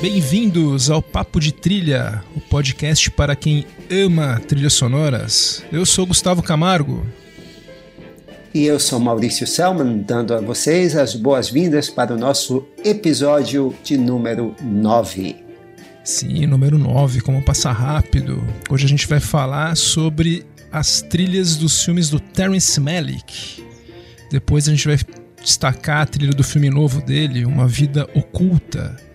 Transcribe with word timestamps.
Bem-vindos 0.00 0.88
ao 0.88 1.02
Papo 1.02 1.38
de 1.38 1.52
Trilha, 1.52 2.24
o 2.34 2.40
podcast 2.40 3.10
para 3.10 3.36
quem 3.36 3.66
ama 3.90 4.40
trilhas 4.48 4.72
sonoras. 4.72 5.62
Eu 5.70 5.84
sou 5.84 6.06
Gustavo 6.06 6.42
Camargo. 6.42 7.06
E 8.54 8.64
eu 8.64 8.80
sou 8.80 8.98
Maurício 8.98 9.46
Selman, 9.46 9.98
dando 9.98 10.32
a 10.32 10.40
vocês 10.40 10.96
as 10.96 11.14
boas-vindas 11.14 11.90
para 11.90 12.14
o 12.14 12.18
nosso 12.18 12.66
episódio 12.82 13.74
de 13.84 13.98
número 13.98 14.56
9. 14.62 15.36
Sim, 16.02 16.46
número 16.46 16.78
9, 16.78 17.20
como 17.20 17.44
passa 17.44 17.70
rápido. 17.70 18.42
Hoje 18.70 18.86
a 18.86 18.88
gente 18.88 19.06
vai 19.06 19.20
falar 19.20 19.76
sobre 19.76 20.46
as 20.72 21.02
trilhas 21.02 21.56
dos 21.56 21.84
filmes 21.84 22.08
do 22.08 22.18
Terence 22.18 22.80
Malick. 22.80 23.62
Depois 24.30 24.66
a 24.66 24.70
gente 24.70 24.88
vai 24.88 24.98
destacar 25.42 26.00
a 26.00 26.06
trilha 26.06 26.32
do 26.32 26.42
filme 26.42 26.70
novo 26.70 27.02
dele, 27.02 27.44
Uma 27.44 27.68
Vida 27.68 28.08
Oculta. 28.14 29.09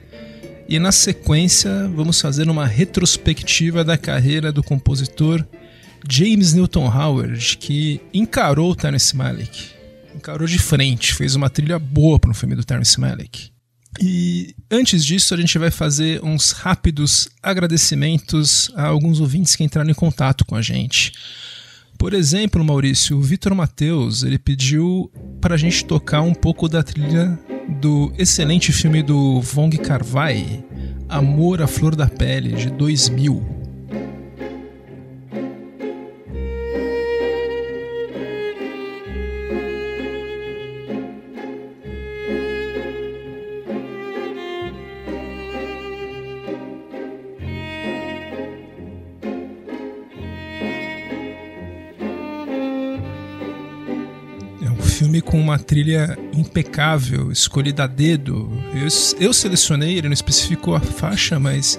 E 0.67 0.79
na 0.79 0.91
sequência, 0.91 1.87
vamos 1.95 2.19
fazer 2.19 2.49
uma 2.49 2.65
retrospectiva 2.65 3.83
da 3.83 3.97
carreira 3.97 4.51
do 4.51 4.63
compositor 4.63 5.45
James 6.09 6.53
Newton 6.53 6.87
Howard, 6.87 7.57
que 7.57 8.01
encarou 8.13 8.71
o 8.71 8.75
Terence 8.75 9.15
Malick. 9.15 9.69
Encarou 10.15 10.47
de 10.47 10.57
frente, 10.57 11.13
fez 11.13 11.35
uma 11.35 11.49
trilha 11.49 11.77
boa 11.77 12.19
para 12.19 12.31
um 12.31 12.33
filme 12.33 12.55
do 12.55 12.63
Terence 12.63 12.99
Malick. 12.99 13.51
E 14.01 14.55
antes 14.69 15.05
disso, 15.05 15.33
a 15.33 15.37
gente 15.37 15.57
vai 15.57 15.71
fazer 15.71 16.23
uns 16.23 16.51
rápidos 16.51 17.29
agradecimentos 17.41 18.71
a 18.75 18.85
alguns 18.87 19.19
ouvintes 19.19 19.55
que 19.55 19.63
entraram 19.63 19.89
em 19.89 19.93
contato 19.93 20.43
com 20.45 20.55
a 20.55 20.61
gente. 20.61 21.13
Por 21.97 22.13
exemplo, 22.13 22.63
Maurício, 22.63 23.17
o 23.17 23.21
Vitor 23.21 23.55
Matheus, 23.55 24.23
ele 24.23 24.37
pediu 24.37 25.11
para 25.39 25.55
a 25.55 25.57
gente 25.57 25.85
tocar 25.85 26.21
um 26.21 26.33
pouco 26.33 26.67
da 26.67 26.83
trilha 26.83 27.39
do 27.81 28.13
excelente 28.17 28.71
filme 28.71 29.01
do 29.01 29.41
Vong 29.41 29.75
Kar-wai, 29.77 30.63
Amor 31.09 31.61
à 31.61 31.67
Flor 31.67 31.95
da 31.95 32.07
Pele, 32.07 32.53
de 32.53 32.69
2000. 32.69 33.64
Com 55.35 55.41
uma 55.41 55.59
trilha 55.59 56.17
impecável, 56.31 57.29
escolhida 57.29 57.83
a 57.83 57.87
dedo. 57.87 58.49
Eu, 58.73 58.87
eu 59.19 59.33
selecionei, 59.33 59.97
ele 59.97 60.07
não 60.07 60.13
especificou 60.13 60.75
a 60.75 60.79
faixa, 60.79 61.37
mas 61.37 61.77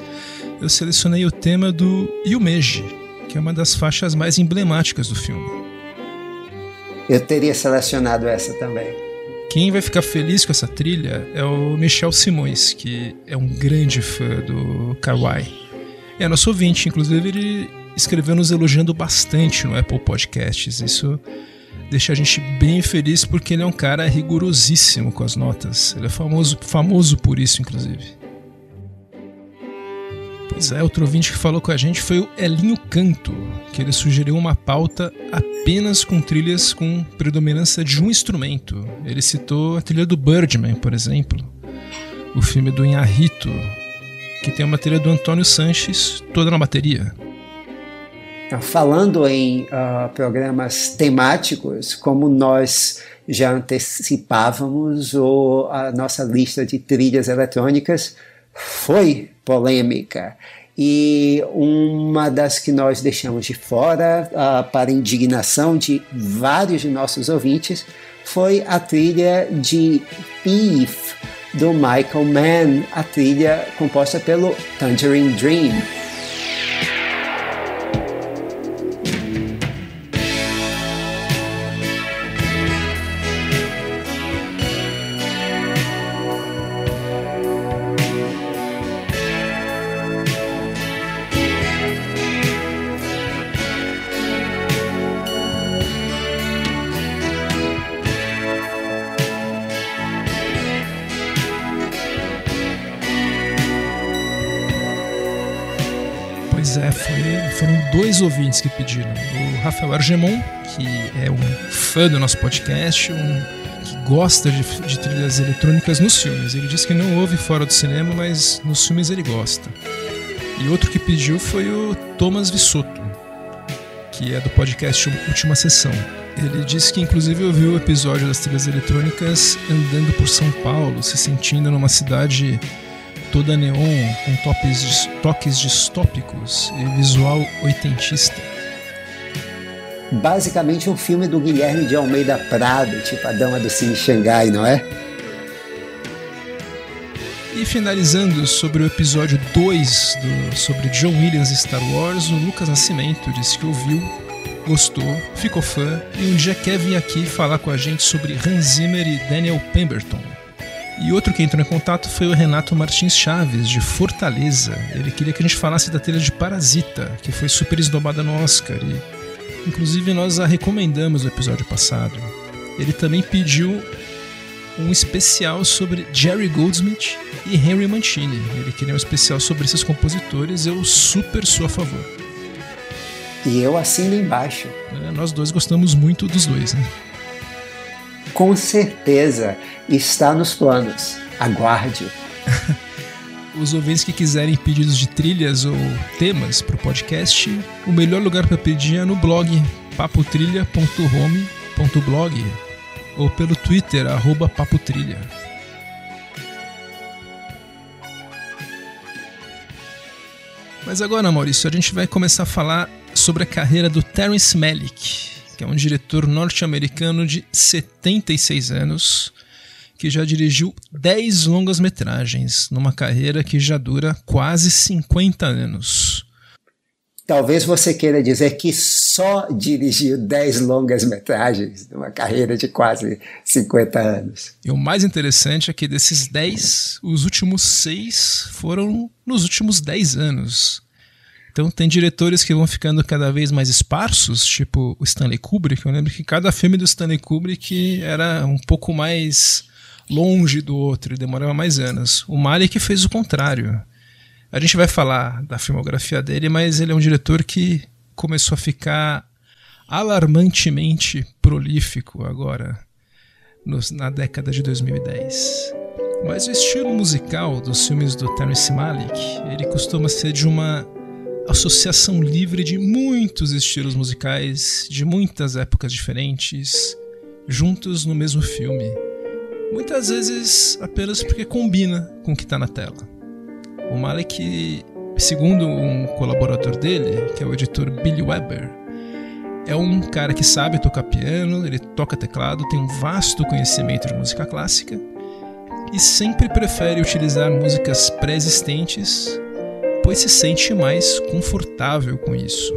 eu 0.60 0.68
selecionei 0.68 1.24
o 1.24 1.30
tema 1.30 1.72
do 1.72 2.06
Yumeji, 2.26 2.84
que 3.30 3.38
é 3.38 3.40
uma 3.40 3.54
das 3.54 3.74
faixas 3.74 4.14
mais 4.14 4.38
emblemáticas 4.38 5.08
do 5.08 5.14
filme. 5.14 5.48
Eu 7.08 7.18
teria 7.18 7.54
selecionado 7.54 8.28
essa 8.28 8.52
também. 8.58 8.94
Quem 9.50 9.70
vai 9.70 9.80
ficar 9.80 10.02
feliz 10.02 10.44
com 10.44 10.52
essa 10.52 10.68
trilha 10.68 11.26
é 11.34 11.42
o 11.42 11.78
Michel 11.78 12.12
Simões, 12.12 12.74
que 12.74 13.16
é 13.26 13.38
um 13.38 13.48
grande 13.48 14.02
fã 14.02 14.40
do 14.40 14.94
Kawaii. 15.00 15.50
É 16.20 16.28
nosso 16.28 16.50
ouvinte, 16.50 16.90
inclusive 16.90 17.26
ele 17.26 17.70
escreveu 17.96 18.34
nos 18.34 18.50
elogiando 18.50 18.92
bastante 18.92 19.66
no 19.66 19.74
Apple 19.78 20.00
Podcasts. 20.00 20.80
Isso 20.80 21.18
deixa 21.90 22.12
a 22.12 22.16
gente 22.16 22.40
bem 22.58 22.82
feliz 22.82 23.24
porque 23.24 23.54
ele 23.54 23.62
é 23.62 23.66
um 23.66 23.72
cara 23.72 24.08
rigorosíssimo 24.08 25.12
com 25.12 25.24
as 25.24 25.36
notas. 25.36 25.94
Ele 25.96 26.06
é 26.06 26.10
famoso, 26.10 26.58
famoso 26.60 27.16
por 27.16 27.38
isso, 27.38 27.62
inclusive. 27.62 28.16
Pois 30.48 30.72
é, 30.72 30.82
outro 30.82 31.04
ouvinte 31.04 31.32
que 31.32 31.38
falou 31.38 31.60
com 31.60 31.70
a 31.70 31.76
gente 31.76 32.00
foi 32.00 32.20
o 32.20 32.28
Elinho 32.38 32.78
Canto, 32.78 33.34
que 33.72 33.82
ele 33.82 33.92
sugeriu 33.92 34.36
uma 34.36 34.54
pauta 34.54 35.12
apenas 35.30 36.02
com 36.02 36.20
trilhas 36.20 36.72
com 36.72 37.04
predominância 37.18 37.84
de 37.84 38.02
um 38.02 38.08
instrumento. 38.08 38.88
Ele 39.04 39.20
citou 39.20 39.76
a 39.76 39.82
trilha 39.82 40.06
do 40.06 40.16
Birdman, 40.16 40.74
por 40.76 40.94
exemplo, 40.94 41.38
o 42.34 42.40
filme 42.40 42.70
do 42.70 42.86
Inharito, 42.86 43.50
que 44.42 44.50
tem 44.50 44.64
uma 44.64 44.78
trilha 44.78 44.98
do 44.98 45.10
Antônio 45.10 45.44
Sanches 45.44 46.24
toda 46.32 46.50
na 46.50 46.58
bateria. 46.58 47.12
Então, 48.46 48.60
falando 48.60 49.26
em 49.26 49.62
uh, 49.62 50.08
programas 50.14 50.90
temáticos, 50.90 51.96
como 51.96 52.28
nós 52.28 53.02
já 53.28 53.50
antecipávamos, 53.50 55.14
o, 55.14 55.68
a 55.68 55.90
nossa 55.90 56.22
lista 56.22 56.64
de 56.64 56.78
trilhas 56.78 57.26
eletrônicas 57.26 58.14
foi 58.54 59.30
polêmica. 59.44 60.36
E 60.78 61.42
uma 61.52 62.30
das 62.30 62.60
que 62.60 62.70
nós 62.70 63.00
deixamos 63.00 63.46
de 63.46 63.54
fora, 63.54 64.30
uh, 64.30 64.70
para 64.70 64.92
indignação 64.92 65.76
de 65.76 66.00
vários 66.12 66.82
de 66.82 66.88
nossos 66.88 67.28
ouvintes, 67.28 67.84
foi 68.24 68.62
a 68.64 68.78
trilha 68.78 69.48
de 69.50 70.00
Thief, 70.44 71.14
do 71.54 71.72
Michael 71.72 72.24
Mann, 72.26 72.84
a 72.92 73.02
trilha 73.02 73.66
composta 73.76 74.20
pelo 74.20 74.54
Tangerine 74.78 75.32
Dream. 75.32 76.05
Ouvintes 108.56 108.60
que 108.60 108.68
pediram. 108.70 109.10
O 109.10 109.62
Rafael 109.62 109.92
Argemon, 109.92 110.40
que 110.74 110.86
é 111.22 111.30
um 111.30 111.70
fã 111.70 112.08
do 112.08 112.18
nosso 112.18 112.38
podcast, 112.38 113.12
um 113.12 113.42
que 113.84 113.96
gosta 114.08 114.50
de, 114.50 114.62
de 114.62 114.98
trilhas 114.98 115.38
eletrônicas 115.38 116.00
nos 116.00 116.20
filmes. 116.20 116.54
Ele 116.54 116.66
disse 116.66 116.86
que 116.86 116.94
não 116.94 117.18
ouve 117.18 117.36
fora 117.36 117.66
do 117.66 117.72
cinema, 117.72 118.14
mas 118.14 118.60
nos 118.64 118.86
filmes 118.86 119.10
ele 119.10 119.22
gosta. 119.22 119.68
E 120.60 120.68
outro 120.68 120.90
que 120.90 120.98
pediu 120.98 121.38
foi 121.38 121.68
o 121.68 121.94
Thomas 122.18 122.50
Vissotto, 122.50 123.00
que 124.12 124.34
é 124.34 124.40
do 124.40 124.50
podcast 124.50 125.08
Última 125.28 125.54
Sessão. 125.54 125.92
Ele 126.36 126.64
disse 126.64 126.92
que 126.92 127.00
inclusive 127.00 127.44
ouviu 127.44 127.72
o 127.72 127.76
episódio 127.76 128.26
das 128.26 128.38
trilhas 128.38 128.66
eletrônicas 128.66 129.58
andando 129.70 130.12
por 130.14 130.28
São 130.28 130.50
Paulo, 130.62 131.02
se 131.02 131.16
sentindo 131.16 131.70
numa 131.70 131.88
cidade 131.88 132.58
toda 133.32 133.56
neon, 133.56 134.14
com 134.24 134.36
toques 135.22 135.58
distópicos 135.58 136.72
e 136.78 136.96
visual 136.96 137.44
oitentista. 137.62 138.45
Basicamente 140.12 140.88
um 140.88 140.96
filme 140.96 141.26
do 141.26 141.40
Guilherme 141.40 141.86
de 141.86 141.96
Almeida 141.96 142.38
Prado, 142.48 143.00
tipo 143.02 143.26
A 143.26 143.32
Dama 143.32 143.58
do 143.58 143.68
Cine 143.68 143.96
Xangai, 143.96 144.50
não 144.50 144.64
é? 144.64 144.84
E 147.56 147.64
finalizando 147.64 148.46
sobre 148.46 148.82
o 148.82 148.86
episódio 148.86 149.40
2 149.54 150.18
do, 150.20 150.56
sobre 150.56 150.88
John 150.90 151.08
Williams 151.08 151.50
e 151.50 151.56
Star 151.56 151.82
Wars, 151.92 152.28
o 152.28 152.36
Lucas 152.36 152.68
Nascimento 152.68 153.32
disse 153.32 153.58
que 153.58 153.64
ouviu, 153.64 154.02
gostou, 154.66 155.22
ficou 155.34 155.62
fã 155.62 156.02
e 156.18 156.26
um 156.26 156.36
dia 156.36 156.54
quer 156.54 156.78
vir 156.78 156.96
aqui 156.96 157.24
falar 157.24 157.58
com 157.58 157.70
a 157.70 157.76
gente 157.76 158.02
sobre 158.02 158.34
Hans 158.34 158.74
Zimmer 158.74 159.08
e 159.08 159.18
Daniel 159.30 159.58
Pemberton. 159.72 160.20
E 161.00 161.12
outro 161.12 161.32
que 161.32 161.42
entrou 161.42 161.60
em 161.60 161.68
contato 161.68 162.08
foi 162.08 162.26
o 162.26 162.32
Renato 162.32 162.76
Martins 162.76 163.16
Chaves, 163.16 163.68
de 163.68 163.80
Fortaleza. 163.80 164.78
Ele 164.94 165.10
queria 165.10 165.32
que 165.32 165.42
a 165.42 165.46
gente 165.46 165.56
falasse 165.56 165.90
da 165.90 165.98
trilha 165.98 166.18
de 166.18 166.32
Parasita, 166.32 167.12
que 167.22 167.32
foi 167.32 167.48
super 167.48 167.78
esnobada 167.78 168.22
no 168.22 168.42
Oscar. 168.42 168.78
E, 168.82 169.15
inclusive, 169.66 170.12
nós 170.12 170.38
a 170.38 170.46
recomendamos 170.46 171.22
no 171.22 171.28
episódio 171.28 171.64
passado. 171.66 172.16
Ele 172.78 172.92
também 172.92 173.22
pediu 173.22 173.82
um 174.78 174.92
especial 174.92 175.64
sobre 175.64 176.06
Jerry 176.12 176.48
Goldsmith 176.48 177.16
e 177.46 177.56
Henry 177.56 177.86
Mancini. 177.86 178.36
Ele 178.54 178.72
queria 178.72 178.94
um 178.94 178.96
especial 178.96 179.40
sobre 179.40 179.64
esses 179.64 179.82
compositores. 179.82 180.66
Eu 180.66 180.84
super 180.84 181.46
sou 181.46 181.66
a 181.66 181.68
favor. 181.68 182.04
E 183.44 183.60
eu 183.60 183.76
assino 183.76 184.14
embaixo. 184.14 184.68
É, 184.92 185.10
nós 185.12 185.32
dois 185.32 185.50
gostamos 185.50 185.94
muito 185.94 186.26
dos 186.26 186.46
dois, 186.46 186.74
né? 186.74 186.86
com 188.36 188.54
certeza 188.54 189.56
está 189.88 190.34
nos 190.34 190.52
planos. 190.52 191.16
Aguarde. 191.40 192.06
Os 193.60 193.72
ouvintes 193.72 194.04
que 194.04 194.12
quiserem 194.12 194.54
pedidos 194.54 194.98
de 194.98 195.08
trilhas 195.08 195.64
ou 195.64 195.74
temas 196.18 196.60
para 196.60 196.76
o 196.76 196.78
podcast, 196.78 197.48
o 197.86 197.92
melhor 197.92 198.22
lugar 198.22 198.46
para 198.46 198.58
pedir 198.58 198.98
é 198.98 199.04
no 199.04 199.16
blog 199.16 199.48
papotrilha.home.blog 199.96 202.44
ou 203.16 203.30
pelo 203.30 203.56
Twitter, 203.56 204.06
arroba 204.06 204.46
papotrilha. 204.46 205.18
Mas 210.84 211.00
agora, 211.00 211.32
Maurício, 211.32 211.66
a 211.68 211.72
gente 211.72 211.94
vai 211.94 212.06
começar 212.06 212.42
a 212.42 212.46
falar 212.46 212.90
sobre 213.14 213.42
a 213.42 213.46
carreira 213.46 213.88
do 213.88 214.02
Terence 214.02 214.54
Malick, 214.56 215.30
que 215.56 215.64
é 215.64 215.66
um 215.66 215.74
diretor 215.74 216.28
norte-americano 216.28 217.26
de 217.26 217.42
76 217.50 218.70
anos, 218.70 219.32
que 219.96 220.10
já 220.10 220.24
dirigiu 220.24 220.74
10 220.92 221.46
longas-metragens, 221.46 222.68
numa 222.70 222.92
carreira 222.92 223.42
que 223.42 223.58
já 223.58 223.78
dura 223.78 224.16
quase 224.24 224.70
50 224.70 225.46
anos. 225.46 226.26
Talvez 227.26 227.64
você 227.64 227.92
queira 227.92 228.22
dizer 228.22 228.56
que 228.56 228.72
só 228.72 229.48
dirigiu 229.50 230.16
10 230.16 230.60
longas-metragens 230.60 231.88
numa 231.88 232.08
carreira 232.08 232.56
de 232.56 232.68
quase 232.68 233.18
50 233.44 233.98
anos. 233.98 234.52
E 234.64 234.70
o 234.70 234.76
mais 234.76 235.02
interessante 235.02 235.68
é 235.68 235.74
que 235.74 235.88
desses 235.88 236.28
10, 236.28 237.00
os 237.02 237.24
últimos 237.24 237.62
6 237.62 238.50
foram 238.52 239.10
nos 239.26 239.42
últimos 239.42 239.80
10 239.80 240.16
anos. 240.16 240.86
Então 241.50 241.68
tem 241.68 241.88
diretores 241.88 242.44
que 242.44 242.54
vão 242.54 242.66
ficando 242.66 243.02
cada 243.02 243.32
vez 243.32 243.50
mais 243.50 243.68
esparsos, 243.68 244.44
tipo 244.44 244.94
o 245.00 245.02
Stanley 245.04 245.38
Kubrick. 245.38 245.84
Eu 245.84 245.90
lembro 245.90 246.12
que 246.12 246.22
cada 246.22 246.52
filme 246.52 246.76
do 246.76 246.84
Stanley 246.84 247.18
Kubrick 247.18 248.02
era 248.02 248.46
um 248.46 248.58
pouco 248.58 248.92
mais 248.92 249.64
longe 250.10 250.60
do 250.60 250.76
outro 250.76 251.14
e 251.14 251.18
demorava 251.18 251.52
mais 251.52 251.78
anos. 251.78 252.24
O 252.28 252.36
Malik 252.36 252.78
fez 252.78 253.04
o 253.04 253.10
contrário. 253.10 253.80
A 254.50 254.60
gente 254.60 254.76
vai 254.76 254.86
falar 254.86 255.42
da 255.44 255.58
filmografia 255.58 256.22
dele, 256.22 256.48
mas 256.48 256.80
ele 256.80 256.92
é 256.92 256.94
um 256.94 257.00
diretor 257.00 257.42
que 257.42 257.82
começou 258.14 258.54
a 258.54 258.58
ficar 258.58 259.28
alarmantemente 259.88 261.26
prolífico 261.40 262.24
agora, 262.24 262.78
na 263.92 264.10
década 264.10 264.50
de 264.50 264.62
2010. 264.62 265.72
Mas 266.26 266.46
o 266.46 266.50
estilo 266.50 266.94
musical 266.94 267.60
dos 267.60 267.86
filmes 267.86 268.16
do 268.16 268.34
Terence 268.36 268.72
Malick, 268.72 269.20
ele 269.52 269.66
costuma 269.66 270.08
ser 270.08 270.32
de 270.32 270.46
uma 270.46 270.86
associação 271.48 272.22
livre 272.22 272.64
de 272.64 272.78
muitos 272.78 273.52
estilos 273.52 273.94
musicais, 273.94 274.88
de 274.90 275.04
muitas 275.04 275.56
épocas 275.56 275.92
diferentes, 275.92 276.96
juntos 277.46 278.04
no 278.04 278.14
mesmo 278.14 278.42
filme. 278.42 278.90
Muitas 279.72 280.08
vezes 280.08 280.78
apenas 280.80 281.22
porque 281.22 281.44
combina 281.44 282.10
com 282.24 282.32
o 282.32 282.36
que 282.36 282.44
está 282.44 282.58
na 282.58 282.68
tela. 282.68 282.96
O 283.90 283.96
Malek, 283.96 284.84
segundo 285.16 285.66
um 285.66 286.06
colaborador 286.18 286.76
dele, 286.76 287.32
que 287.34 287.42
é 287.42 287.46
o 287.46 287.52
editor 287.52 287.90
Billy 287.90 288.22
Weber, 288.22 288.70
é 289.66 289.74
um 289.74 290.00
cara 290.00 290.32
que 290.32 290.44
sabe 290.44 290.80
tocar 290.80 291.02
piano, 291.02 291.66
ele 291.66 291.78
toca 291.78 292.16
teclado, 292.16 292.68
tem 292.68 292.78
um 292.78 292.86
vasto 293.00 293.44
conhecimento 293.44 294.06
de 294.06 294.14
música 294.14 294.46
clássica 294.46 294.98
e 295.92 295.98
sempre 295.98 296.48
prefere 296.48 297.00
utilizar 297.00 297.50
músicas 297.50 298.08
pré-existentes, 298.10 299.40
pois 300.02 300.18
se 300.18 300.28
sente 300.28 300.72
mais 300.72 301.18
confortável 301.30 302.16
com 302.18 302.34
isso. 302.34 302.72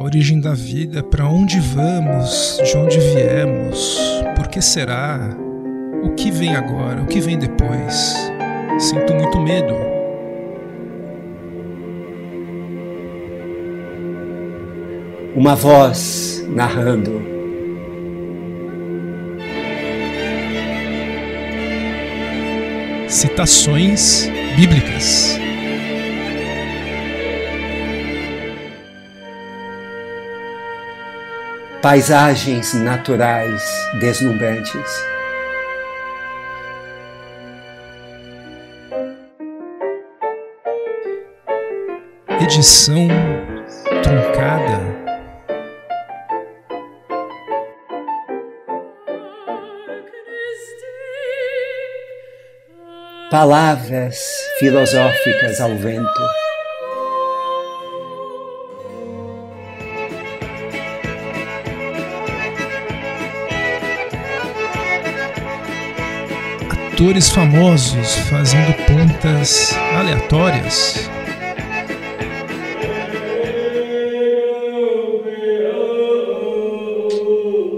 A 0.00 0.02
origem 0.02 0.40
da 0.40 0.54
vida, 0.54 1.02
para 1.02 1.28
onde 1.28 1.60
vamos, 1.60 2.58
de 2.64 2.74
onde 2.74 2.98
viemos, 2.98 4.00
por 4.34 4.48
que 4.48 4.62
será, 4.62 5.36
o 6.02 6.14
que 6.14 6.30
vem 6.30 6.56
agora, 6.56 7.02
o 7.02 7.06
que 7.06 7.20
vem 7.20 7.38
depois. 7.38 8.16
Sinto 8.78 9.12
muito 9.14 9.38
medo. 9.38 9.74
Uma 15.36 15.54
voz 15.54 16.46
narrando. 16.48 17.20
Citações 23.06 24.30
bíblicas. 24.56 25.38
Paisagens 31.82 32.74
naturais 32.74 33.62
deslumbrantes. 33.98 35.10
edição 42.42 43.08
truncada. 44.02 45.00
Palavras 53.30 54.18
filosóficas 54.58 55.60
ao 55.60 55.76
vento. 55.76 56.49
Atores 67.00 67.30
famosos 67.30 68.14
fazendo 68.28 68.74
pontas 68.86 69.72
aleatórias. 69.94 71.08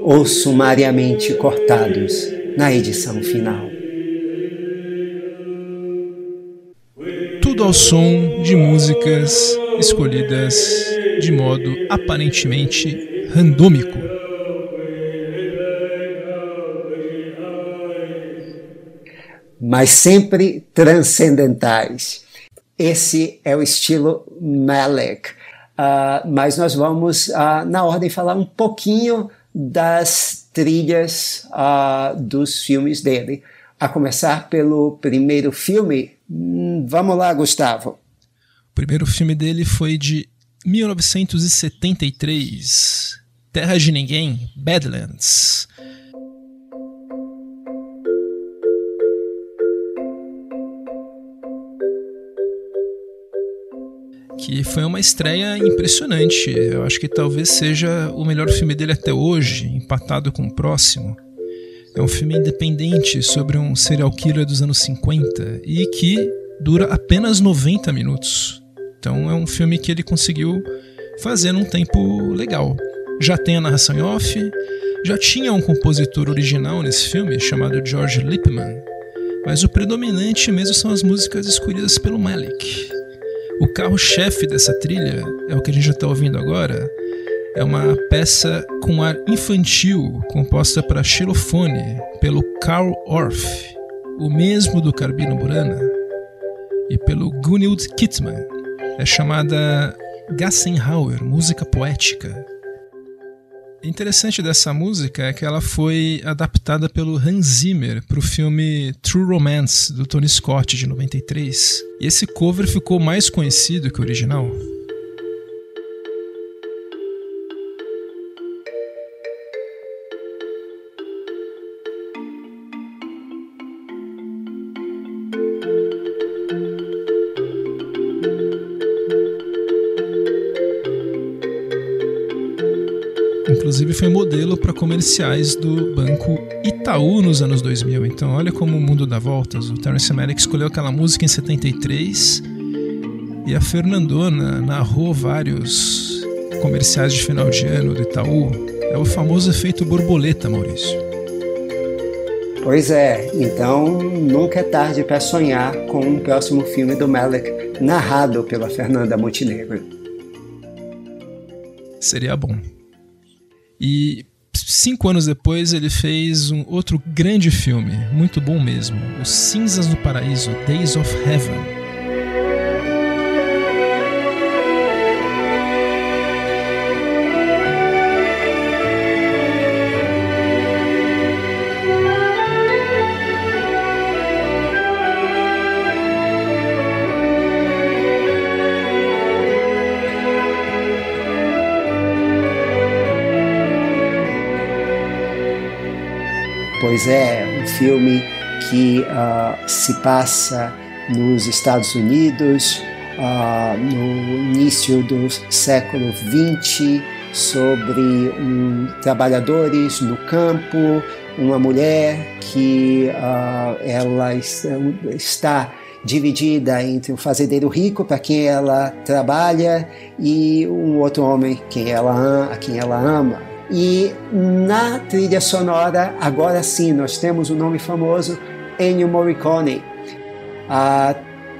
ou 0.02 0.26
sumariamente 0.26 1.34
cortados 1.34 2.12
na 2.56 2.74
edição 2.74 3.22
final. 3.22 3.70
Tudo 7.40 7.62
ao 7.62 7.72
som 7.72 8.42
de 8.42 8.56
músicas 8.56 9.56
escolhidas 9.78 10.56
de 11.20 11.30
modo 11.30 11.72
aparentemente 11.88 13.28
randômico. 13.32 14.21
Mas 19.64 19.90
sempre 19.90 20.66
transcendentais. 20.74 22.24
Esse 22.76 23.40
é 23.44 23.56
o 23.56 23.62
estilo 23.62 24.26
Malek. 24.40 25.30
Uh, 25.78 26.28
mas 26.28 26.58
nós 26.58 26.74
vamos, 26.74 27.28
uh, 27.28 27.64
na 27.64 27.84
ordem, 27.84 28.10
falar 28.10 28.34
um 28.34 28.44
pouquinho 28.44 29.30
das 29.54 30.48
trilhas 30.52 31.46
uh, 31.52 32.20
dos 32.20 32.64
filmes 32.64 33.02
dele. 33.02 33.44
A 33.78 33.88
começar 33.88 34.48
pelo 34.48 34.98
primeiro 35.00 35.52
filme. 35.52 36.10
Hum, 36.28 36.84
vamos 36.88 37.16
lá, 37.16 37.32
Gustavo. 37.32 38.00
O 38.70 38.74
primeiro 38.74 39.06
filme 39.06 39.36
dele 39.36 39.64
foi 39.64 39.96
de 39.96 40.28
1973, 40.66 43.16
Terra 43.52 43.78
de 43.78 43.92
Ninguém, 43.92 44.50
Badlands. 44.56 45.68
Que 54.38 54.64
foi 54.64 54.84
uma 54.84 55.00
estreia 55.00 55.56
impressionante. 55.58 56.50
Eu 56.50 56.82
acho 56.84 56.98
que 56.98 57.08
talvez 57.08 57.50
seja 57.50 58.10
o 58.14 58.24
melhor 58.24 58.50
filme 58.50 58.74
dele 58.74 58.92
até 58.92 59.12
hoje, 59.12 59.66
empatado 59.66 60.32
com 60.32 60.46
o 60.46 60.54
próximo. 60.54 61.16
É 61.94 62.00
um 62.00 62.08
filme 62.08 62.36
independente 62.36 63.22
sobre 63.22 63.58
um 63.58 63.76
serial 63.76 64.10
killer 64.10 64.46
dos 64.46 64.62
anos 64.62 64.78
50 64.78 65.60
e 65.64 65.86
que 65.86 66.16
dura 66.60 66.86
apenas 66.86 67.40
90 67.40 67.92
minutos. 67.92 68.62
Então 68.98 69.30
é 69.30 69.34
um 69.34 69.46
filme 69.46 69.78
que 69.78 69.92
ele 69.92 70.02
conseguiu 70.02 70.62
fazer 71.22 71.52
num 71.52 71.64
tempo 71.64 72.32
legal. 72.32 72.76
Já 73.20 73.36
tem 73.36 73.56
a 73.56 73.60
narração 73.60 73.96
em 73.96 74.00
off, 74.00 74.50
já 75.04 75.18
tinha 75.18 75.52
um 75.52 75.60
compositor 75.60 76.30
original 76.30 76.82
nesse 76.82 77.08
filme 77.08 77.38
chamado 77.38 77.84
George 77.84 78.20
Lippmann, 78.20 78.80
mas 79.44 79.62
o 79.62 79.68
predominante 79.68 80.50
mesmo 80.50 80.74
são 80.74 80.90
as 80.90 81.02
músicas 81.02 81.46
escolhidas 81.46 81.98
pelo 81.98 82.18
Malik. 82.18 83.01
O 83.62 83.68
carro-chefe 83.68 84.44
dessa 84.44 84.76
trilha 84.80 85.22
é 85.48 85.54
o 85.54 85.62
que 85.62 85.70
a 85.70 85.74
gente 85.74 85.84
já 85.84 85.92
está 85.92 86.08
ouvindo 86.08 86.36
agora. 86.36 86.90
É 87.54 87.62
uma 87.62 87.96
peça 88.10 88.66
com 88.82 89.04
ar 89.04 89.16
infantil 89.28 90.20
composta 90.32 90.82
para 90.82 91.04
xilofone 91.04 91.96
pelo 92.20 92.42
Carl 92.58 92.92
Orff, 93.06 93.46
o 94.18 94.28
mesmo 94.28 94.80
do 94.80 94.92
Carbino 94.92 95.36
Burana, 95.36 95.78
e 96.90 96.98
pelo 96.98 97.30
Gunhild 97.30 97.86
Kittmann. 97.90 98.44
É 98.98 99.06
chamada 99.06 99.96
Gassenhauer, 100.32 101.22
música 101.22 101.64
poética. 101.64 102.44
Interessante 103.84 104.40
dessa 104.40 104.72
música 104.72 105.24
é 105.24 105.32
que 105.32 105.44
ela 105.44 105.60
foi 105.60 106.22
adaptada 106.24 106.88
pelo 106.88 107.16
Hans 107.16 107.46
Zimmer 107.46 108.00
para 108.06 108.18
o 108.18 108.22
filme 108.22 108.94
True 109.02 109.24
Romance 109.24 109.92
do 109.92 110.06
Tony 110.06 110.28
Scott 110.28 110.76
de 110.76 110.86
93. 110.86 111.82
E 112.00 112.06
esse 112.06 112.24
cover 112.24 112.68
ficou 112.68 113.00
mais 113.00 113.28
conhecido 113.28 113.90
que 113.90 114.00
o 114.00 114.04
original. 114.04 114.48
Inclusive 133.72 133.94
foi 133.94 134.08
modelo 134.10 134.54
para 134.54 134.70
comerciais 134.70 135.56
do 135.56 135.94
banco 135.94 136.38
Itaú 136.62 137.22
nos 137.22 137.40
anos 137.40 137.62
2000. 137.62 138.04
Então 138.04 138.34
olha 138.34 138.52
como 138.52 138.76
o 138.76 138.80
mundo 138.80 139.06
dá 139.06 139.18
voltas. 139.18 139.70
O 139.70 139.74
Terence 139.74 140.12
Malick 140.12 140.38
escolheu 140.38 140.66
aquela 140.66 140.92
música 140.92 141.24
em 141.24 141.28
73 141.28 142.42
e 143.46 143.54
a 143.54 143.62
Fernandona 143.62 144.60
narrou 144.60 145.14
vários 145.14 146.22
comerciais 146.60 147.14
de 147.14 147.22
final 147.24 147.48
de 147.48 147.64
ano 147.64 147.94
do 147.94 148.02
Itaú. 148.02 148.50
É 148.90 148.98
o 148.98 149.06
famoso 149.06 149.48
efeito 149.48 149.86
borboleta, 149.86 150.50
Maurício. 150.50 150.98
Pois 152.62 152.90
é, 152.90 153.30
então 153.32 154.02
nunca 154.02 154.60
é 154.60 154.64
tarde 154.64 155.02
para 155.02 155.18
sonhar 155.18 155.74
com 155.86 156.00
um 156.00 156.18
próximo 156.18 156.60
filme 156.66 156.94
do 156.94 157.08
Malick 157.08 157.82
narrado 157.82 158.44
pela 158.44 158.68
Fernanda 158.68 159.16
Montenegro. 159.16 159.82
Seria 161.98 162.36
bom. 162.36 162.54
E 163.84 164.24
cinco 164.54 165.08
anos 165.08 165.26
depois 165.26 165.72
ele 165.72 165.90
fez 165.90 166.52
um 166.52 166.64
outro 166.68 167.02
grande 167.04 167.50
filme, 167.50 167.96
muito 168.12 168.40
bom 168.40 168.62
mesmo, 168.62 168.96
Os 169.20 169.28
Cinzas 169.28 169.88
no 169.88 169.96
Paraíso, 169.96 170.50
Days 170.68 170.94
of 170.94 171.10
Heaven. 171.28 171.71
Pois 197.02 197.08
é 197.08 197.60
um 197.60 197.66
filme 197.66 198.22
que 198.68 199.00
uh, 199.00 199.68
se 199.68 199.92
passa 200.02 200.72
nos 201.08 201.46
Estados 201.46 201.94
Unidos 201.96 202.80
uh, 203.18 203.76
no 203.76 204.54
início 204.54 205.02
do 205.02 205.28
século 205.50 206.12
XX 206.12 207.02
sobre 207.32 208.00
um, 208.00 208.86
trabalhadores 209.02 210.00
no 210.00 210.16
campo, 210.28 211.02
uma 211.38 211.58
mulher 211.58 212.38
que 212.40 213.10
uh, 213.10 213.76
ela 213.84 214.34
está 214.34 215.72
dividida 216.04 216.82
entre 216.82 217.12
um 217.12 217.16
fazendeiro 217.16 217.68
rico 217.68 218.04
para 218.04 218.18
quem 218.18 218.46
ela 218.46 218.90
trabalha 219.04 219.88
e 220.18 220.68
um 220.68 220.98
outro 220.98 221.24
homem 221.24 221.60
quem 221.68 221.90
ela, 221.90 222.52
a 222.52 222.56
quem 222.56 222.78
ela 222.78 222.96
ama. 222.96 223.51
E 223.74 224.14
na 224.30 224.98
trilha 224.98 225.40
sonora, 225.40 226.14
agora 226.20 226.62
sim, 226.62 226.92
nós 226.92 227.16
temos 227.16 227.48
o 227.48 227.54
um 227.54 227.56
nome 227.56 227.78
famoso 227.78 228.38
Ennio 228.78 229.08
Morricone. 229.08 229.82
A 230.68 231.14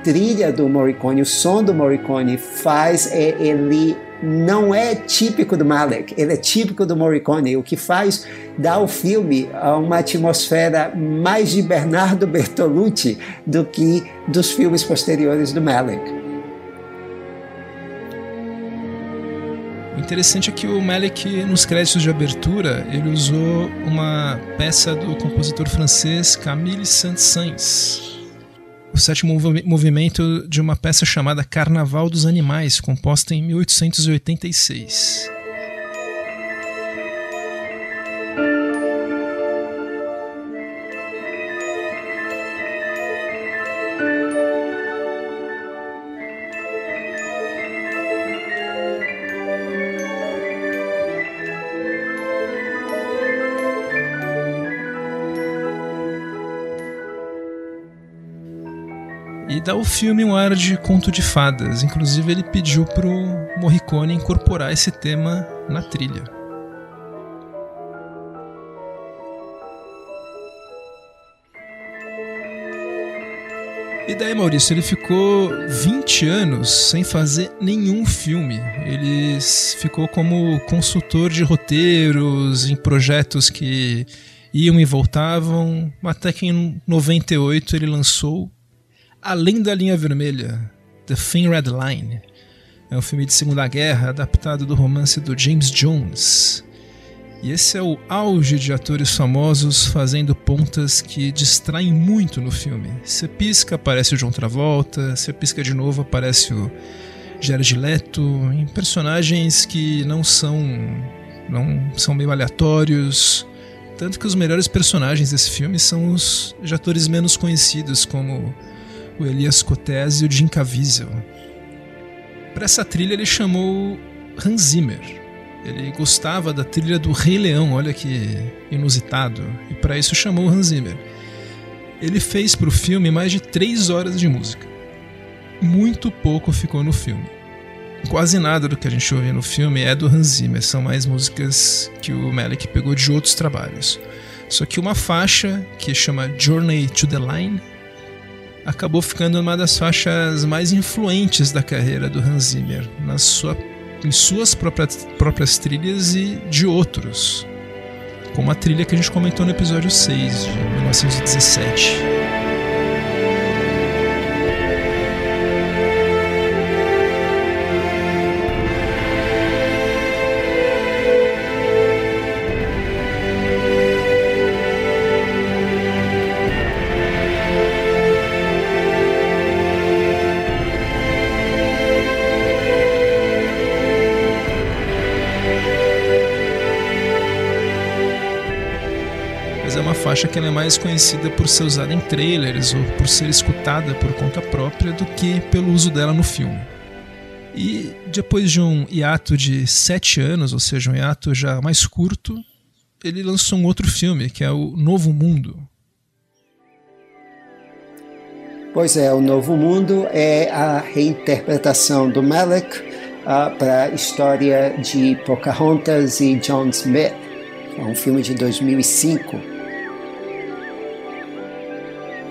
trilha 0.04 0.52
do 0.52 0.68
Morricone, 0.68 1.22
o 1.22 1.26
som 1.26 1.64
do 1.64 1.72
Morricone 1.72 2.36
faz 2.36 3.10
é, 3.10 3.34
ele 3.40 3.96
não 4.22 4.74
é 4.74 4.94
típico 4.94 5.56
do 5.56 5.64
Malek, 5.64 6.14
ele 6.18 6.34
é 6.34 6.36
típico 6.36 6.84
do 6.84 6.94
Morricone, 6.94 7.56
o 7.56 7.62
que 7.62 7.76
faz 7.76 8.26
dar 8.58 8.74
ao 8.74 8.86
filme 8.86 9.48
uma 9.78 9.98
atmosfera 9.98 10.92
mais 10.94 11.50
de 11.50 11.62
Bernardo 11.62 12.26
Bertolucci 12.26 13.18
do 13.46 13.64
que 13.64 14.04
dos 14.28 14.52
filmes 14.52 14.84
posteriores 14.84 15.50
do 15.52 15.62
Malek. 15.62 16.21
Interessante 20.02 20.50
é 20.50 20.52
que 20.52 20.66
o 20.66 20.80
Malick, 20.80 21.26
nos 21.44 21.64
créditos 21.64 22.02
de 22.02 22.10
abertura, 22.10 22.86
ele 22.90 23.08
usou 23.08 23.66
uma 23.86 24.38
peça 24.58 24.94
do 24.94 25.16
compositor 25.16 25.68
francês 25.68 26.34
Camille 26.34 26.84
Saint-Saëns. 26.84 28.18
O 28.92 28.98
sétimo 28.98 29.38
movimento 29.64 30.46
de 30.48 30.60
uma 30.60 30.76
peça 30.76 31.06
chamada 31.06 31.44
Carnaval 31.44 32.10
dos 32.10 32.26
Animais, 32.26 32.80
composta 32.80 33.34
em 33.34 33.42
1886. 33.42 35.41
Dá 59.64 59.72
ao 59.72 59.84
filme 59.84 60.24
um 60.24 60.34
ar 60.34 60.54
de 60.54 60.76
conto 60.76 61.10
de 61.10 61.22
fadas. 61.22 61.82
Inclusive, 61.82 62.32
ele 62.32 62.42
pediu 62.42 62.84
pro 62.84 63.10
Morricone 63.58 64.14
incorporar 64.14 64.72
esse 64.72 64.90
tema 64.90 65.46
na 65.68 65.82
trilha. 65.82 66.24
E 74.08 74.14
daí, 74.16 74.34
Maurício, 74.34 74.74
ele 74.74 74.82
ficou 74.82 75.50
20 75.68 76.26
anos 76.26 76.90
sem 76.90 77.04
fazer 77.04 77.52
nenhum 77.60 78.04
filme. 78.04 78.60
Ele 78.84 79.40
ficou 79.78 80.08
como 80.08 80.58
consultor 80.66 81.30
de 81.30 81.44
roteiros 81.44 82.68
em 82.68 82.74
projetos 82.74 83.48
que 83.48 84.04
iam 84.52 84.78
e 84.78 84.84
voltavam, 84.84 85.90
até 86.02 86.32
que 86.32 86.46
em 86.46 86.82
98 86.86 87.76
ele 87.76 87.86
lançou 87.86 88.50
Além 89.24 89.62
da 89.62 89.72
Linha 89.72 89.96
Vermelha, 89.96 90.68
The 91.06 91.14
Thin 91.14 91.48
Red 91.48 91.66
Line, 91.70 92.20
é 92.90 92.96
um 92.96 93.00
filme 93.00 93.24
de 93.24 93.32
Segunda 93.32 93.68
Guerra 93.68 94.08
adaptado 94.08 94.66
do 94.66 94.74
romance 94.74 95.20
do 95.20 95.38
James 95.38 95.70
Jones. 95.70 96.64
E 97.40 97.52
esse 97.52 97.78
é 97.78 97.82
o 97.82 97.96
auge 98.08 98.58
de 98.58 98.72
atores 98.72 99.14
famosos 99.14 99.86
fazendo 99.86 100.34
pontas 100.34 101.00
que 101.00 101.30
distraem 101.30 101.92
muito 101.92 102.40
no 102.40 102.50
filme. 102.50 102.90
Você 103.04 103.28
pisca, 103.28 103.76
aparece 103.76 104.16
o 104.16 104.18
John 104.18 104.32
Travolta, 104.32 105.14
você 105.14 105.32
pisca 105.32 105.62
de 105.62 105.72
novo, 105.72 106.02
aparece 106.02 106.52
o 106.52 106.68
Jared 107.40 107.76
Leto, 107.76 108.22
em 108.52 108.66
personagens 108.66 109.64
que 109.64 110.04
não 110.04 110.24
são 110.24 110.58
não 111.48 111.92
são 111.96 112.12
meio 112.12 112.32
aleatórios. 112.32 113.46
Tanto 113.96 114.18
que 114.18 114.26
os 114.26 114.34
melhores 114.34 114.66
personagens 114.66 115.30
desse 115.30 115.50
filme 115.50 115.78
são 115.78 116.12
os 116.12 116.56
atores 116.72 117.06
menos 117.06 117.36
conhecidos, 117.36 118.04
como 118.04 118.52
o 119.22 119.26
Elias 119.26 119.62
Koteas 119.62 120.20
e 120.20 120.26
o 120.26 120.30
Jim 120.30 120.48
Caviezel. 120.48 121.08
Para 122.54 122.64
essa 122.64 122.84
trilha 122.84 123.14
ele 123.14 123.24
chamou 123.24 123.98
Hans 124.44 124.60
Zimmer. 124.60 125.00
Ele 125.64 125.92
gostava 125.92 126.52
da 126.52 126.64
trilha 126.64 126.98
do 126.98 127.12
Rei 127.12 127.38
Leão, 127.38 127.72
olha 127.72 127.92
que 127.92 128.36
inusitado, 128.70 129.44
e 129.70 129.74
para 129.74 129.96
isso 129.96 130.14
chamou 130.14 130.48
Hans 130.48 130.66
Zimmer. 130.66 130.96
Ele 132.00 132.18
fez 132.18 132.54
para 132.56 132.68
o 132.68 132.72
filme 132.72 133.10
mais 133.10 133.30
de 133.30 133.40
três 133.40 133.88
horas 133.88 134.18
de 134.18 134.28
música. 134.28 134.66
Muito 135.60 136.10
pouco 136.10 136.50
ficou 136.50 136.82
no 136.82 136.92
filme. 136.92 137.24
Quase 138.08 138.40
nada 138.40 138.68
do 138.68 138.76
que 138.76 138.88
a 138.88 138.90
gente 138.90 139.14
ouve 139.14 139.30
no 139.30 139.42
filme 139.42 139.82
é 139.82 139.94
do 139.94 140.06
Hans 140.06 140.26
Zimmer, 140.26 140.60
são 140.60 140.82
mais 140.82 141.06
músicas 141.06 141.90
que 142.02 142.12
o 142.12 142.32
Melick 142.32 142.66
pegou 142.66 142.96
de 142.96 143.12
outros 143.12 143.34
trabalhos. 143.34 144.00
Só 144.48 144.66
que 144.66 144.80
uma 144.80 144.96
faixa 144.96 145.64
que 145.78 145.94
chama 145.94 146.30
Journey 146.36 146.88
to 146.88 147.06
the 147.06 147.18
Line 147.18 147.62
acabou 148.64 149.02
ficando 149.02 149.40
uma 149.40 149.56
das 149.56 149.78
faixas 149.78 150.44
mais 150.44 150.72
influentes 150.72 151.52
da 151.52 151.62
carreira 151.62 152.08
do 152.08 152.20
Hans 152.20 152.44
Zimmer, 152.44 152.88
na 153.04 153.18
sua, 153.18 153.56
em 154.04 154.10
suas 154.10 154.54
próprias, 154.54 155.06
próprias 155.18 155.58
trilhas 155.58 156.14
e 156.14 156.36
de 156.50 156.66
outros, 156.66 157.46
como 158.34 158.50
a 158.50 158.54
trilha 158.54 158.84
que 158.84 158.94
a 158.94 158.98
gente 158.98 159.10
comentou 159.10 159.44
no 159.44 159.52
episódio 159.52 159.90
6 159.90 160.44
de 160.44 160.50
1917. 160.50 162.21
Faixa 189.92 190.28
que 190.28 190.38
é 190.38 190.50
mais 190.50 190.78
conhecida 190.78 191.28
por 191.30 191.48
ser 191.48 191.64
usada 191.64 191.92
em 191.92 192.00
trailers 192.00 192.72
ou 192.72 192.82
por 192.96 193.08
ser 193.08 193.28
escutada 193.28 193.94
por 193.94 194.12
conta 194.14 194.40
própria 194.40 194.92
do 194.92 195.04
que 195.04 195.40
pelo 195.50 195.72
uso 195.72 195.90
dela 195.90 196.12
no 196.12 196.22
filme. 196.22 196.58
E 197.54 197.94
depois 198.06 198.50
de 198.50 198.60
um 198.60 198.86
hiato 198.90 199.36
de 199.36 199.66
sete 199.66 200.20
anos, 200.20 200.52
ou 200.52 200.60
seja, 200.60 200.90
um 200.90 200.96
hiato 200.96 201.34
já 201.34 201.60
mais 201.60 201.86
curto, 201.86 202.42
ele 203.04 203.22
lançou 203.22 203.58
um 203.58 203.66
outro 203.66 203.86
filme, 203.90 204.30
que 204.30 204.42
é 204.42 204.50
o 204.50 204.74
Novo 204.76 205.12
Mundo. 205.12 205.56
Pois 208.72 208.96
é, 208.96 209.12
o 209.12 209.20
Novo 209.20 209.54
Mundo 209.56 210.06
é 210.10 210.50
a 210.50 210.78
reinterpretação 210.78 212.08
do 212.08 212.22
Malek 212.22 212.78
uh, 212.78 213.54
para 213.58 213.82
a 213.84 213.88
história 213.90 214.74
de 214.78 215.16
Pocahontas 215.26 216.20
e 216.20 216.36
John 216.36 216.68
Smith. 216.70 217.12
É 217.76 217.82
um 217.82 217.94
filme 217.94 218.22
de 218.22 218.34
2005. 218.34 219.51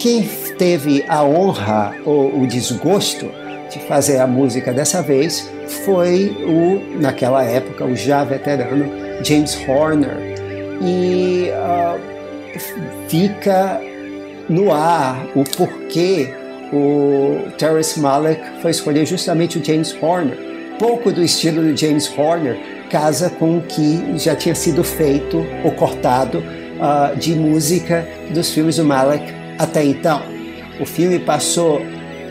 Quem 0.01 0.27
teve 0.57 1.05
a 1.07 1.23
honra 1.23 1.93
ou 2.03 2.41
o 2.41 2.47
desgosto 2.47 3.29
de 3.69 3.77
fazer 3.81 4.17
a 4.17 4.25
música 4.25 4.73
dessa 4.73 4.99
vez 4.99 5.47
foi 5.85 6.35
o, 6.43 6.99
naquela 6.99 7.43
época, 7.43 7.85
o 7.85 7.95
já 7.95 8.23
veterano 8.23 8.91
James 9.23 9.55
Horner. 9.67 10.17
E 10.81 11.51
uh, 11.51 11.99
fica 13.07 13.79
no 14.49 14.73
ar 14.73 15.23
o 15.35 15.43
porquê 15.43 16.33
o 16.73 17.51
Terrence 17.59 17.99
Malick 17.99 18.41
foi 18.59 18.71
escolher 18.71 19.05
justamente 19.05 19.59
o 19.59 19.63
James 19.63 19.95
Horner. 20.01 20.35
Pouco 20.79 21.11
do 21.11 21.21
estilo 21.21 21.61
do 21.61 21.77
James 21.77 22.11
Horner 22.17 22.57
casa 22.89 23.29
com 23.29 23.59
o 23.59 23.61
que 23.61 24.17
já 24.17 24.35
tinha 24.35 24.55
sido 24.55 24.83
feito 24.83 25.45
ou 25.63 25.71
cortado 25.73 26.39
uh, 26.39 27.15
de 27.15 27.35
música 27.35 28.03
dos 28.33 28.49
filmes 28.51 28.77
do 28.77 28.83
Malick 28.83 29.40
até 29.61 29.83
então. 29.83 30.23
O 30.79 30.85
filme 30.85 31.19
passou 31.19 31.81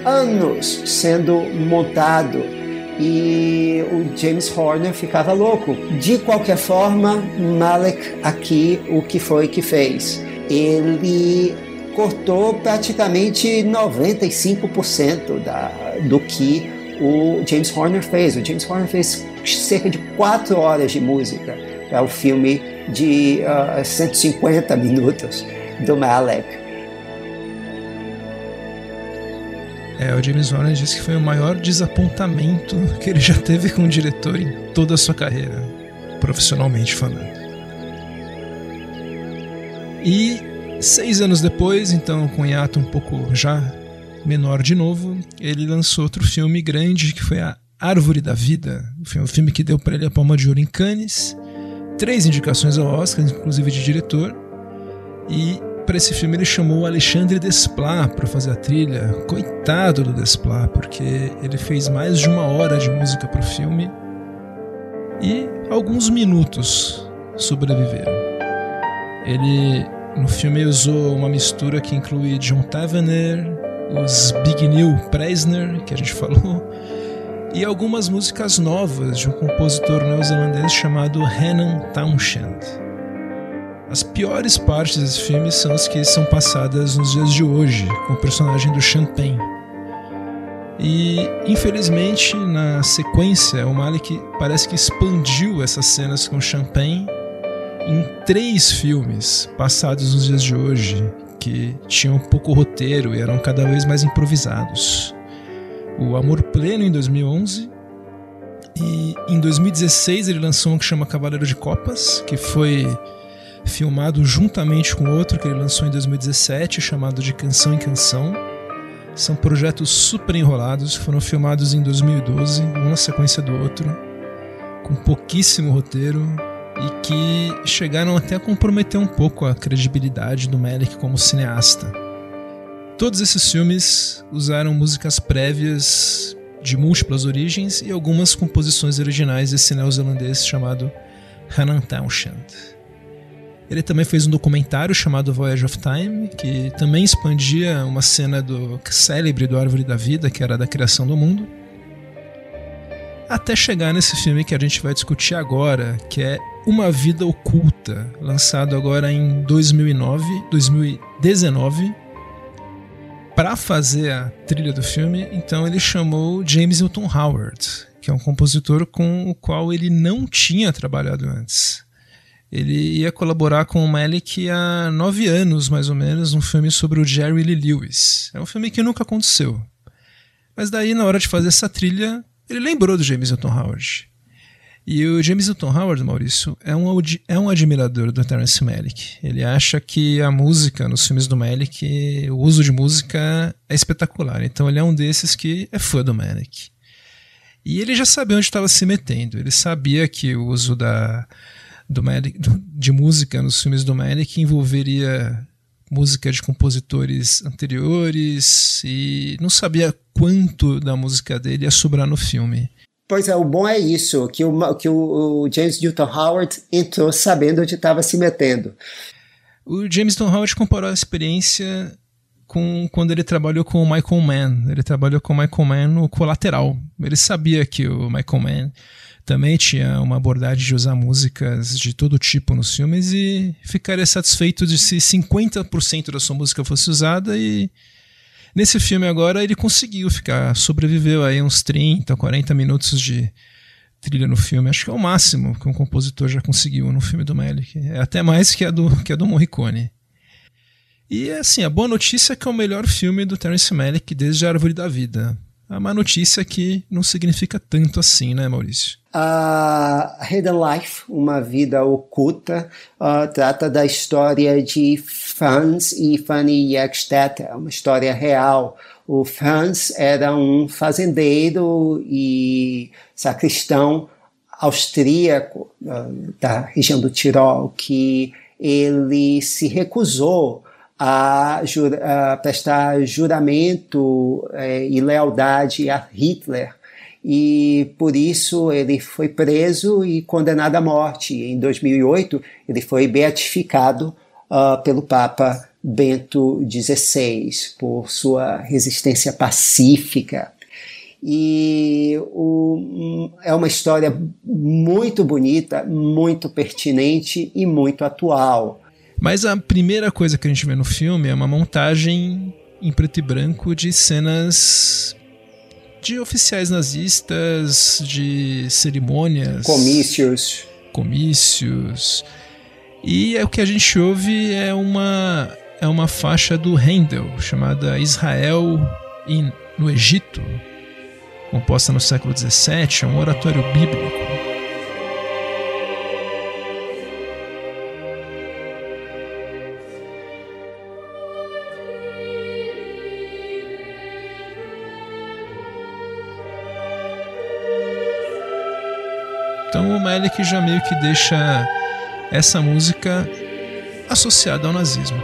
anos 0.04 0.82
sendo 0.84 1.34
montado 1.54 2.42
e 2.98 3.84
o 3.92 4.16
James 4.16 4.56
Horner 4.56 4.92
ficava 4.92 5.32
louco. 5.32 5.74
De 6.00 6.18
qualquer 6.18 6.56
forma, 6.56 7.22
Malek 7.38 8.20
aqui 8.22 8.80
o 8.90 9.00
que 9.02 9.20
foi 9.20 9.46
que 9.46 9.62
fez? 9.62 10.20
Ele 10.50 11.54
cortou 11.94 12.54
praticamente 12.54 13.46
95% 13.62 15.38
da, 15.44 15.70
do 16.02 16.18
que 16.18 16.68
o 17.00 17.42
James 17.46 17.74
Horner 17.74 18.02
fez. 18.02 18.36
O 18.36 18.44
James 18.44 18.68
Horner 18.68 18.88
fez 18.88 19.24
cerca 19.44 19.88
de 19.88 19.98
4 20.16 20.58
horas 20.58 20.90
de 20.90 21.00
música 21.00 21.56
para 21.88 22.02
o 22.02 22.08
filme 22.08 22.60
de 22.88 23.40
uh, 23.42 23.78
ah, 23.78 23.84
150 23.84 24.76
minutos 24.76 25.46
do 25.86 25.96
Malek. 25.96 26.59
É, 30.00 30.14
o 30.14 30.22
James 30.22 30.50
Horner 30.50 30.72
disse 30.72 30.96
que 30.96 31.02
foi 31.02 31.14
o 31.14 31.20
maior 31.20 31.60
desapontamento 31.60 32.74
que 33.02 33.10
ele 33.10 33.20
já 33.20 33.34
teve 33.34 33.68
com 33.68 33.84
o 33.84 33.88
diretor 33.88 34.40
em 34.40 34.72
toda 34.72 34.94
a 34.94 34.96
sua 34.96 35.14
carreira, 35.14 35.62
profissionalmente 36.18 36.94
falando. 36.94 37.28
E 40.02 40.40
seis 40.80 41.20
anos 41.20 41.42
depois, 41.42 41.92
então 41.92 42.26
com 42.28 42.46
hiato 42.46 42.80
um 42.80 42.84
pouco 42.84 43.34
já 43.34 43.62
menor 44.24 44.62
de 44.62 44.74
novo, 44.74 45.18
ele 45.38 45.66
lançou 45.66 46.04
outro 46.04 46.26
filme 46.26 46.62
grande 46.62 47.12
que 47.12 47.22
foi 47.22 47.40
a 47.40 47.58
Árvore 47.78 48.22
da 48.22 48.32
Vida, 48.32 48.82
foi 49.04 49.20
um 49.20 49.26
filme 49.26 49.52
que 49.52 49.62
deu 49.62 49.78
para 49.78 49.96
ele 49.96 50.06
a 50.06 50.10
palma 50.10 50.34
de 50.34 50.48
ouro 50.48 50.60
em 50.60 50.66
Cannes, 50.66 51.36
três 51.98 52.24
indicações 52.24 52.78
ao 52.78 52.86
Oscar, 52.86 53.22
inclusive 53.22 53.70
de 53.70 53.84
diretor, 53.84 54.34
e 55.28 55.60
para 55.90 55.96
esse 55.96 56.14
filme 56.14 56.36
ele 56.36 56.44
chamou 56.44 56.86
Alexandre 56.86 57.40
Desplat 57.40 58.14
para 58.14 58.24
fazer 58.24 58.52
a 58.52 58.54
trilha. 58.54 59.08
Coitado 59.26 60.04
do 60.04 60.12
Desplat, 60.12 60.68
porque 60.68 61.32
ele 61.42 61.58
fez 61.58 61.88
mais 61.88 62.20
de 62.20 62.28
uma 62.28 62.42
hora 62.42 62.78
de 62.78 62.88
música 62.88 63.26
para 63.26 63.40
o 63.40 63.42
filme 63.42 63.90
e 65.20 65.48
alguns 65.68 66.08
minutos 66.08 67.10
sobreviveram. 67.36 68.12
Ele 69.26 69.84
no 70.16 70.28
filme 70.28 70.64
usou 70.64 71.16
uma 71.16 71.28
mistura 71.28 71.80
que 71.80 71.96
inclui 71.96 72.38
John 72.38 72.62
Tavener, 72.62 73.44
os 74.00 74.32
Big 74.44 74.68
Neil 74.68 74.96
Preisner, 75.10 75.82
que 75.82 75.92
a 75.92 75.96
gente 75.96 76.12
falou, 76.14 76.70
e 77.52 77.64
algumas 77.64 78.08
músicas 78.08 78.60
novas 78.60 79.18
de 79.18 79.28
um 79.28 79.32
compositor 79.32 80.04
neozelandês 80.04 80.72
chamado 80.72 81.20
Renan 81.24 81.80
Townshend. 81.92 82.89
As 83.90 84.04
piores 84.04 84.56
partes 84.56 84.98
desse 84.98 85.20
filme 85.22 85.50
são 85.50 85.72
as 85.72 85.88
que 85.88 86.04
são 86.04 86.24
passadas 86.26 86.96
nos 86.96 87.10
dias 87.10 87.32
de 87.32 87.42
hoje, 87.42 87.88
com 88.06 88.12
o 88.12 88.16
personagem 88.16 88.72
do 88.72 88.80
Champagne. 88.80 89.36
E, 90.78 91.18
infelizmente, 91.44 92.36
na 92.36 92.84
sequência, 92.84 93.66
o 93.66 93.74
Malik 93.74 94.22
parece 94.38 94.68
que 94.68 94.76
expandiu 94.76 95.60
essas 95.60 95.86
cenas 95.86 96.28
com 96.28 96.40
Champagne 96.40 97.04
em 97.84 98.24
três 98.24 98.70
filmes 98.70 99.50
passados 99.58 100.14
nos 100.14 100.26
dias 100.26 100.42
de 100.44 100.54
hoje, 100.54 101.12
que 101.40 101.76
tinham 101.88 102.16
pouco 102.16 102.52
roteiro 102.52 103.12
e 103.12 103.20
eram 103.20 103.40
cada 103.40 103.64
vez 103.64 103.84
mais 103.84 104.04
improvisados. 104.04 105.12
O 105.98 106.14
Amor 106.14 106.44
Pleno 106.44 106.84
em 106.84 106.92
2011 106.92 107.68
e 108.80 109.16
em 109.28 109.40
2016 109.40 110.28
ele 110.28 110.38
lançou 110.38 110.74
um 110.74 110.78
que 110.78 110.84
chama 110.84 111.04
Cavaleiro 111.04 111.44
de 111.44 111.56
Copas, 111.56 112.22
que 112.24 112.36
foi 112.36 112.86
filmado 113.64 114.24
juntamente 114.24 114.94
com 114.94 115.08
outro 115.10 115.38
que 115.38 115.46
ele 115.46 115.58
lançou 115.58 115.86
em 115.86 115.90
2017, 115.90 116.80
chamado 116.80 117.22
de 117.22 117.32
Canção 117.32 117.74
em 117.74 117.78
Canção. 117.78 118.34
São 119.14 119.34
projetos 119.34 119.90
super 119.90 120.34
enrolados, 120.34 120.94
foram 120.94 121.20
filmados 121.20 121.74
em 121.74 121.82
2012, 121.82 122.62
um 122.62 122.90
na 122.90 122.96
sequência 122.96 123.42
do 123.42 123.54
outro, 123.54 123.86
com 124.84 124.94
pouquíssimo 124.94 125.72
roteiro 125.72 126.26
e 126.76 127.00
que 127.02 127.68
chegaram 127.68 128.16
até 128.16 128.36
a 128.36 128.40
comprometer 128.40 128.98
um 128.98 129.06
pouco 129.06 129.44
a 129.44 129.54
credibilidade 129.54 130.48
do 130.48 130.58
Melick 130.58 130.96
como 130.96 131.18
cineasta. 131.18 131.92
Todos 132.96 133.20
esses 133.20 133.50
filmes 133.50 134.24
usaram 134.30 134.74
músicas 134.74 135.18
prévias 135.18 136.36
de 136.62 136.76
múltiplas 136.76 137.24
origens 137.24 137.82
e 137.82 137.90
algumas 137.90 138.34
composições 138.34 138.98
originais 138.98 139.50
desse 139.50 139.74
neozelandês 139.74 140.46
chamado 140.46 140.90
Hanan 141.56 141.80
Townshend. 141.80 142.79
Ele 143.70 143.82
também 143.82 144.04
fez 144.04 144.26
um 144.26 144.30
documentário 144.30 144.92
chamado 144.92 145.32
Voyage 145.32 145.64
of 145.64 145.78
Time, 145.78 146.26
que 146.26 146.72
também 146.76 147.04
expandia 147.04 147.84
uma 147.86 148.02
cena 148.02 148.42
do 148.42 148.80
célebre 148.90 149.46
do 149.46 149.56
Árvore 149.56 149.84
da 149.84 149.94
Vida, 149.94 150.28
que 150.28 150.42
era 150.42 150.58
da 150.58 150.66
criação 150.66 151.06
do 151.06 151.16
mundo. 151.16 151.46
Até 153.28 153.54
chegar 153.54 153.94
nesse 153.94 154.16
filme 154.16 154.42
que 154.42 154.56
a 154.56 154.58
gente 154.58 154.82
vai 154.82 154.92
discutir 154.92 155.36
agora, 155.36 155.96
que 156.10 156.20
é 156.20 156.36
Uma 156.66 156.90
Vida 156.90 157.24
Oculta, 157.24 158.12
lançado 158.20 158.74
agora 158.74 159.12
em 159.12 159.42
2009, 159.42 160.24
2019. 160.50 161.94
Para 163.36 163.54
fazer 163.54 164.10
a 164.10 164.30
trilha 164.48 164.72
do 164.72 164.82
filme, 164.82 165.28
então 165.30 165.64
ele 165.64 165.78
chamou 165.78 166.44
James 166.44 166.80
Newton 166.80 167.08
Howard, 167.08 167.68
que 168.02 168.10
é 168.10 168.12
um 168.12 168.18
compositor 168.18 168.84
com 168.84 169.30
o 169.30 169.34
qual 169.34 169.72
ele 169.72 169.88
não 169.88 170.26
tinha 170.26 170.72
trabalhado 170.72 171.28
antes 171.28 171.88
ele 172.50 172.98
ia 172.98 173.12
colaborar 173.12 173.64
com 173.64 173.84
o 173.84 173.88
Malick 173.88 174.48
há 174.50 174.90
nove 174.90 175.28
anos, 175.28 175.68
mais 175.68 175.88
ou 175.88 175.94
menos, 175.94 176.34
num 176.34 176.40
filme 176.40 176.70
sobre 176.70 177.00
o 177.00 177.04
Jerry 177.04 177.44
Lee 177.44 177.54
Lewis. 177.54 178.30
É 178.34 178.40
um 178.40 178.46
filme 178.46 178.70
que 178.70 178.82
nunca 178.82 179.04
aconteceu. 179.04 179.62
Mas 180.56 180.68
daí, 180.68 180.92
na 180.92 181.04
hora 181.04 181.18
de 181.18 181.28
fazer 181.28 181.48
essa 181.48 181.68
trilha, 181.68 182.24
ele 182.48 182.60
lembrou 182.60 182.96
do 182.96 183.04
James 183.04 183.30
Newton 183.30 183.48
Howard. 183.48 184.10
E 184.84 185.06
o 185.06 185.22
James 185.22 185.46
Newton 185.46 185.70
Howard, 185.70 186.02
Maurício, 186.02 186.56
é 186.64 186.74
um, 186.74 187.00
é 187.28 187.38
um 187.38 187.48
admirador 187.48 188.10
do 188.10 188.24
Terence 188.24 188.64
Malick. 188.64 189.18
Ele 189.22 189.44
acha 189.44 189.80
que 189.80 190.20
a 190.20 190.32
música 190.32 190.88
nos 190.88 191.06
filmes 191.06 191.28
do 191.28 191.36
Malick, 191.36 192.28
o 192.30 192.38
uso 192.38 192.64
de 192.64 192.72
música 192.72 193.54
é 193.68 193.74
espetacular. 193.74 194.42
Então 194.42 194.68
ele 194.68 194.80
é 194.80 194.82
um 194.82 194.92
desses 194.92 195.36
que 195.36 195.68
é 195.70 195.78
fã 195.78 196.02
do 196.02 196.12
Malick. 196.12 196.70
E 197.64 197.80
ele 197.80 197.94
já 197.94 198.04
sabia 198.04 198.36
onde 198.36 198.46
estava 198.46 198.66
se 198.66 198.84
metendo. 198.84 199.38
Ele 199.38 199.50
sabia 199.52 200.08
que 200.08 200.34
o 200.34 200.46
uso 200.46 200.74
da, 200.74 201.28
do 201.90 202.04
Malick, 202.04 202.38
de 202.72 202.92
música 202.92 203.42
nos 203.42 203.60
filmes 203.60 203.82
do 203.82 203.96
Malick 203.96 204.40
envolveria 204.40 205.44
música 205.90 206.30
de 206.30 206.40
compositores 206.40 207.44
anteriores 207.44 208.80
e 208.84 209.36
não 209.40 209.50
sabia 209.50 209.92
quanto 210.14 210.78
da 210.78 210.94
música 210.94 211.36
dele 211.36 211.64
ia 211.64 211.70
sobrar 211.70 212.06
no 212.06 212.16
filme. 212.16 212.70
Pois 213.08 213.26
é, 213.26 213.34
o 213.34 213.42
bom 213.42 213.66
é 213.66 213.76
isso, 213.76 214.28
que 214.28 214.44
o, 214.44 214.74
que 214.76 214.88
o 214.88 215.48
James 215.52 215.80
Newton 215.80 216.04
Howard 216.04 216.62
entrou 216.70 217.12
sabendo 217.12 217.60
onde 217.60 217.74
estava 217.74 218.04
se 218.04 218.16
metendo. 218.16 218.72
O 219.66 219.90
James 219.90 220.16
Newton 220.16 220.32
Howard 220.32 220.54
comparou 220.54 220.88
a 220.88 220.94
experiência 220.94 221.92
com 222.46 222.88
quando 222.92 223.10
ele 223.10 223.24
trabalhou 223.24 223.64
com 223.64 223.82
o 223.82 223.90
Michael 223.90 224.20
Mann. 224.20 224.70
Ele 224.70 224.82
trabalhou 224.84 225.20
com 225.20 225.32
o 225.32 225.36
Michael 225.36 225.64
Mann 225.64 225.88
no 225.88 226.08
Colateral. 226.08 226.76
Ele 227.02 227.16
sabia 227.16 227.66
que 227.66 227.88
o 227.88 228.08
Michael 228.08 228.42
Mann 228.42 228.72
também 229.30 229.56
tinha 229.56 230.00
uma 230.00 230.16
abordagem 230.16 230.66
de 230.66 230.74
usar 230.74 230.96
músicas 230.96 231.78
de 231.78 231.94
todo 231.94 232.18
tipo 232.18 232.52
nos 232.52 232.74
filmes 232.74 233.12
e 233.12 233.54
ficaria 233.62 234.04
satisfeito 234.04 234.66
de 234.66 234.76
se 234.76 234.96
50% 234.96 236.10
da 236.10 236.18
sua 236.18 236.34
música 236.34 236.64
fosse 236.64 236.90
usada 236.90 237.38
e 237.38 237.70
Nesse 238.52 238.80
filme 238.80 239.06
agora 239.06 239.44
ele 239.44 239.54
conseguiu 239.54 240.10
ficar, 240.10 240.56
sobreviveu 240.56 241.22
aí 241.22 241.40
uns 241.40 241.62
30, 241.62 242.16
40 242.16 242.52
minutos 242.52 243.00
de 243.00 243.32
trilha 244.00 244.26
no 244.26 244.34
filme. 244.34 244.68
Acho 244.68 244.86
que 244.86 244.90
é 244.90 244.92
o 244.92 244.98
máximo 244.98 245.56
que 245.56 245.68
um 245.68 245.72
compositor 245.72 246.26
já 246.26 246.40
conseguiu 246.40 246.92
no 246.92 247.00
filme 247.00 247.22
do 247.22 247.32
Melick. 247.32 247.78
É 247.78 248.00
até 248.00 248.24
mais 248.24 248.52
que 248.52 248.64
a 248.64 248.72
do, 248.72 248.90
que 249.04 249.12
a 249.12 249.16
do 249.16 249.24
Morricone. 249.24 249.92
E 251.08 251.30
assim, 251.30 251.62
a 251.62 251.70
boa 251.70 251.86
notícia 251.86 252.32
é 252.32 252.36
que 252.36 252.48
é 252.48 252.50
o 252.50 252.54
melhor 252.54 252.88
filme 252.88 253.24
do 253.24 253.36
Terence 253.36 253.72
Malick 253.72 254.12
desde 254.16 254.44
a 254.44 254.48
Árvore 254.48 254.74
da 254.74 254.88
Vida. 254.88 255.38
A 255.70 255.78
má 255.78 255.94
notícia 255.94 256.40
é 256.40 256.44
que 256.44 256.82
não 256.90 257.00
significa 257.00 257.60
tanto 257.60 258.00
assim, 258.00 258.34
né, 258.34 258.48
Maurício? 258.48 258.98
A 259.14 260.18
Hidden 260.28 260.54
Life, 260.54 261.04
Uma 261.08 261.40
Vida 261.40 261.84
Oculta, 261.84 262.68
uh, 262.98 263.32
trata 263.32 263.70
da 263.70 263.86
história 263.86 264.60
de 264.60 264.96
Franz 264.96 265.92
e 265.92 266.18
Fanny 266.18 266.72
Jagstetter, 266.72 267.56
uma 267.56 267.68
história 267.68 268.12
real. 268.12 268.76
O 269.06 269.24
Franz 269.24 269.92
era 269.96 270.34
um 270.34 270.66
fazendeiro 270.66 272.04
e 272.04 272.90
sacristão 273.14 274.10
austríaco 274.50 275.70
uh, 275.82 276.34
da 276.40 276.62
região 276.62 277.00
do 277.00 277.10
Tirol, 277.10 277.72
que 277.76 278.32
ele 278.58 279.40
se 279.40 279.68
recusou 279.68 280.64
a, 281.00 281.62
a 281.62 282.36
prestar 282.36 283.00
juramento 283.06 284.46
eh, 284.52 284.86
e 284.86 285.00
lealdade 285.00 285.88
a 285.88 286.06
Hitler 286.12 286.74
e 287.24 287.94
por 287.98 288.16
isso 288.16 288.72
ele 288.72 288.98
foi 288.98 289.28
preso 289.28 290.04
e 290.04 290.22
condenado 290.22 290.76
à 290.76 290.80
morte. 290.80 291.34
Em 291.34 291.58
2008 291.58 292.42
ele 292.68 292.80
foi 292.80 293.06
beatificado 293.06 294.14
uh, 294.50 294.82
pelo 294.82 295.02
Papa 295.02 295.68
Bento 295.82 296.60
XVI 296.68 297.50
por 297.78 298.10
sua 298.10 298.56
resistência 298.58 299.32
pacífica. 299.32 300.52
E 301.22 302.18
o, 302.32 303.30
é 303.42 303.54
uma 303.54 303.66
história 303.66 304.16
muito 304.42 305.22
bonita, 305.22 305.84
muito 305.84 306.48
pertinente 306.48 307.52
e 307.54 307.66
muito 307.66 308.04
atual. 308.04 308.79
Mas 309.20 309.44
a 309.44 309.54
primeira 309.56 310.10
coisa 310.10 310.38
que 310.38 310.48
a 310.48 310.50
gente 310.50 310.64
vê 310.64 310.74
no 310.74 310.84
filme 310.84 311.28
é 311.28 311.34
uma 311.34 311.46
montagem 311.46 312.54
em 312.80 312.90
preto 312.90 313.18
e 313.18 313.22
branco 313.22 313.74
de 313.74 313.92
cenas 313.92 315.14
de 316.00 316.18
oficiais 316.18 316.70
nazistas, 316.70 318.02
de 318.02 318.66
cerimônias. 318.70 319.66
Comícios. 319.66 320.64
Comícios. 320.92 322.24
E 323.04 323.36
é, 323.36 323.44
o 323.44 323.48
que 323.48 323.60
a 323.60 323.66
gente 323.66 323.98
ouve 323.98 324.54
é 324.54 324.72
uma, 324.72 325.54
é 325.80 325.86
uma 325.86 326.08
faixa 326.08 326.56
do 326.56 326.74
Handel, 326.74 327.38
chamada 327.38 327.98
Israel 327.98 328.80
in, 329.28 329.52
no 329.78 329.90
Egito, 329.90 330.42
composta 331.50 331.92
no 331.92 332.00
século 332.00 332.36
XVII, 332.36 333.02
é 333.02 333.06
um 333.06 333.18
oratório 333.18 333.62
bíblico. 333.72 334.39
Então 349.80 349.96
o 349.96 349.98
Malik 349.98 350.44
já 350.44 350.60
meio 350.60 350.82
que 350.82 350.94
deixa 350.96 351.66
essa 352.30 352.60
música 352.60 353.26
associada 354.10 354.66
ao 354.66 354.74
nazismo. 354.74 355.18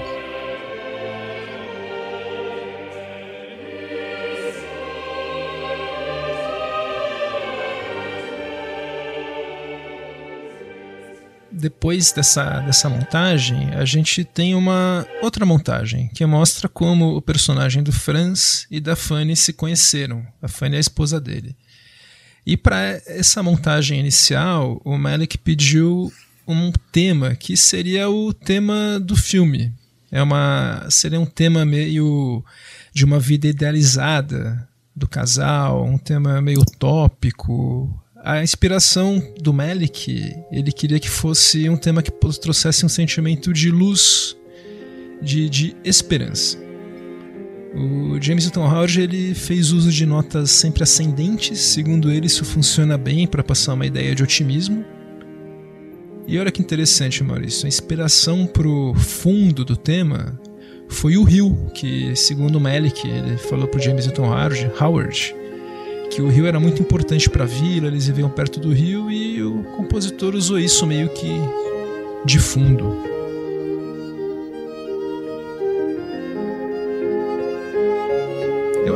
depois 11.52 12.12
dessa, 12.12 12.60
dessa 12.60 12.88
montagem, 12.88 13.70
a 13.74 13.84
gente 13.84 14.24
tem 14.24 14.54
uma 14.54 15.06
outra 15.22 15.44
montagem 15.44 16.08
que 16.14 16.24
mostra 16.24 16.68
como 16.68 17.16
o 17.16 17.22
personagem 17.22 17.82
do 17.82 17.92
Franz 17.92 18.66
e 18.70 18.78
da 18.78 18.94
Fanny 18.94 19.34
se 19.34 19.52
conheceram. 19.52 20.24
A 20.40 20.48
Fanny 20.48 20.74
é 20.74 20.78
a 20.78 20.80
esposa 20.80 21.20
dele. 21.20 21.56
E 22.46 22.56
para 22.56 23.02
essa 23.06 23.42
montagem 23.42 23.98
inicial, 23.98 24.80
o 24.84 24.96
Malik 24.96 25.36
pediu 25.36 26.12
um 26.46 26.70
tema 26.92 27.34
que 27.34 27.56
seria 27.56 28.08
o 28.08 28.32
tema 28.32 29.00
do 29.00 29.16
filme. 29.16 29.72
É 30.12 30.22
uma 30.22 30.86
seria 30.88 31.18
um 31.18 31.26
tema 31.26 31.64
meio 31.64 32.44
de 32.94 33.04
uma 33.04 33.18
vida 33.18 33.48
idealizada 33.48 34.66
do 34.94 35.08
casal, 35.08 35.84
um 35.84 35.98
tema 35.98 36.40
meio 36.40 36.60
utópico. 36.60 37.92
A 38.22 38.42
inspiração 38.42 39.20
do 39.40 39.52
Malik, 39.52 40.32
ele 40.52 40.70
queria 40.70 41.00
que 41.00 41.10
fosse 41.10 41.68
um 41.68 41.76
tema 41.76 42.00
que 42.00 42.12
trouxesse 42.40 42.86
um 42.86 42.88
sentimento 42.88 43.52
de 43.52 43.72
luz, 43.72 44.36
de, 45.20 45.50
de 45.50 45.76
esperança. 45.84 46.65
O 47.76 48.20
James 48.20 48.50
Howard 48.56 49.00
ele 49.00 49.34
fez 49.34 49.70
uso 49.70 49.90
de 49.90 50.06
notas 50.06 50.50
sempre 50.50 50.82
ascendentes, 50.82 51.58
segundo 51.60 52.10
ele 52.10 52.26
isso 52.26 52.44
funciona 52.44 52.96
bem 52.96 53.26
para 53.26 53.44
passar 53.44 53.74
uma 53.74 53.84
ideia 53.84 54.14
de 54.14 54.22
otimismo. 54.22 54.84
E 56.26 56.38
olha 56.38 56.50
que 56.50 56.62
interessante, 56.62 57.22
Maurício, 57.22 57.66
a 57.66 57.68
inspiração 57.68 58.46
pro 58.46 58.94
fundo 58.94 59.64
do 59.64 59.76
tema 59.76 60.40
foi 60.88 61.16
o 61.16 61.22
rio, 61.22 61.70
que 61.74 62.16
segundo 62.16 62.58
Melick, 62.58 63.06
ele 63.06 63.36
falou 63.36 63.68
pro 63.68 63.80
James 63.80 64.06
Newton 64.06 64.24
Howard, 64.24 64.70
Howard 64.80 65.34
que 66.10 66.22
o 66.22 66.28
rio 66.28 66.46
era 66.46 66.58
muito 66.58 66.80
importante 66.80 67.28
para 67.28 67.44
a 67.44 67.46
vila, 67.46 67.88
eles 67.88 68.06
viviam 68.06 68.30
perto 68.30 68.58
do 68.58 68.72
rio 68.72 69.10
e 69.10 69.42
o 69.42 69.64
compositor 69.76 70.34
usou 70.34 70.58
isso 70.58 70.86
meio 70.86 71.08
que 71.10 71.28
de 72.24 72.38
fundo. 72.38 72.96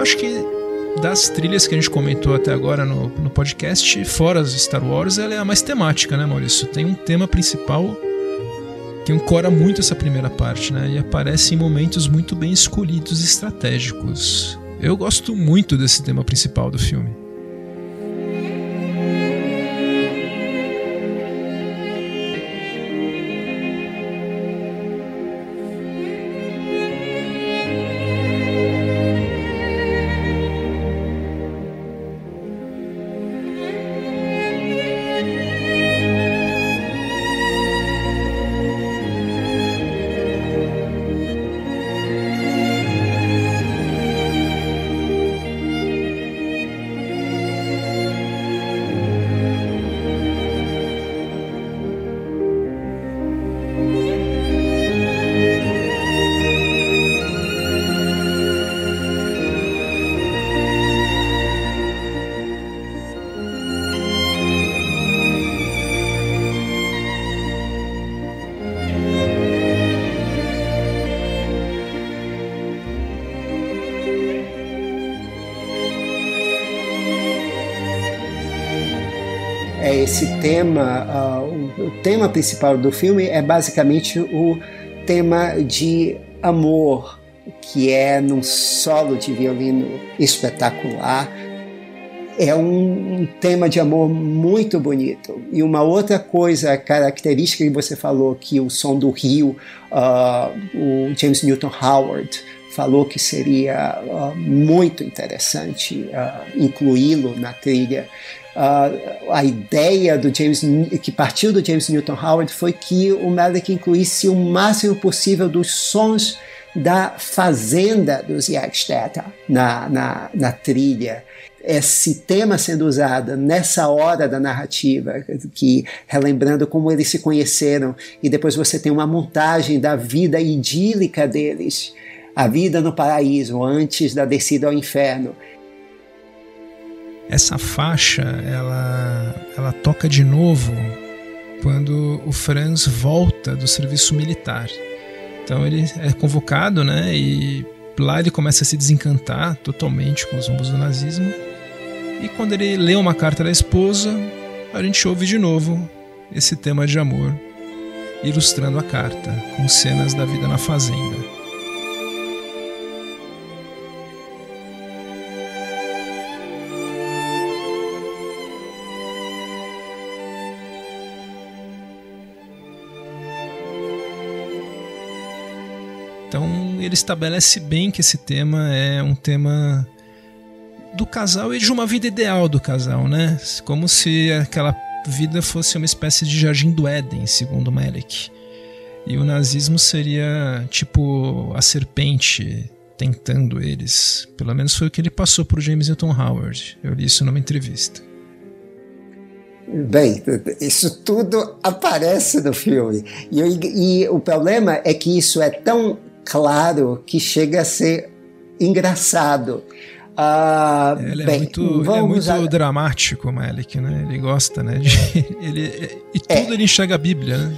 Eu 0.01 0.03
acho 0.03 0.17
que 0.17 0.43
das 1.03 1.29
trilhas 1.29 1.67
que 1.67 1.75
a 1.75 1.77
gente 1.77 1.91
comentou 1.91 2.35
até 2.35 2.55
agora 2.55 2.87
no, 2.87 3.11
no 3.19 3.29
podcast, 3.29 4.03
fora 4.07 4.41
as 4.41 4.53
Star 4.53 4.83
Wars, 4.83 5.19
ela 5.19 5.35
é 5.35 5.37
a 5.37 5.45
mais 5.45 5.61
temática, 5.61 6.17
né, 6.17 6.25
Maurício? 6.25 6.67
Tem 6.69 6.87
um 6.87 6.95
tema 6.95 7.29
principal 7.29 7.95
que 9.05 9.13
ancora 9.13 9.51
muito 9.51 9.83
essa 9.83 9.95
primeira 9.95 10.31
parte, 10.31 10.73
né? 10.73 10.89
E 10.89 10.99
aparece 10.99 11.55
em 11.55 11.59
momentos 11.59 12.09
muito 12.09 12.35
bem 12.35 12.51
escolhidos 12.51 13.21
e 13.21 13.27
estratégicos. 13.27 14.59
Eu 14.81 14.97
gosto 14.97 15.37
muito 15.37 15.77
desse 15.77 16.03
tema 16.03 16.25
principal 16.25 16.71
do 16.71 16.79
filme. 16.79 17.20
Esse 80.11 80.27
tema, 80.41 81.07
uh, 81.07 81.83
o 81.85 82.03
tema 82.03 82.29
principal 82.29 82.77
do 82.77 82.91
filme 82.91 83.27
é 83.27 83.41
basicamente 83.41 84.19
o 84.19 84.59
tema 85.07 85.63
de 85.63 86.17
amor, 86.43 87.21
que 87.63 87.93
é 87.93 88.21
num 88.21 88.43
solo 88.43 89.17
de 89.17 89.33
violino 89.33 90.01
espetacular. 90.19 91.31
É 92.37 92.53
um, 92.53 93.21
um 93.21 93.27
tema 93.41 93.69
de 93.69 93.79
amor 93.79 94.09
muito 94.09 94.81
bonito. 94.81 95.41
E 95.53 95.63
uma 95.63 95.83
outra 95.83 96.19
coisa 96.19 96.77
característica 96.77 97.63
que 97.63 97.71
você 97.71 97.95
falou, 97.95 98.35
que 98.35 98.59
o 98.59 98.69
som 98.69 98.99
do 98.99 99.11
rio, 99.11 99.57
uh, 99.93 100.51
o 100.77 101.15
James 101.17 101.45
Newton 101.45 101.71
Howard 101.81 102.43
falou 102.71 103.05
que 103.05 103.19
seria 103.19 104.01
uh, 104.03 104.35
muito 104.37 105.05
interessante 105.05 106.09
uh, 106.13 106.47
incluí-lo 106.57 107.39
na 107.39 107.53
trilha. 107.53 108.09
Uh, 108.57 109.31
a 109.33 109.45
ideia 109.45 110.19
do 110.19 110.35
James 110.35 110.65
que 111.03 111.13
partiu 111.13 111.53
do 111.53 111.65
James 111.65 111.89
Newton 111.89 112.19
Howard 112.21 112.53
foi 112.53 112.73
que 112.73 113.13
o 113.13 113.31
Malik 113.31 113.73
incluísse 113.73 114.29
o 114.29 114.35
máximo 114.35 114.97
possível 114.97 115.49
dos 115.49 115.73
sons 115.73 116.37
da 116.75 117.15
fazenda 117.17 118.23
dos 118.27 118.47
Jagdstätter 118.47 119.25
na, 119.49 119.89
na, 119.89 120.31
na 120.35 120.53
trilha 120.53 121.25
esse 121.63 122.17
tema 122.17 122.57
sendo 122.57 122.87
usado 122.87 123.37
nessa 123.37 123.89
hora 123.89 124.27
da 124.27 124.41
narrativa, 124.41 125.25
que 125.55 125.85
relembrando 126.07 126.67
como 126.67 126.91
eles 126.91 127.09
se 127.09 127.19
conheceram, 127.19 127.95
e 128.23 128.31
depois 128.31 128.57
você 128.57 128.79
tem 128.79 128.91
uma 128.91 129.07
montagem 129.07 129.79
da 129.79 129.95
vida 129.95 130.41
idílica 130.41 131.29
deles, 131.29 131.95
a 132.35 132.49
vida 132.49 132.81
no 132.81 132.95
paraíso 132.95 133.63
antes 133.63 134.15
da 134.15 134.25
descida 134.25 134.67
ao 134.67 134.73
inferno. 134.73 135.37
Essa 137.31 137.57
faixa, 137.57 138.23
ela, 138.23 139.35
ela 139.57 139.73
toca 139.73 140.09
de 140.09 140.25
novo 140.25 140.75
quando 141.63 142.21
o 142.27 142.33
Franz 142.33 142.87
volta 142.87 143.55
do 143.55 143.69
serviço 143.69 144.15
militar. 144.15 144.69
Então 145.43 145.67
ele 145.67 145.85
é 146.01 146.13
convocado, 146.13 146.85
né? 146.85 147.15
E 147.15 147.65
lá 147.99 148.21
ele 148.21 148.31
começa 148.31 148.65
a 148.65 148.67
se 148.67 148.77
desencantar 148.77 149.57
totalmente 149.57 150.27
com 150.27 150.37
os 150.37 150.49
rumbos 150.49 150.71
do 150.71 150.77
nazismo 150.77 151.33
e 152.23 152.29
quando 152.29 152.53
ele 152.53 152.77
lê 152.77 152.95
uma 152.97 153.15
carta 153.15 153.43
da 153.43 153.51
esposa, 153.51 154.15
a 154.75 154.83
gente 154.83 155.09
ouve 155.09 155.25
de 155.25 155.39
novo 155.39 155.89
esse 156.35 156.55
tema 156.55 156.87
de 156.87 156.99
amor, 156.99 157.35
ilustrando 158.23 158.79
a 158.79 158.83
carta 158.83 159.33
com 159.57 159.67
cenas 159.67 160.13
da 160.13 160.27
vida 160.27 160.47
na 160.47 160.59
fazenda. 160.59 161.17
Ele 176.91 176.95
estabelece 176.95 177.61
bem 177.61 177.91
que 177.91 178.01
esse 178.01 178.19
tema 178.19 178.75
é 178.75 179.01
um 179.01 179.15
tema 179.15 179.87
do 180.97 181.07
casal 181.07 181.55
e 181.55 181.59
de 181.59 181.71
uma 181.71 181.87
vida 181.87 182.09
ideal 182.09 182.49
do 182.49 182.61
casal, 182.61 183.07
né? 183.07 183.41
Como 183.65 183.89
se 183.89 184.33
aquela 184.33 184.77
vida 185.07 185.41
fosse 185.41 185.77
uma 185.77 185.87
espécie 185.87 186.27
de 186.27 186.37
jardim 186.39 186.73
do 186.73 186.89
Éden, 186.89 187.27
segundo 187.27 187.71
Melick. 187.71 188.29
E 189.07 189.17
o 189.17 189.25
nazismo 189.25 189.79
seria 189.79 190.67
tipo 190.69 191.53
a 191.55 191.63
serpente 191.63 192.69
tentando 192.99 193.63
eles. 193.63 194.29
Pelo 194.37 194.53
menos 194.53 194.75
foi 194.75 194.89
o 194.89 194.91
que 194.91 195.01
ele 195.01 195.11
passou 195.11 195.45
por 195.45 195.61
James 195.61 195.87
Newton 195.87 196.11
Howard. 196.11 196.77
Eu 196.83 196.93
li 196.93 197.05
isso 197.05 197.25
numa 197.25 197.39
entrevista. 197.39 198.03
Bem, 199.73 200.21
isso 200.61 201.03
tudo 201.05 201.57
aparece 201.63 202.41
no 202.41 202.53
filme. 202.53 203.05
E, 203.31 204.03
e, 204.03 204.09
o 204.09 204.19
problema 204.19 204.81
é 204.85 204.93
que 204.93 205.17
isso 205.17 205.41
é 205.41 205.49
tão 205.49 205.97
claro 206.25 207.03
que 207.07 207.19
chega 207.19 207.61
a 207.61 207.65
ser 207.65 208.11
engraçado. 208.61 209.65
Ah, 210.17 210.97
ele, 211.01 211.23
é 211.23 211.27
bem, 211.27 211.35
é 211.35 211.39
muito, 211.39 211.61
ele 211.61 211.91
é 211.91 212.03
muito 212.03 212.31
a... 212.31 212.47
dramático, 212.47 213.33
Malik, 213.33 213.81
né? 213.81 214.05
Ele 214.07 214.19
gosta, 214.19 214.63
né? 214.63 214.79
De, 214.79 214.91
ele, 215.41 216.03
e 216.13 216.21
tudo 216.21 216.51
é. 216.51 216.55
ele 216.55 216.65
enxerga 216.65 216.95
a 216.95 216.99
Bíblia, 216.99 217.39
né? 217.39 217.57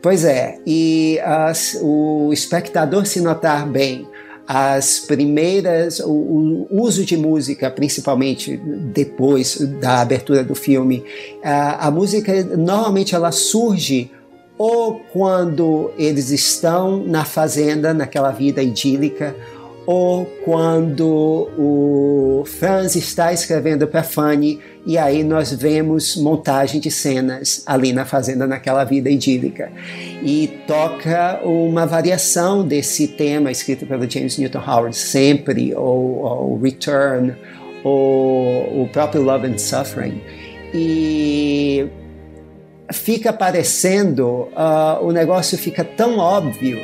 Pois 0.00 0.24
é, 0.24 0.58
e 0.66 1.20
as, 1.20 1.78
o 1.80 2.30
espectador 2.32 3.06
se 3.06 3.20
notar 3.20 3.68
bem, 3.68 4.08
as 4.48 4.98
primeiras, 4.98 6.00
o, 6.00 6.10
o, 6.10 6.82
uso 6.82 7.04
de 7.04 7.16
música, 7.16 7.70
principalmente 7.70 8.56
depois 8.56 9.58
da 9.80 10.00
abertura 10.00 10.42
do 10.42 10.56
filme, 10.56 11.04
a, 11.44 11.86
a 11.86 11.90
música 11.90 12.42
normalmente 12.56 13.14
ela 13.14 13.30
surge 13.30 14.10
ou 14.64 15.00
quando 15.12 15.90
eles 15.98 16.30
estão 16.30 17.02
na 17.04 17.24
fazenda, 17.24 17.92
naquela 17.92 18.30
vida 18.30 18.62
idílica, 18.62 19.34
ou 19.84 20.24
quando 20.44 21.50
o 21.58 22.44
Franz 22.46 22.94
está 22.94 23.32
escrevendo 23.32 23.88
para 23.88 24.04
Fanny 24.04 24.60
e 24.86 24.96
aí 24.96 25.24
nós 25.24 25.52
vemos 25.52 26.16
montagem 26.16 26.80
de 26.80 26.92
cenas 26.92 27.64
ali 27.66 27.92
na 27.92 28.04
fazenda 28.04 28.46
naquela 28.46 28.84
vida 28.84 29.10
idílica. 29.10 29.72
E 30.22 30.60
toca 30.68 31.40
uma 31.42 31.84
variação 31.84 32.64
desse 32.64 33.08
tema 33.08 33.50
escrito 33.50 33.84
pelo 33.84 34.08
James 34.08 34.38
Newton 34.38 34.62
Howard 34.64 34.96
sempre 34.96 35.74
ou, 35.74 36.18
ou 36.20 36.60
Return 36.60 37.34
ou 37.82 38.84
o 38.84 38.88
próprio 38.92 39.22
Love 39.22 39.48
and 39.48 39.58
Suffering. 39.58 40.22
E 40.72 41.90
fica 42.90 43.32
parecendo 43.32 44.48
uh, 44.52 45.02
o 45.02 45.12
negócio 45.12 45.56
fica 45.58 45.84
tão 45.84 46.18
óbvio 46.18 46.78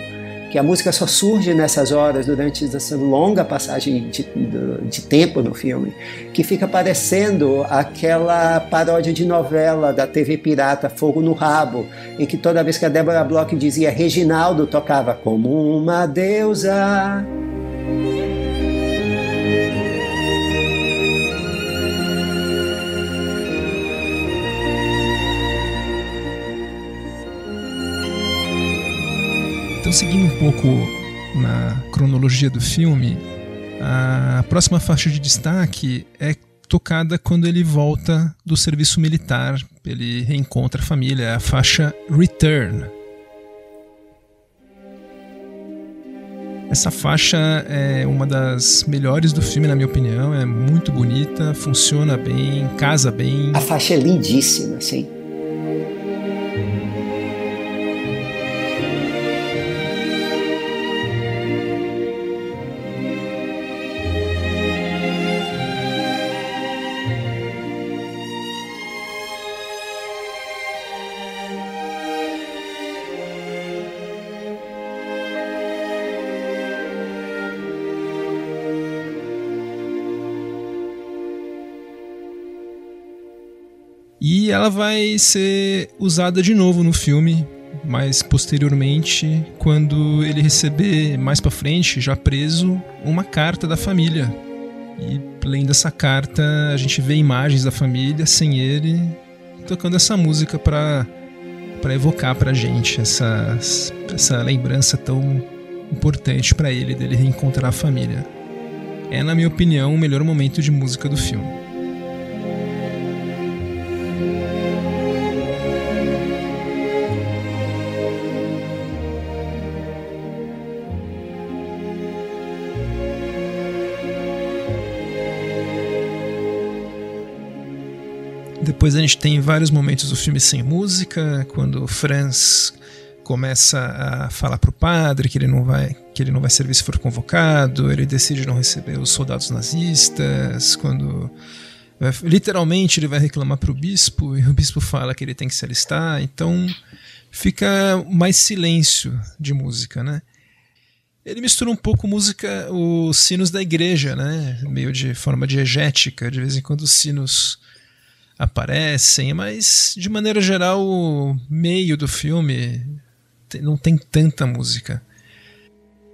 que 0.50 0.58
a 0.58 0.62
música 0.62 0.90
só 0.92 1.06
surge 1.06 1.52
nessas 1.52 1.92
horas, 1.92 2.26
durante 2.26 2.64
essa 2.64 2.96
longa 2.96 3.44
passagem 3.44 4.08
de, 4.08 4.22
de, 4.22 4.88
de, 4.88 5.02
tempo 5.02 5.42
no 5.42 5.54
filme, 5.54 5.92
que 6.32 6.42
fica 6.42 6.66
parecendo 6.66 7.64
aquela 7.68 8.58
paródia 8.60 9.12
de 9.12 9.26
novela 9.26 9.92
da 9.92 10.06
TV 10.06 10.38
Pirata 10.38 10.88
Fogo 10.88 11.20
no 11.20 11.34
Rabo, 11.34 11.86
em 12.18 12.24
que 12.24 12.36
toda 12.36 12.64
vez 12.64 12.78
que 12.78 12.86
a 12.86 12.88
Débora 12.88 13.22
Bloch 13.24 13.54
dizia 13.54 13.90
Reginaldo 13.90 14.66
tocava 14.66 15.14
como 15.14 15.76
uma 15.76 16.06
deusa. 16.06 17.24
Então, 29.88 29.96
seguindo 29.96 30.26
um 30.26 30.38
pouco 30.38 30.66
na 31.34 31.82
cronologia 31.90 32.50
do 32.50 32.60
filme, 32.60 33.16
a 33.80 34.44
próxima 34.46 34.78
faixa 34.78 35.08
de 35.08 35.18
destaque 35.18 36.06
é 36.20 36.34
tocada 36.68 37.18
quando 37.18 37.48
ele 37.48 37.64
volta 37.64 38.36
do 38.44 38.54
serviço 38.54 39.00
militar, 39.00 39.58
ele 39.86 40.20
reencontra 40.24 40.82
a 40.82 40.84
família, 40.84 41.36
a 41.36 41.40
faixa 41.40 41.94
Return. 42.10 42.84
Essa 46.68 46.90
faixa 46.90 47.38
é 47.66 48.06
uma 48.06 48.26
das 48.26 48.84
melhores 48.86 49.32
do 49.32 49.40
filme, 49.40 49.66
na 49.66 49.74
minha 49.74 49.86
opinião. 49.86 50.34
É 50.34 50.44
muito 50.44 50.92
bonita, 50.92 51.54
funciona 51.54 52.14
bem, 52.14 52.68
casa 52.76 53.10
bem. 53.10 53.52
A 53.54 53.60
faixa 53.62 53.94
é 53.94 53.96
lindíssima, 53.96 54.82
sim. 54.82 55.17
Ela 84.68 84.70
vai 84.70 85.18
ser 85.18 85.88
usada 85.98 86.42
de 86.42 86.54
novo 86.54 86.84
no 86.84 86.92
filme, 86.92 87.46
mas 87.84 88.22
posteriormente, 88.22 89.42
quando 89.58 90.22
ele 90.22 90.42
receber 90.42 91.16
mais 91.16 91.40
para 91.40 91.50
frente, 91.50 92.02
já 92.02 92.14
preso, 92.14 92.80
uma 93.02 93.24
carta 93.24 93.66
da 93.66 93.78
família. 93.78 94.30
E 95.00 95.18
lendo 95.46 95.70
essa 95.70 95.90
carta, 95.90 96.42
a 96.74 96.76
gente 96.76 97.00
vê 97.00 97.14
imagens 97.14 97.64
da 97.64 97.70
família 97.70 98.26
sem 98.26 98.58
ele, 98.58 99.00
tocando 99.66 99.96
essa 99.96 100.16
música 100.16 100.58
para 100.58 101.06
para 101.80 101.94
evocar 101.94 102.34
pra 102.34 102.52
gente 102.52 103.00
essa 103.00 103.56
essa 104.12 104.42
lembrança 104.42 104.96
tão 104.96 105.42
importante 105.90 106.54
para 106.54 106.70
ele 106.70 106.94
dele 106.94 107.16
reencontrar 107.16 107.70
a 107.70 107.72
família. 107.72 108.26
É, 109.10 109.22
na 109.22 109.34
minha 109.34 109.48
opinião, 109.48 109.94
o 109.94 109.98
melhor 109.98 110.22
momento 110.22 110.60
de 110.60 110.70
música 110.70 111.08
do 111.08 111.16
filme. 111.16 111.68
Depois 128.78 128.94
a 128.94 129.00
gente 129.00 129.18
tem 129.18 129.40
vários 129.40 129.72
momentos 129.72 130.08
do 130.08 130.14
filme 130.14 130.38
sem 130.38 130.62
música, 130.62 131.44
quando 131.52 131.84
Franz 131.88 132.72
começa 133.24 133.76
a 133.80 134.30
falar 134.30 134.56
para 134.56 134.70
o 134.70 134.72
padre 134.72 135.28
que 135.28 135.36
ele 135.36 135.48
não 135.48 135.64
vai 135.64 135.96
que 136.14 136.22
ele 136.22 136.30
não 136.30 136.40
vai 136.40 136.48
servir 136.48 136.76
se 136.76 136.84
for 136.84 136.96
convocado, 136.96 137.90
ele 137.90 138.06
decide 138.06 138.46
não 138.46 138.54
receber 138.54 138.96
os 138.96 139.10
soldados 139.10 139.50
nazistas, 139.50 140.76
quando 140.76 141.28
literalmente 142.22 143.00
ele 143.00 143.08
vai 143.08 143.18
reclamar 143.18 143.58
para 143.58 143.72
o 143.72 143.74
bispo 143.74 144.38
e 144.38 144.46
o 144.46 144.52
bispo 144.52 144.80
fala 144.80 145.12
que 145.12 145.24
ele 145.24 145.34
tem 145.34 145.48
que 145.48 145.56
se 145.56 145.64
alistar, 145.64 146.22
então 146.22 146.64
fica 147.32 147.66
mais 148.08 148.36
silêncio 148.36 149.20
de 149.40 149.52
música, 149.52 150.04
né? 150.04 150.22
Ele 151.26 151.40
mistura 151.40 151.68
um 151.68 151.74
pouco 151.74 152.06
música, 152.06 152.72
os 152.72 153.18
sinos 153.18 153.50
da 153.50 153.60
igreja, 153.60 154.14
né? 154.14 154.60
Meio 154.62 154.92
de 154.92 155.14
forma 155.14 155.48
diegética, 155.48 156.30
de 156.30 156.38
vez 156.38 156.56
em 156.56 156.62
quando 156.62 156.82
os 156.82 156.92
sinos 156.92 157.58
aparecem, 158.38 159.34
mas 159.34 159.94
de 159.96 160.08
maneira 160.08 160.40
geral 160.40 160.80
o 160.80 161.36
meio 161.50 161.96
do 161.96 162.06
filme 162.06 162.86
não 163.60 163.76
tem 163.76 163.96
tanta 163.96 164.46
música. 164.46 165.02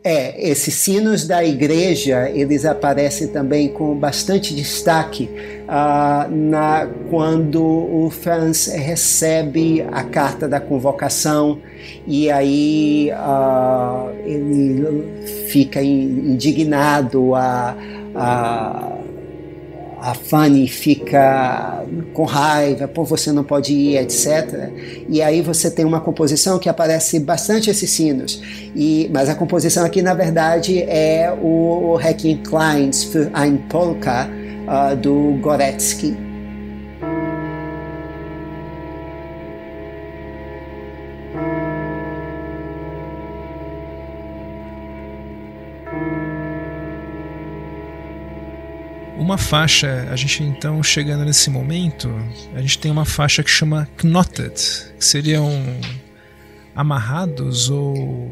É, 0.07 0.51
esses 0.51 0.75
sinos 0.75 1.27
da 1.27 1.43
igreja, 1.43 2.29
eles 2.29 2.67
aparecem 2.67 3.29
também 3.29 3.69
com 3.71 3.99
bastante 3.99 4.55
destaque 4.55 5.31
uh, 5.63 6.31
na, 6.31 6.87
quando 7.09 7.63
o 7.63 8.11
Franz 8.11 8.67
recebe 8.67 9.81
a 9.91 10.05
carta 10.05 10.47
da 10.47 10.61
convocação 10.61 11.59
e 12.07 12.31
aí 12.31 13.11
uh, 13.13 14.11
ele 14.27 15.47
fica 15.49 15.83
indignado 15.83 17.35
a, 17.35 17.75
a 18.15 19.04
a 20.05 20.13
Fanny 20.13 20.69
fica 20.69 21.83
com 22.13 22.25
raiva, 22.25 22.87
por 22.87 23.07
você 23.07 23.33
não 23.33 23.43
pode 23.43 23.73
ir, 23.73 23.97
etc. 23.97 24.71
E 25.09 25.23
aí 25.23 25.41
você 25.41 25.71
tem 25.71 25.83
uma 25.83 25.99
composição 25.99 26.59
que 26.59 26.69
aparece 26.69 27.19
bastante 27.19 27.71
esses 27.71 27.89
sinos. 27.89 28.43
E, 28.77 29.11
mas 29.11 29.31
a 29.31 29.35
composição 29.35 29.83
aqui, 29.83 30.03
na 30.03 30.13
verdade, 30.13 30.83
é 30.83 31.35
o 31.43 31.97
Requiem 31.97 32.37
Kleins 32.43 33.03
für 33.03 33.31
ein 33.33 33.57
Polka, 33.71 34.29
uh, 34.69 34.95
do 34.95 35.39
Goretzky. 35.41 36.24
Uma 49.25 49.39
faixa, 49.39 50.07
a 50.11 50.17
gente 50.17 50.43
então 50.43 50.83
chegando 50.83 51.25
nesse 51.25 51.49
momento, 51.49 52.15
a 52.55 52.61
gente 52.61 52.79
tem 52.79 52.91
uma 52.91 53.07
faixa 53.07 53.43
que 53.43 53.49
chama 53.49 53.89
Knotted, 53.97 54.53
que 54.99 55.03
seriam 55.03 55.51
amarrados 56.77 57.71
ou 57.71 58.31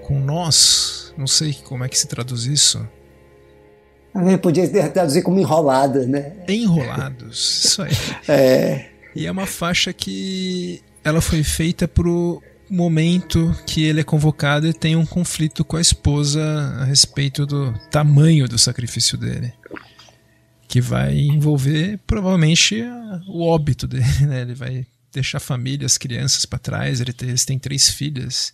com 0.00 0.20
nós, 0.20 1.12
não 1.18 1.26
sei 1.26 1.58
como 1.64 1.82
é 1.82 1.88
que 1.88 1.98
se 1.98 2.06
traduz 2.06 2.44
isso. 2.44 2.88
Eu 4.14 4.38
podia 4.38 4.68
traduzir 4.90 5.22
como 5.22 5.40
enrolada, 5.40 6.06
né? 6.06 6.34
Enrolados, 6.46 7.64
isso 7.64 7.82
aí. 7.82 7.90
é. 8.28 8.90
E 9.16 9.26
é 9.26 9.32
uma 9.32 9.44
faixa 9.44 9.92
que 9.92 10.80
ela 11.02 11.20
foi 11.20 11.42
feita 11.42 11.88
pro 11.88 12.40
momento 12.70 13.52
que 13.66 13.82
ele 13.82 14.02
é 14.02 14.04
convocado 14.04 14.68
e 14.68 14.72
tem 14.72 14.94
um 14.94 15.04
conflito 15.04 15.64
com 15.64 15.76
a 15.76 15.80
esposa 15.80 16.40
a 16.78 16.84
respeito 16.84 17.44
do 17.44 17.74
tamanho 17.90 18.46
do 18.46 18.56
sacrifício 18.56 19.18
dele 19.18 19.52
que 20.68 20.82
vai 20.82 21.18
envolver 21.18 21.98
provavelmente 22.06 22.84
o 23.26 23.42
óbito 23.42 23.86
dele, 23.88 24.04
né? 24.28 24.42
Ele 24.42 24.54
vai 24.54 24.86
deixar 25.10 25.40
família, 25.40 25.86
as 25.86 25.96
crianças 25.96 26.44
para 26.44 26.58
trás, 26.58 27.00
ele 27.00 27.12
tem, 27.12 27.30
eles 27.30 27.46
têm 27.46 27.58
três 27.58 27.88
filhas. 27.88 28.52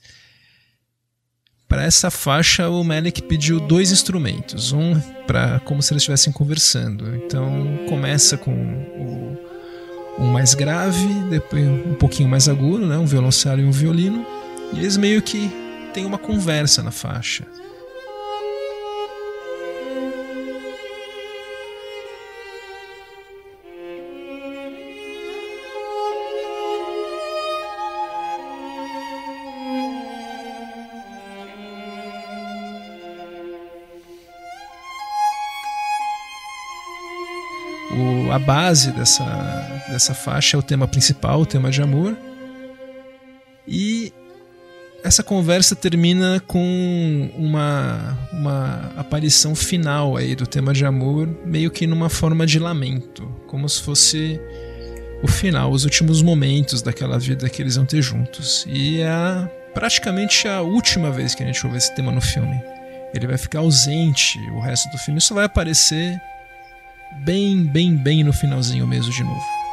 Para 1.68 1.82
essa 1.82 2.10
faixa, 2.10 2.68
o 2.68 2.84
Melick 2.84 3.20
pediu 3.22 3.58
dois 3.58 3.90
instrumentos, 3.90 4.70
um 4.70 4.98
para 5.26 5.58
como 5.60 5.82
se 5.82 5.92
eles 5.92 6.02
estivessem 6.02 6.32
conversando. 6.32 7.16
Então 7.16 7.84
começa 7.88 8.36
com 8.36 8.52
o, 8.52 10.22
um 10.22 10.30
mais 10.30 10.54
grave, 10.54 11.08
depois 11.28 11.66
um 11.66 11.94
pouquinho 11.94 12.28
mais 12.28 12.48
agudo, 12.48 12.86
né? 12.86 12.96
um 12.96 13.06
violoncelo 13.06 13.60
e 13.60 13.64
um 13.64 13.72
violino, 13.72 14.24
e 14.72 14.78
eles 14.78 14.96
meio 14.96 15.20
que 15.20 15.50
têm 15.92 16.06
uma 16.06 16.18
conversa 16.18 16.80
na 16.80 16.92
faixa. 16.92 17.44
A 38.34 38.38
base 38.38 38.90
dessa, 38.90 39.24
dessa 39.88 40.12
faixa 40.12 40.56
é 40.56 40.58
o 40.58 40.62
tema 40.62 40.88
principal, 40.88 41.42
o 41.42 41.46
tema 41.46 41.70
de 41.70 41.80
amor. 41.80 42.16
E 43.66 44.12
essa 45.04 45.22
conversa 45.22 45.76
termina 45.76 46.42
com 46.44 47.30
uma, 47.36 48.18
uma 48.32 48.92
aparição 48.96 49.54
final 49.54 50.16
aí 50.16 50.34
do 50.34 50.48
tema 50.48 50.74
de 50.74 50.84
amor, 50.84 51.28
meio 51.46 51.70
que 51.70 51.86
numa 51.86 52.08
forma 52.08 52.44
de 52.44 52.58
lamento, 52.58 53.24
como 53.46 53.68
se 53.68 53.80
fosse 53.80 54.40
o 55.22 55.28
final, 55.28 55.70
os 55.70 55.84
últimos 55.84 56.20
momentos 56.20 56.82
daquela 56.82 57.20
vida 57.20 57.48
que 57.48 57.62
eles 57.62 57.76
vão 57.76 57.86
ter 57.86 58.02
juntos. 58.02 58.66
E 58.68 59.00
é 59.00 59.48
praticamente 59.72 60.48
a 60.48 60.60
última 60.60 61.12
vez 61.12 61.36
que 61.36 61.44
a 61.44 61.46
gente 61.46 61.64
ouve 61.64 61.78
esse 61.78 61.94
tema 61.94 62.10
no 62.10 62.20
filme. 62.20 62.60
Ele 63.14 63.28
vai 63.28 63.38
ficar 63.38 63.60
ausente 63.60 64.40
o 64.56 64.58
resto 64.58 64.90
do 64.90 64.98
filme, 64.98 65.20
só 65.20 65.36
vai 65.36 65.44
aparecer 65.44 66.20
bem, 67.22 67.64
bem, 67.64 67.96
bem 67.96 68.24
no 68.24 68.32
finalzinho 68.32 68.86
mesmo 68.86 69.12
de 69.12 69.22
novo. 69.22 69.64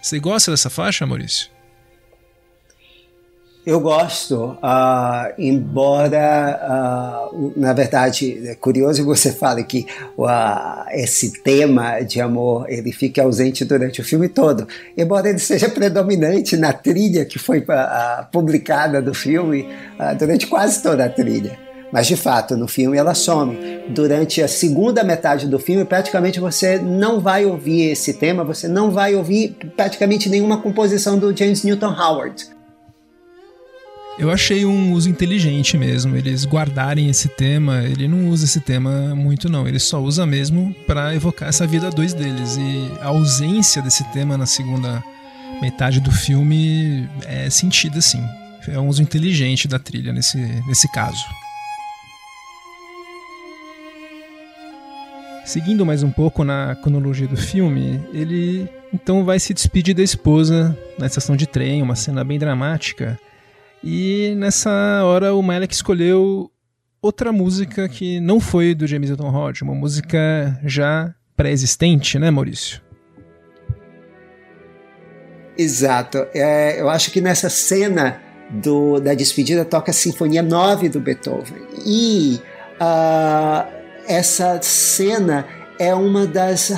Você 0.00 0.20
gosta 0.20 0.50
dessa 0.50 0.68
faixa, 0.68 1.06
Maurício? 1.06 1.50
Eu 3.66 3.80
gosto, 3.80 4.58
uh, 4.62 5.32
embora, 5.38 7.30
uh, 7.32 7.52
na 7.56 7.72
verdade, 7.72 8.46
é 8.46 8.54
curioso 8.54 9.00
que 9.00 9.08
você 9.08 9.32
fale 9.32 9.64
que 9.64 9.86
uh, 10.18 10.84
esse 10.90 11.42
tema 11.42 12.00
de 12.00 12.20
amor 12.20 12.66
ele 12.68 12.92
fique 12.92 13.18
ausente 13.18 13.64
durante 13.64 14.02
o 14.02 14.04
filme 14.04 14.28
todo, 14.28 14.68
embora 14.94 15.30
ele 15.30 15.38
seja 15.38 15.70
predominante 15.70 16.58
na 16.58 16.74
trilha 16.74 17.24
que 17.24 17.38
foi 17.38 17.64
publicada 18.30 19.00
do 19.00 19.14
filme 19.14 19.66
durante 20.18 20.46
quase 20.46 20.82
toda 20.82 21.06
a 21.06 21.08
trilha. 21.08 21.58
Mas 21.90 22.06
de 22.06 22.16
fato, 22.16 22.56
no 22.56 22.68
filme 22.68 22.98
ela 22.98 23.14
some. 23.14 23.56
Durante 23.88 24.42
a 24.42 24.48
segunda 24.48 25.02
metade 25.02 25.46
do 25.46 25.58
filme, 25.58 25.86
praticamente 25.86 26.38
você 26.38 26.78
não 26.78 27.18
vai 27.18 27.46
ouvir 27.46 27.92
esse 27.92 28.12
tema, 28.14 28.44
você 28.44 28.68
não 28.68 28.90
vai 28.90 29.14
ouvir 29.14 29.56
praticamente 29.74 30.28
nenhuma 30.28 30.60
composição 30.60 31.18
do 31.18 31.34
James 31.34 31.62
Newton 31.62 31.94
Howard. 31.94 32.53
Eu 34.16 34.30
achei 34.30 34.64
um 34.64 34.92
uso 34.92 35.10
inteligente 35.10 35.76
mesmo, 35.76 36.16
eles 36.16 36.44
guardarem 36.44 37.10
esse 37.10 37.28
tema. 37.28 37.82
Ele 37.82 38.06
não 38.06 38.28
usa 38.28 38.44
esse 38.44 38.60
tema 38.60 39.12
muito, 39.14 39.48
não. 39.48 39.66
Ele 39.66 39.80
só 39.80 40.00
usa 40.00 40.24
mesmo 40.24 40.74
para 40.86 41.14
evocar 41.14 41.48
essa 41.48 41.66
vida 41.66 41.90
dois 41.90 42.14
deles. 42.14 42.56
E 42.56 42.92
a 43.00 43.08
ausência 43.08 43.82
desse 43.82 44.04
tema 44.12 44.38
na 44.38 44.46
segunda 44.46 45.02
metade 45.60 46.00
do 46.00 46.12
filme 46.12 47.08
é 47.26 47.50
sentida 47.50 47.98
assim. 47.98 48.22
É 48.68 48.78
um 48.78 48.88
uso 48.88 49.02
inteligente 49.02 49.66
da 49.66 49.80
trilha 49.80 50.12
nesse, 50.12 50.38
nesse 50.66 50.90
caso. 50.92 51.24
Seguindo 55.44 55.84
mais 55.84 56.02
um 56.02 56.10
pouco 56.10 56.44
na 56.44 56.74
cronologia 56.76 57.28
do 57.28 57.36
filme, 57.36 58.00
ele 58.14 58.66
então 58.92 59.24
vai 59.24 59.40
se 59.40 59.52
despedir 59.52 59.94
da 59.94 60.02
esposa 60.02 60.78
na 60.98 61.06
estação 61.06 61.36
de 61.36 61.46
trem, 61.46 61.82
uma 61.82 61.96
cena 61.96 62.22
bem 62.22 62.38
dramática. 62.38 63.18
E 63.86 64.34
nessa 64.38 65.02
hora 65.04 65.34
o 65.34 65.42
Malek 65.42 65.74
escolheu 65.74 66.50
outra 67.02 67.30
música 67.30 67.86
que 67.86 68.18
não 68.18 68.40
foi 68.40 68.74
do 68.74 68.86
James 68.86 69.10
Newton 69.10 69.28
Howard, 69.28 69.62
uma 69.62 69.74
música 69.74 70.58
já 70.64 71.14
pré-existente, 71.36 72.18
né, 72.18 72.30
Maurício? 72.30 72.80
Exato. 75.58 76.26
É, 76.32 76.80
eu 76.80 76.88
acho 76.88 77.10
que 77.10 77.20
nessa 77.20 77.50
cena 77.50 78.22
do, 78.48 78.98
da 79.00 79.12
despedida 79.12 79.66
toca 79.66 79.90
a 79.90 79.94
Sinfonia 79.94 80.42
9 80.42 80.88
do 80.88 80.98
Beethoven. 80.98 81.62
E 81.84 82.40
uh, 82.80 83.70
essa 84.08 84.58
cena 84.62 85.46
é 85.78 85.94
uma 85.94 86.26
das, 86.26 86.72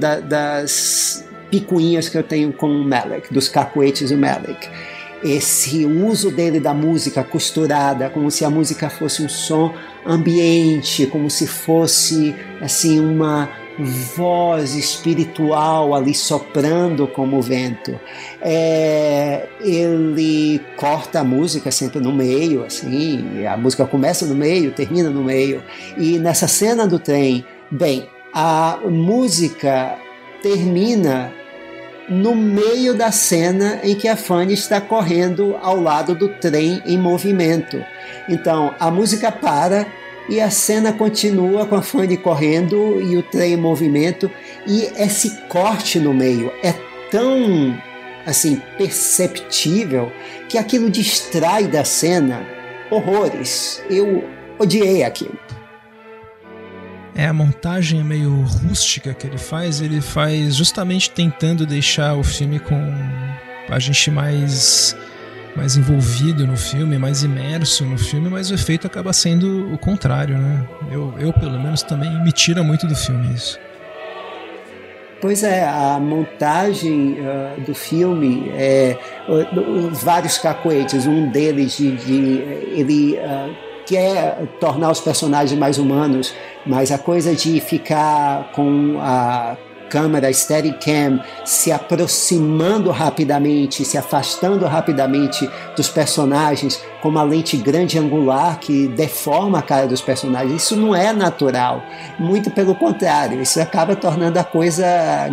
da, 0.00 0.18
das 0.18 1.24
picuinhas 1.48 2.08
que 2.08 2.18
eu 2.18 2.24
tenho 2.24 2.52
com 2.52 2.66
o 2.66 2.84
Malik, 2.84 3.32
dos 3.32 3.48
cacuetes 3.48 4.10
do 4.10 4.18
Malik 4.18 4.68
esse 5.24 5.86
uso 5.86 6.30
dele 6.30 6.60
da 6.60 6.74
música 6.74 7.24
costurada, 7.24 8.10
como 8.10 8.30
se 8.30 8.44
a 8.44 8.50
música 8.50 8.90
fosse 8.90 9.22
um 9.22 9.28
som 9.28 9.74
ambiente, 10.06 11.06
como 11.06 11.30
se 11.30 11.46
fosse 11.46 12.36
assim 12.60 13.00
uma 13.00 13.48
voz 13.78 14.74
espiritual 14.74 15.94
ali 15.94 16.14
soprando 16.14 17.08
como 17.08 17.38
o 17.38 17.42
vento. 17.42 17.98
É, 18.40 19.48
ele 19.60 20.60
corta 20.76 21.20
a 21.20 21.24
música 21.24 21.70
sempre 21.70 22.00
no 22.00 22.12
meio, 22.12 22.64
assim, 22.64 23.46
a 23.46 23.56
música 23.56 23.84
começa 23.86 24.26
no 24.26 24.34
meio, 24.34 24.72
termina 24.72 25.10
no 25.10 25.24
meio. 25.24 25.62
E 25.96 26.18
nessa 26.18 26.46
cena 26.46 26.86
do 26.86 26.98
trem, 26.98 27.44
bem, 27.70 28.06
a 28.32 28.78
música 28.88 29.96
termina 30.42 31.32
no 32.08 32.34
meio 32.34 32.94
da 32.94 33.10
cena 33.10 33.80
em 33.82 33.94
que 33.94 34.08
a 34.08 34.16
Fanny 34.16 34.54
está 34.54 34.80
correndo 34.80 35.56
ao 35.62 35.80
lado 35.80 36.14
do 36.14 36.28
trem 36.28 36.82
em 36.84 36.98
movimento. 36.98 37.82
Então 38.28 38.74
a 38.78 38.90
música 38.90 39.32
para 39.32 39.86
e 40.28 40.40
a 40.40 40.50
cena 40.50 40.92
continua 40.92 41.66
com 41.66 41.76
a 41.76 41.82
Fanny 41.82 42.16
correndo 42.16 43.00
e 43.00 43.16
o 43.16 43.22
trem 43.22 43.54
em 43.54 43.56
movimento 43.56 44.30
e 44.66 44.82
esse 44.96 45.30
corte 45.48 45.98
no 45.98 46.14
meio 46.14 46.52
é 46.62 46.74
tão 47.10 47.78
assim 48.26 48.60
perceptível 48.78 50.10
que 50.48 50.56
aquilo 50.56 50.90
distrai 50.90 51.66
da 51.66 51.84
cena 51.84 52.46
horrores. 52.90 53.82
Eu 53.90 54.24
odiei 54.58 55.02
aquilo. 55.02 55.38
É, 57.14 57.26
a 57.26 57.32
montagem 57.32 58.00
é 58.00 58.04
meio 58.04 58.42
rústica 58.42 59.14
que 59.14 59.26
ele 59.26 59.38
faz, 59.38 59.80
ele 59.80 60.00
faz 60.00 60.56
justamente 60.56 61.10
tentando 61.10 61.64
deixar 61.64 62.16
o 62.16 62.24
filme 62.24 62.58
com 62.58 62.76
a 63.68 63.78
gente 63.78 64.10
mais 64.10 64.96
mais 65.56 65.76
envolvido 65.76 66.44
no 66.44 66.56
filme, 66.56 66.98
mais 66.98 67.22
imerso 67.22 67.84
no 67.84 67.96
filme, 67.96 68.28
mas 68.28 68.50
o 68.50 68.54
efeito 68.54 68.88
acaba 68.88 69.12
sendo 69.12 69.72
o 69.72 69.78
contrário, 69.78 70.36
né? 70.36 70.66
Eu, 70.90 71.14
eu 71.16 71.32
pelo 71.32 71.60
menos 71.60 71.80
também 71.82 72.10
me 72.24 72.32
tira 72.32 72.64
muito 72.64 72.88
do 72.88 72.96
filme 72.96 73.32
isso. 73.32 73.56
Pois 75.20 75.44
é, 75.44 75.64
a 75.64 75.98
montagem 76.00 77.16
uh, 77.20 77.60
do 77.60 77.74
filme, 77.74 78.50
é, 78.50 78.98
os 79.28 80.02
vários 80.02 80.36
cacoetes, 80.38 81.06
um 81.06 81.30
deles 81.30 81.76
de, 81.76 81.96
de 81.96 82.18
ele 82.76 83.16
uh, 83.18 83.56
quer 83.86 84.46
tornar 84.60 84.90
os 84.90 85.00
personagens 85.00 85.58
mais 85.58 85.78
humanos, 85.78 86.34
mas 86.66 86.90
a 86.90 86.98
coisa 86.98 87.34
de 87.34 87.60
ficar 87.60 88.50
com 88.52 88.98
a 89.00 89.56
câmera 89.90 90.32
Steadicam 90.32 91.20
se 91.44 91.70
aproximando 91.70 92.90
rapidamente, 92.90 93.84
se 93.84 93.96
afastando 93.96 94.66
rapidamente 94.66 95.48
dos 95.76 95.88
personagens 95.88 96.82
com 97.04 97.10
uma 97.10 97.22
lente 97.22 97.58
grande 97.58 97.98
angular 97.98 98.58
que 98.58 98.88
deforma 98.88 99.58
a 99.58 99.62
cara 99.62 99.86
dos 99.86 100.00
personagens. 100.00 100.62
Isso 100.62 100.74
não 100.74 100.96
é 100.96 101.12
natural. 101.12 101.82
Muito 102.18 102.50
pelo 102.50 102.74
contrário, 102.74 103.42
isso 103.42 103.60
acaba 103.60 103.94
tornando 103.94 104.38
a 104.38 104.42
coisa 104.42 104.86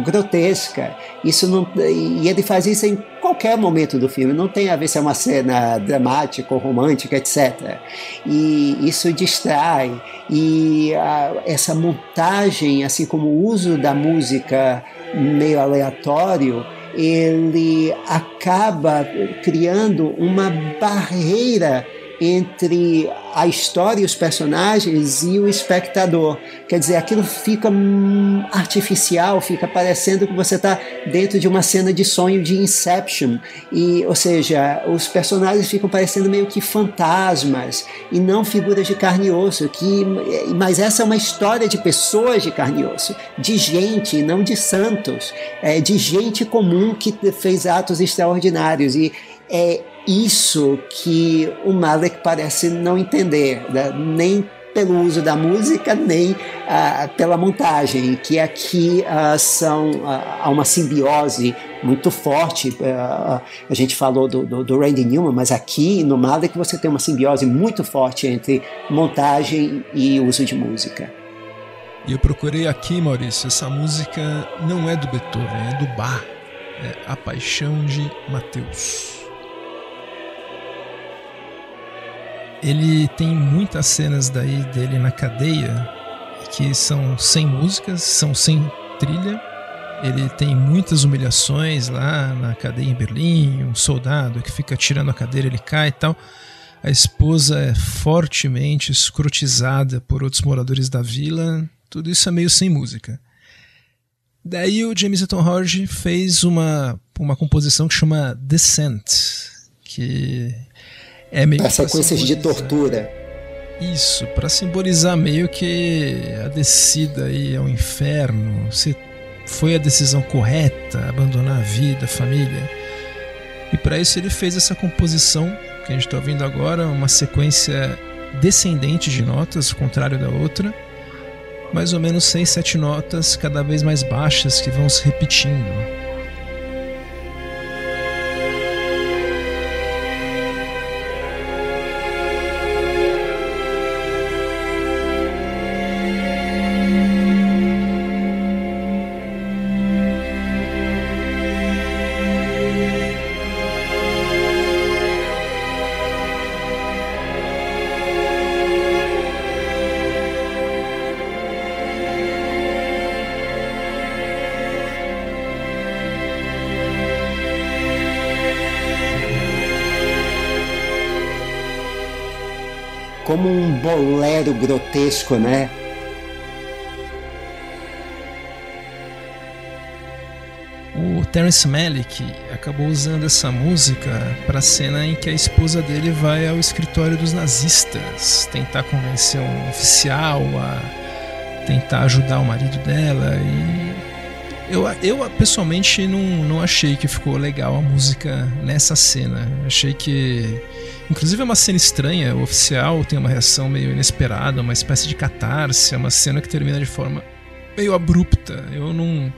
grotesca. 0.03 0.93
Isso 1.23 1.47
não, 1.47 1.65
e 1.77 2.27
ele 2.27 2.43
faz 2.43 2.65
isso 2.65 2.85
em 2.85 2.97
qualquer 3.21 3.57
momento 3.57 3.97
do 3.97 4.09
filme, 4.09 4.33
não 4.33 4.49
tem 4.49 4.69
a 4.69 4.75
ver 4.75 4.89
se 4.89 4.97
é 4.97 5.01
uma 5.01 5.13
cena 5.13 5.77
dramática 5.77 6.53
ou 6.53 6.59
romântica, 6.59 7.15
etc. 7.15 7.77
E 8.25 8.77
isso 8.81 9.13
distrai. 9.13 9.93
E 10.29 10.93
a, 10.95 11.35
essa 11.45 11.73
montagem, 11.73 12.83
assim 12.83 13.05
como 13.05 13.27
o 13.27 13.45
uso 13.45 13.77
da 13.77 13.93
música 13.93 14.83
meio 15.13 15.61
aleatório, 15.61 16.65
ele 16.95 17.93
acaba 18.07 19.07
criando 19.43 20.09
uma 20.17 20.49
barreira 20.79 21.85
entre 22.23 23.09
a 23.33 23.47
história 23.47 24.03
e 24.03 24.05
os 24.05 24.13
personagens 24.13 25.23
e 25.23 25.39
o 25.39 25.47
espectador. 25.47 26.37
Quer 26.67 26.77
dizer, 26.77 26.95
aquilo 26.95 27.23
fica 27.23 27.67
hum, 27.67 28.45
artificial, 28.51 29.41
fica 29.41 29.67
parecendo 29.67 30.27
que 30.27 30.33
você 30.33 30.55
está 30.55 30.79
dentro 31.11 31.39
de 31.39 31.47
uma 31.47 31.63
cena 31.63 31.91
de 31.91 32.05
sonho 32.05 32.43
de 32.43 32.57
Inception. 32.57 33.39
E, 33.71 34.05
ou 34.05 34.13
seja, 34.13 34.83
os 34.87 35.07
personagens 35.07 35.67
ficam 35.67 35.89
parecendo 35.89 36.29
meio 36.29 36.45
que 36.45 36.61
fantasmas 36.61 37.87
e 38.11 38.19
não 38.19 38.45
figuras 38.45 38.85
de 38.85 38.93
carne 38.93 39.27
e 39.27 39.31
osso. 39.31 39.67
Que, 39.67 40.05
mas 40.55 40.77
essa 40.77 41.01
é 41.01 41.05
uma 41.05 41.15
história 41.15 41.67
de 41.67 41.79
pessoas 41.79 42.43
de 42.43 42.51
carne 42.51 42.83
e 42.83 42.85
osso, 42.85 43.15
de 43.35 43.57
gente, 43.57 44.21
não 44.21 44.43
de 44.43 44.55
santos, 44.55 45.33
é, 45.63 45.81
de 45.81 45.97
gente 45.97 46.45
comum 46.45 46.93
que 46.93 47.17
fez 47.31 47.65
atos 47.65 47.99
extraordinários. 47.99 48.95
E 48.95 49.11
é 49.49 49.81
isso 50.07 50.79
que 50.89 51.51
o 51.63 51.71
Malek 51.71 52.17
parece 52.23 52.69
não 52.69 52.97
entender, 52.97 53.65
né? 53.71 53.91
nem 53.95 54.45
pelo 54.73 55.01
uso 55.01 55.21
da 55.21 55.35
música, 55.35 55.93
nem 55.93 56.31
uh, 56.31 57.09
pela 57.17 57.37
montagem, 57.37 58.15
que 58.15 58.39
aqui 58.39 59.03
uh, 59.05 59.37
são 59.37 59.91
uh, 59.91 60.21
há 60.41 60.49
uma 60.49 60.65
simbiose 60.65 61.55
muito 61.83 62.11
forte. 62.11 62.77
a 62.81 63.73
gente 63.73 63.95
falou 63.95 64.27
do, 64.27 64.45
do, 64.45 64.63
do, 64.63 64.79
Randy 64.79 65.03
Newman, 65.03 65.33
mas 65.33 65.51
aqui 65.51 66.03
no 66.03 66.17
Malek 66.17 66.57
você 66.57 66.77
tem 66.77 66.89
uma 66.89 66.99
simbiose 66.99 67.45
muito 67.45 67.83
forte 67.83 68.27
entre 68.27 68.61
montagem 68.89 69.83
e 69.93 70.19
uso 70.19 70.45
de 70.45 70.53
música. 70.55 71.11
E 72.07 72.13
eu 72.13 72.19
procurei 72.19 72.67
aqui, 72.67 72.99
Maurício, 73.01 73.47
essa 73.47 73.69
música 73.69 74.47
não 74.67 74.89
é 74.89 74.95
do 74.95 75.07
Beethoven, 75.07 75.67
é 75.71 75.77
do 75.77 75.87
Bach, 75.95 76.23
é 76.83 77.11
A 77.11 77.15
Paixão 77.15 77.83
de 77.85 78.09
Mateus. 78.29 79.20
Ele 82.63 83.07
tem 83.09 83.27
muitas 83.35 83.87
cenas 83.87 84.29
daí 84.29 84.63
dele 84.71 84.99
na 84.99 85.11
cadeia 85.11 85.89
que 86.51 86.73
são 86.75 87.17
sem 87.17 87.45
músicas, 87.45 88.03
são 88.03 88.35
sem 88.35 88.69
trilha. 88.99 89.41
Ele 90.03 90.29
tem 90.29 90.55
muitas 90.55 91.03
humilhações 91.03 91.87
lá 91.87 92.33
na 92.33 92.53
cadeia 92.53 92.89
em 92.89 92.93
Berlim, 92.93 93.63
um 93.63 93.75
soldado 93.75 94.41
que 94.41 94.51
fica 94.51 94.75
tirando 94.75 95.09
a 95.09 95.13
cadeira, 95.13 95.47
ele 95.47 95.57
cai 95.57 95.87
e 95.87 95.91
tal. 95.91 96.15
A 96.83 96.89
esposa 96.89 97.59
é 97.59 97.75
fortemente 97.75 98.91
escrotizada 98.91 100.01
por 100.01 100.23
outros 100.23 100.41
moradores 100.41 100.89
da 100.89 101.01
vila. 101.01 101.67
Tudo 101.89 102.09
isso 102.09 102.27
é 102.27 102.31
meio 102.31 102.49
sem 102.49 102.69
música. 102.69 103.19
Daí 104.43 104.83
o 104.85 104.97
James 104.97 105.19
Newton 105.19 105.39
Howard 105.39 105.87
fez 105.87 106.43
uma, 106.43 106.99
uma 107.19 107.35
composição 107.35 107.87
que 107.87 107.93
chama 107.93 108.35
Descent, 108.41 109.03
que 109.83 110.53
é 111.31 111.45
meio 111.45 111.69
sequências 111.69 112.19
de 112.19 112.35
tortura. 112.35 113.09
Isso, 113.79 114.27
para 114.27 114.47
simbolizar 114.47 115.17
meio 115.17 115.47
que 115.47 116.23
a 116.43 116.47
descida 116.47 117.25
aí 117.25 117.55
ao 117.55 117.67
inferno, 117.67 118.71
se 118.71 118.95
foi 119.47 119.75
a 119.75 119.79
decisão 119.79 120.21
correta 120.21 121.09
abandonar 121.09 121.57
a 121.57 121.63
vida, 121.63 122.05
a 122.05 122.07
família. 122.07 122.69
E 123.73 123.77
para 123.77 123.97
isso 123.97 124.19
ele 124.19 124.29
fez 124.29 124.55
essa 124.55 124.75
composição 124.75 125.57
que 125.85 125.91
a 125.91 125.95
gente 125.95 126.05
está 126.05 126.17
ouvindo 126.17 126.43
agora, 126.43 126.85
uma 126.87 127.07
sequência 127.07 127.97
descendente 128.39 129.09
de 129.09 129.23
notas, 129.23 129.73
contrário 129.73 130.19
da 130.19 130.29
outra, 130.29 130.73
mais 131.73 131.91
ou 131.93 131.99
menos 131.99 132.25
seis, 132.25 132.49
sete 132.49 132.77
notas 132.77 133.35
cada 133.35 133.63
vez 133.63 133.81
mais 133.81 134.03
baixas 134.03 134.61
que 134.61 134.69
vão 134.69 134.87
se 134.87 135.03
repetindo. 135.03 136.10
Como 173.31 173.47
um 173.47 173.79
bolero 173.79 174.53
grotesco, 174.53 175.35
né? 175.35 175.69
O 180.93 181.25
Terence 181.27 181.65
Malick 181.65 182.25
acabou 182.53 182.87
usando 182.87 183.25
essa 183.25 183.49
música 183.49 184.09
para 184.45 184.59
a 184.59 184.61
cena 184.61 185.05
em 185.05 185.15
que 185.15 185.29
a 185.29 185.33
esposa 185.33 185.81
dele 185.81 186.11
vai 186.11 186.45
ao 186.45 186.59
escritório 186.59 187.15
dos 187.15 187.31
nazistas 187.31 188.49
tentar 188.51 188.83
convencer 188.83 189.39
um 189.39 189.69
oficial 189.69 190.41
a 190.59 191.65
tentar 191.65 192.01
ajudar 192.01 192.39
o 192.39 192.45
marido 192.45 192.77
dela 192.83 193.37
e 193.37 193.91
Eu, 194.71 194.87
eu 195.03 195.29
pessoalmente 195.31 196.07
não, 196.07 196.19
não 196.43 196.61
achei 196.61 196.95
que 196.95 197.05
ficou 197.05 197.35
legal 197.35 197.75
a 197.75 197.81
música 197.81 198.45
nessa 198.63 198.95
cena. 198.95 199.45
Achei 199.65 199.93
que. 199.93 200.61
Inclusive 201.11 201.41
é 201.41 201.43
uma 201.43 201.55
cena 201.55 201.75
estranha, 201.75 202.33
o 202.33 202.41
oficial 202.41 203.03
tem 203.03 203.19
uma 203.19 203.27
reação 203.27 203.67
meio 203.67 203.91
inesperada, 203.91 204.61
uma 204.61 204.71
espécie 204.71 205.09
de 205.09 205.13
catarse, 205.13 205.93
é 205.93 205.97
uma 205.97 206.09
cena 206.09 206.39
que 206.39 206.47
termina 206.47 206.79
de 206.79 206.85
forma 206.85 207.21
meio 207.75 207.93
abrupta. 207.93 208.63
Eu 208.71 208.93
não, 208.93 209.31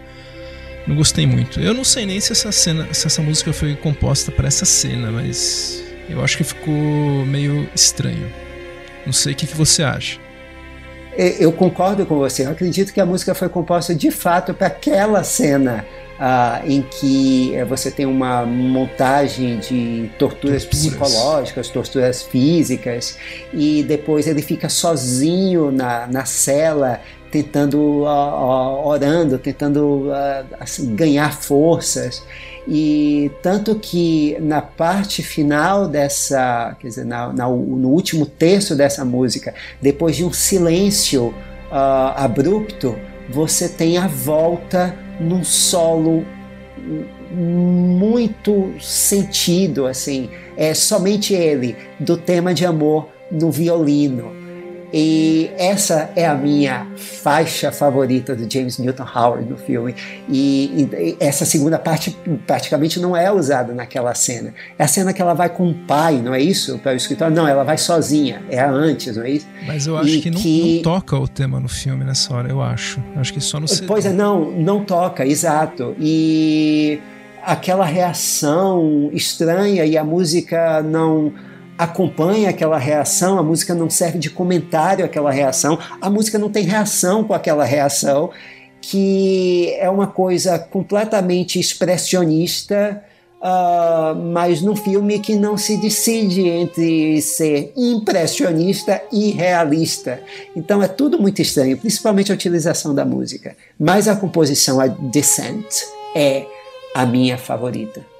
não 0.85 0.95
gostei 0.95 1.25
muito. 1.25 1.59
Eu 1.59 1.73
não 1.73 1.83
sei 1.83 2.05
nem 2.05 2.19
se 2.19 2.31
essa 2.31 2.51
cena, 2.51 2.93
se 2.93 3.07
essa 3.07 3.23
música 3.23 3.51
foi 3.51 3.75
composta 3.75 4.31
para 4.31 4.47
essa 4.47 4.65
cena, 4.65 5.09
mas 5.09 5.83
eu 6.07 6.23
acho 6.23 6.37
que 6.37 6.43
ficou 6.43 7.25
meio 7.25 7.67
estranho. 7.73 8.31
Não 9.03 9.11
sei 9.11 9.33
o 9.33 9.35
que, 9.35 9.47
que 9.47 9.57
você 9.57 9.81
acha. 9.81 10.19
Eu 11.17 11.51
concordo 11.51 12.05
com 12.05 12.19
você. 12.19 12.45
Eu 12.45 12.51
acredito 12.51 12.93
que 12.93 13.01
a 13.01 13.05
música 13.05 13.33
foi 13.33 13.49
composta 13.49 13.95
de 13.95 14.11
fato 14.11 14.53
para 14.53 14.67
aquela 14.67 15.23
cena 15.23 15.83
uh, 16.23 16.65
em 16.65 16.81
que 16.81 17.53
eh, 17.53 17.65
você 17.65 17.91
tem 17.91 18.05
uma 18.05 18.45
montagem 18.45 19.59
de 19.59 20.09
torturas, 20.17 20.63
torturas, 20.63 20.65
psicológicas, 20.65 21.69
torturas 21.69 22.21
físicas, 22.23 23.17
e 23.53 23.83
depois 23.83 24.25
ele 24.25 24.41
fica 24.41 24.69
sozinho 24.69 25.69
na, 25.69 26.07
na 26.07 26.23
cela, 26.23 27.01
tentando, 27.29 28.03
uh, 28.03 28.87
orando, 28.87 29.37
tentando 29.37 30.09
assim, 30.59 30.95
ganhar 30.95 31.33
forças. 31.33 32.23
E 32.65 33.29
tanto 33.41 33.75
que 33.75 34.37
na 34.39 34.61
parte 34.61 35.21
final 35.21 35.87
dessa, 35.87 36.77
quer 36.79 36.87
dizer, 36.87 37.05
na, 37.05 37.33
na, 37.33 37.49
no 37.49 37.89
último 37.89 38.25
terço 38.25 38.75
dessa 38.75 39.03
música, 39.03 39.53
depois 39.81 40.15
de 40.15 40.23
um 40.23 40.31
silêncio 40.31 41.33
uh, 41.69 42.13
abrupto, 42.15 42.95
você 43.29 43.67
tem 43.67 43.97
a 43.97 44.07
volta 44.07 45.02
num 45.19 45.43
solo 45.43 46.25
muito 47.31 48.73
sentido, 48.79 49.87
assim, 49.87 50.29
é 50.55 50.73
somente 50.73 51.33
ele, 51.33 51.75
do 51.99 52.15
tema 52.15 52.53
de 52.53 52.65
amor 52.65 53.09
no 53.31 53.49
violino. 53.49 54.42
E 54.93 55.49
essa 55.57 56.11
é 56.15 56.27
a 56.27 56.35
minha 56.35 56.85
faixa 56.95 57.71
favorita 57.71 58.35
do 58.35 58.51
James 58.51 58.77
Newton 58.77 59.07
Howard 59.15 59.49
no 59.49 59.57
filme. 59.57 59.95
E, 60.29 60.87
e, 60.93 61.17
essa 61.19 61.45
segunda 61.45 61.79
parte 61.79 62.15
praticamente 62.45 62.99
não 62.99 63.17
é 63.17 63.31
usada 63.31 63.73
naquela 63.73 64.13
cena. 64.13 64.53
É 64.77 64.83
a 64.83 64.87
cena 64.87 65.11
que 65.11 65.19
ela 65.19 65.33
vai 65.33 65.49
com 65.49 65.67
o 65.67 65.73
pai, 65.73 66.17
não 66.17 66.31
é 66.31 66.39
isso? 66.39 66.77
Para 66.77 66.93
o 66.93 66.95
escritório? 66.95 67.35
Não, 67.35 67.47
ela 67.47 67.63
vai 67.63 67.77
sozinha. 67.77 68.43
É 68.51 68.59
a 68.59 68.69
antes, 68.69 69.17
não 69.17 69.23
é 69.23 69.31
isso? 69.31 69.47
Mas 69.65 69.87
eu 69.87 69.97
acho 69.97 70.09
e 70.09 70.21
que, 70.21 70.29
não, 70.29 70.39
que 70.39 70.75
não 70.75 70.83
toca 70.83 71.17
o 71.17 71.27
tema 71.27 71.59
no 71.59 71.67
filme 71.67 72.05
nessa 72.05 72.31
hora, 72.31 72.49
eu 72.49 72.61
acho. 72.61 73.01
Acho 73.15 73.33
que 73.33 73.41
só 73.41 73.59
no. 73.59 73.65
Pois 73.87 74.05
é, 74.05 74.13
não, 74.13 74.51
não 74.51 74.85
toca, 74.85 75.25
exato. 75.25 75.95
E 75.99 77.01
aquela 77.43 77.85
reação 77.85 79.09
estranha 79.11 79.85
e 79.85 79.97
a 79.97 80.03
música 80.03 80.83
não 80.83 81.33
acompanha 81.83 82.49
aquela 82.49 82.77
reação, 82.77 83.37
a 83.37 83.43
música 83.43 83.73
não 83.73 83.89
serve 83.89 84.17
de 84.17 84.29
comentário 84.29 85.05
àquela 85.05 85.31
reação, 85.31 85.77
a 86.01 86.09
música 86.09 86.37
não 86.39 86.49
tem 86.49 86.63
reação 86.63 87.23
com 87.23 87.33
aquela 87.33 87.65
reação, 87.65 88.31
que 88.81 89.73
é 89.77 89.89
uma 89.89 90.07
coisa 90.07 90.57
completamente 90.57 91.59
expressionista, 91.59 93.03
uh, 93.39 94.15
mas 94.15 94.61
num 94.61 94.75
filme 94.75 95.19
que 95.19 95.35
não 95.35 95.57
se 95.57 95.77
decide 95.77 96.47
entre 96.47 97.21
ser 97.21 97.73
impressionista 97.75 99.01
e 99.11 99.31
realista. 99.31 100.21
Então 100.55 100.81
é 100.81 100.87
tudo 100.87 101.19
muito 101.19 101.41
estranho, 101.41 101.77
principalmente 101.77 102.31
a 102.31 102.35
utilização 102.35 102.93
da 102.95 103.05
música. 103.05 103.55
Mas 103.79 104.07
a 104.07 104.15
composição, 104.15 104.79
a 104.79 104.87
Descent, 104.87 105.65
é 106.15 106.45
a 106.95 107.05
minha 107.05 107.37
favorita. 107.37 108.12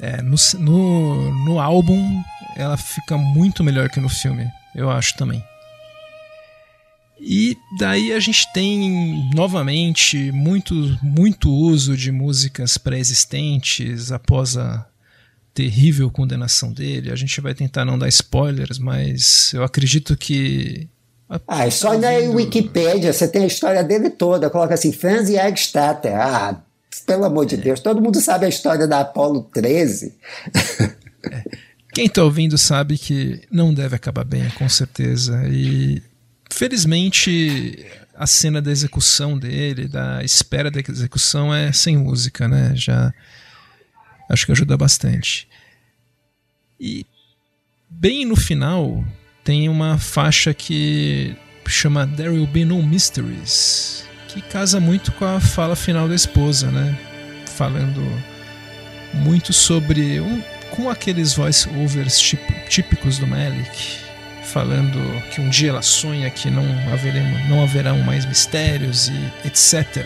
É, 0.00 0.20
no, 0.20 0.36
no, 0.58 1.44
no 1.44 1.60
álbum 1.60 2.22
ela 2.56 2.76
fica 2.76 3.16
muito 3.16 3.62
melhor 3.62 3.88
que 3.88 4.00
no 4.00 4.08
filme, 4.08 4.46
eu 4.74 4.90
acho 4.90 5.16
também. 5.16 5.42
E 7.18 7.56
daí 7.78 8.12
a 8.12 8.20
gente 8.20 8.50
tem 8.52 9.30
novamente 9.34 10.30
muito, 10.32 10.74
muito 11.02 11.50
uso 11.50 11.96
de 11.96 12.12
músicas 12.12 12.76
pré-existentes 12.76 14.12
após 14.12 14.56
a 14.56 14.86
terrível 15.54 16.10
condenação 16.10 16.70
dele. 16.70 17.10
A 17.10 17.16
gente 17.16 17.40
vai 17.40 17.54
tentar 17.54 17.84
não 17.86 17.98
dar 17.98 18.08
spoilers, 18.08 18.78
mas 18.78 19.52
eu 19.54 19.64
acredito 19.64 20.16
que. 20.16 20.88
Ah, 21.48 21.66
é 21.66 21.70
só 21.70 21.98
na 21.98 22.10
Wikipedia, 22.10 23.12
você 23.12 23.26
tem 23.26 23.42
a 23.42 23.46
história 23.46 23.82
dele 23.82 24.10
toda, 24.10 24.50
coloca 24.50 24.74
assim, 24.74 24.92
Franz 24.92 25.28
Jagstatter. 25.28 26.14
Ah, 26.14 26.62
pelo 27.06 27.24
amor 27.24 27.46
de 27.46 27.56
Deus, 27.56 27.80
todo 27.80 28.02
mundo 28.02 28.20
sabe 28.20 28.46
a 28.46 28.48
história 28.48 28.86
da 28.86 29.00
Apollo 29.00 29.48
13. 29.54 30.14
É. 31.30 31.42
Quem 31.94 32.06
está 32.06 32.22
ouvindo 32.22 32.58
sabe 32.58 32.98
que 32.98 33.40
não 33.50 33.72
deve 33.72 33.96
acabar 33.96 34.24
bem, 34.24 34.50
com 34.50 34.68
certeza. 34.68 35.42
E 35.48 36.02
felizmente 36.52 37.86
a 38.14 38.26
cena 38.26 38.60
da 38.60 38.70
execução 38.70 39.38
dele, 39.38 39.88
da 39.88 40.22
espera 40.22 40.70
da 40.70 40.80
execução 40.80 41.54
é 41.54 41.72
sem 41.72 41.96
música, 41.96 42.46
né? 42.48 42.72
Já 42.74 43.14
acho 44.28 44.44
que 44.44 44.52
ajuda 44.52 44.76
bastante. 44.76 45.48
E 46.78 47.06
bem 47.88 48.26
no 48.26 48.36
final 48.36 49.04
tem 49.42 49.68
uma 49.68 49.96
faixa 49.96 50.52
que 50.52 51.34
chama 51.66 52.06
There 52.06 52.30
Will 52.30 52.46
Be 52.46 52.64
No 52.64 52.82
Mysteries 52.82 54.06
que 54.36 54.42
casa 54.42 54.78
muito 54.78 55.12
com 55.12 55.24
a 55.24 55.40
fala 55.40 55.74
final 55.74 56.06
da 56.06 56.14
esposa, 56.14 56.70
né? 56.70 56.94
Falando 57.46 58.02
muito 59.14 59.50
sobre 59.50 60.20
um, 60.20 60.42
com 60.70 60.90
aqueles 60.90 61.32
voice-overs 61.32 62.20
típicos 62.68 63.18
do 63.18 63.26
Malik, 63.26 63.98
falando 64.44 64.98
que 65.30 65.40
um 65.40 65.48
dia 65.48 65.70
ela 65.70 65.80
sonha 65.80 66.28
que 66.28 66.50
não, 66.50 66.64
haveremos, 66.92 67.48
não 67.48 67.62
haverão 67.62 67.98
mais 68.00 68.26
mistérios 68.26 69.08
e 69.08 69.46
etc. 69.46 70.04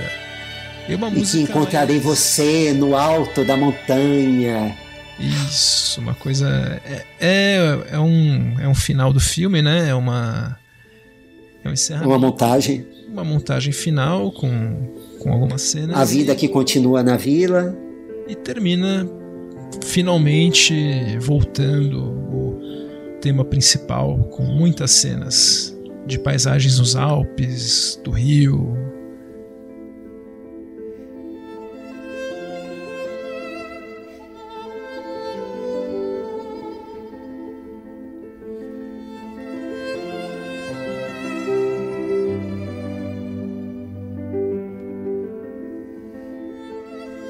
E, 0.89 0.95
uma 0.95 1.09
e 1.09 1.22
que 1.22 1.41
encontrarei 1.41 1.97
mais... 1.97 2.07
você 2.07 2.72
no 2.72 2.97
alto 2.97 3.45
da 3.45 3.57
montanha. 3.57 4.76
Isso, 5.18 6.01
uma 6.01 6.14
coisa. 6.14 6.81
É, 6.85 7.05
é, 7.20 7.78
é, 7.93 7.99
um, 7.99 8.61
é 8.61 8.68
um 8.68 8.74
final 8.74 9.12
do 9.12 9.20
filme, 9.20 9.61
né? 9.61 9.89
É 9.89 9.95
uma. 9.95 10.57
É 11.64 11.68
um 11.68 11.72
encerramento. 11.72 12.09
Uma 12.09 12.18
montagem 12.18 12.87
uma 13.11 13.24
montagem 13.24 13.72
final 13.72 14.30
com, 14.32 14.94
com 15.18 15.32
algumas 15.32 15.62
cenas. 15.62 15.96
A 15.96 16.04
vida 16.04 16.34
que 16.34 16.48
continua 16.48 17.02
na 17.02 17.16
vila. 17.16 17.76
E 18.28 18.34
termina 18.34 19.08
finalmente 19.82 21.18
voltando 21.18 21.98
o 22.00 22.61
tema 23.20 23.44
principal 23.44 24.18
com 24.30 24.44
muitas 24.44 24.92
cenas 24.92 25.76
de 26.06 26.18
paisagens 26.18 26.78
nos 26.78 26.94
Alpes, 26.96 28.00
do 28.04 28.11
Rio, 28.12 28.76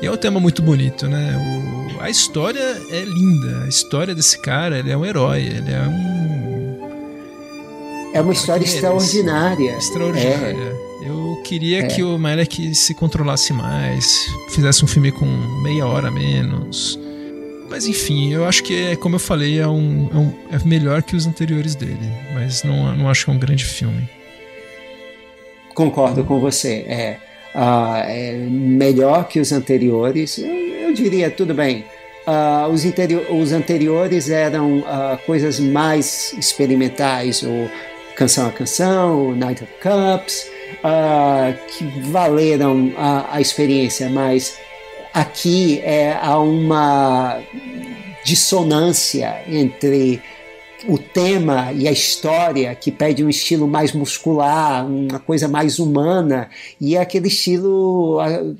E 0.03 0.07
é 0.07 0.11
um 0.11 0.16
tema 0.16 0.40
muito 0.40 0.62
bonito, 0.62 1.07
né? 1.07 1.36
O, 1.36 2.01
a 2.01 2.09
história 2.09 2.80
é 2.90 3.05
linda. 3.05 3.64
A 3.64 3.68
história 3.68 4.14
desse 4.14 4.40
cara, 4.40 4.78
ele 4.78 4.90
é 4.90 4.96
um 4.96 5.05
herói. 5.05 5.42
Ele 5.42 5.70
é 5.70 5.82
um. 5.82 6.80
É 8.14 8.20
uma 8.22 8.32
história 8.32 8.64
extraordinária. 8.64 9.76
Extraordinária. 9.76 10.57
É. 10.57 11.09
Eu 11.09 11.42
queria 11.44 11.80
é. 11.80 11.86
que 11.86 12.03
o 12.03 12.18
Malek 12.18 12.74
se 12.74 12.94
controlasse 12.94 13.53
mais, 13.53 14.26
fizesse 14.51 14.82
um 14.84 14.88
filme 14.88 15.12
com 15.12 15.26
meia 15.62 15.86
hora 15.86 16.11
menos. 16.11 16.98
Mas 17.68 17.86
enfim, 17.86 18.32
eu 18.32 18.46
acho 18.46 18.64
que, 18.64 18.74
é, 18.74 18.96
como 18.96 19.16
eu 19.16 19.20
falei, 19.20 19.61
é, 19.61 19.68
um, 19.68 20.09
é, 20.12 20.16
um, 20.16 20.34
é 20.51 20.59
melhor 20.64 21.03
que 21.03 21.14
os 21.14 21.26
anteriores 21.26 21.74
dele. 21.74 22.11
Mas 22.32 22.62
não, 22.62 22.96
não 22.96 23.09
acho 23.09 23.26
que 23.26 23.30
é 23.30 23.34
um 23.34 23.38
grande 23.38 23.64
filme. 23.64 24.09
Concordo 25.74 26.24
com 26.24 26.40
você. 26.40 26.84
É 26.88 27.29
uh, 27.55 28.03
é 28.07 28.32
melhor 28.32 29.28
que 29.28 29.40
os 29.40 29.53
anteriores. 29.53 30.38
Eu, 30.38 30.46
eu 30.46 30.92
diria, 30.92 31.30
tudo 31.30 31.55
bem. 31.55 31.84
Uh, 32.26 32.70
os, 32.70 32.84
os, 33.30 33.53
anteriores 33.53 34.28
eram 34.28 34.80
uh, 34.80 35.18
coisas 35.26 35.59
mais 35.59 36.34
experimentais, 36.38 37.42
o 37.42 37.70
Canção 38.14 38.48
a 38.48 38.53
Canção, 38.53 39.34
Night 39.34 39.64
of 39.64 39.72
Cups, 39.82 40.51
que 41.68 41.84
valeram 42.11 42.92
a, 42.96 43.36
a 43.36 43.40
experiência, 43.40 44.09
mas 44.11 44.59
aqui 45.12 45.80
é, 45.80 46.16
há 46.20 46.38
uma 46.38 47.40
dissonância 48.24 49.42
entre 49.48 50.20
o 50.88 50.98
tema 50.98 51.72
e 51.72 51.86
a 51.86 51.92
história 51.92 52.74
que 52.74 52.90
pede 52.90 53.24
um 53.24 53.28
estilo 53.28 53.66
mais 53.68 53.92
muscular, 53.92 54.86
uma 54.86 55.18
coisa 55.18 55.46
mais 55.48 55.78
humana, 55.78 56.48
e 56.80 56.96
é 56.96 57.00
aquele 57.00 57.28
estilo 57.28 58.18
uh, 58.20 58.56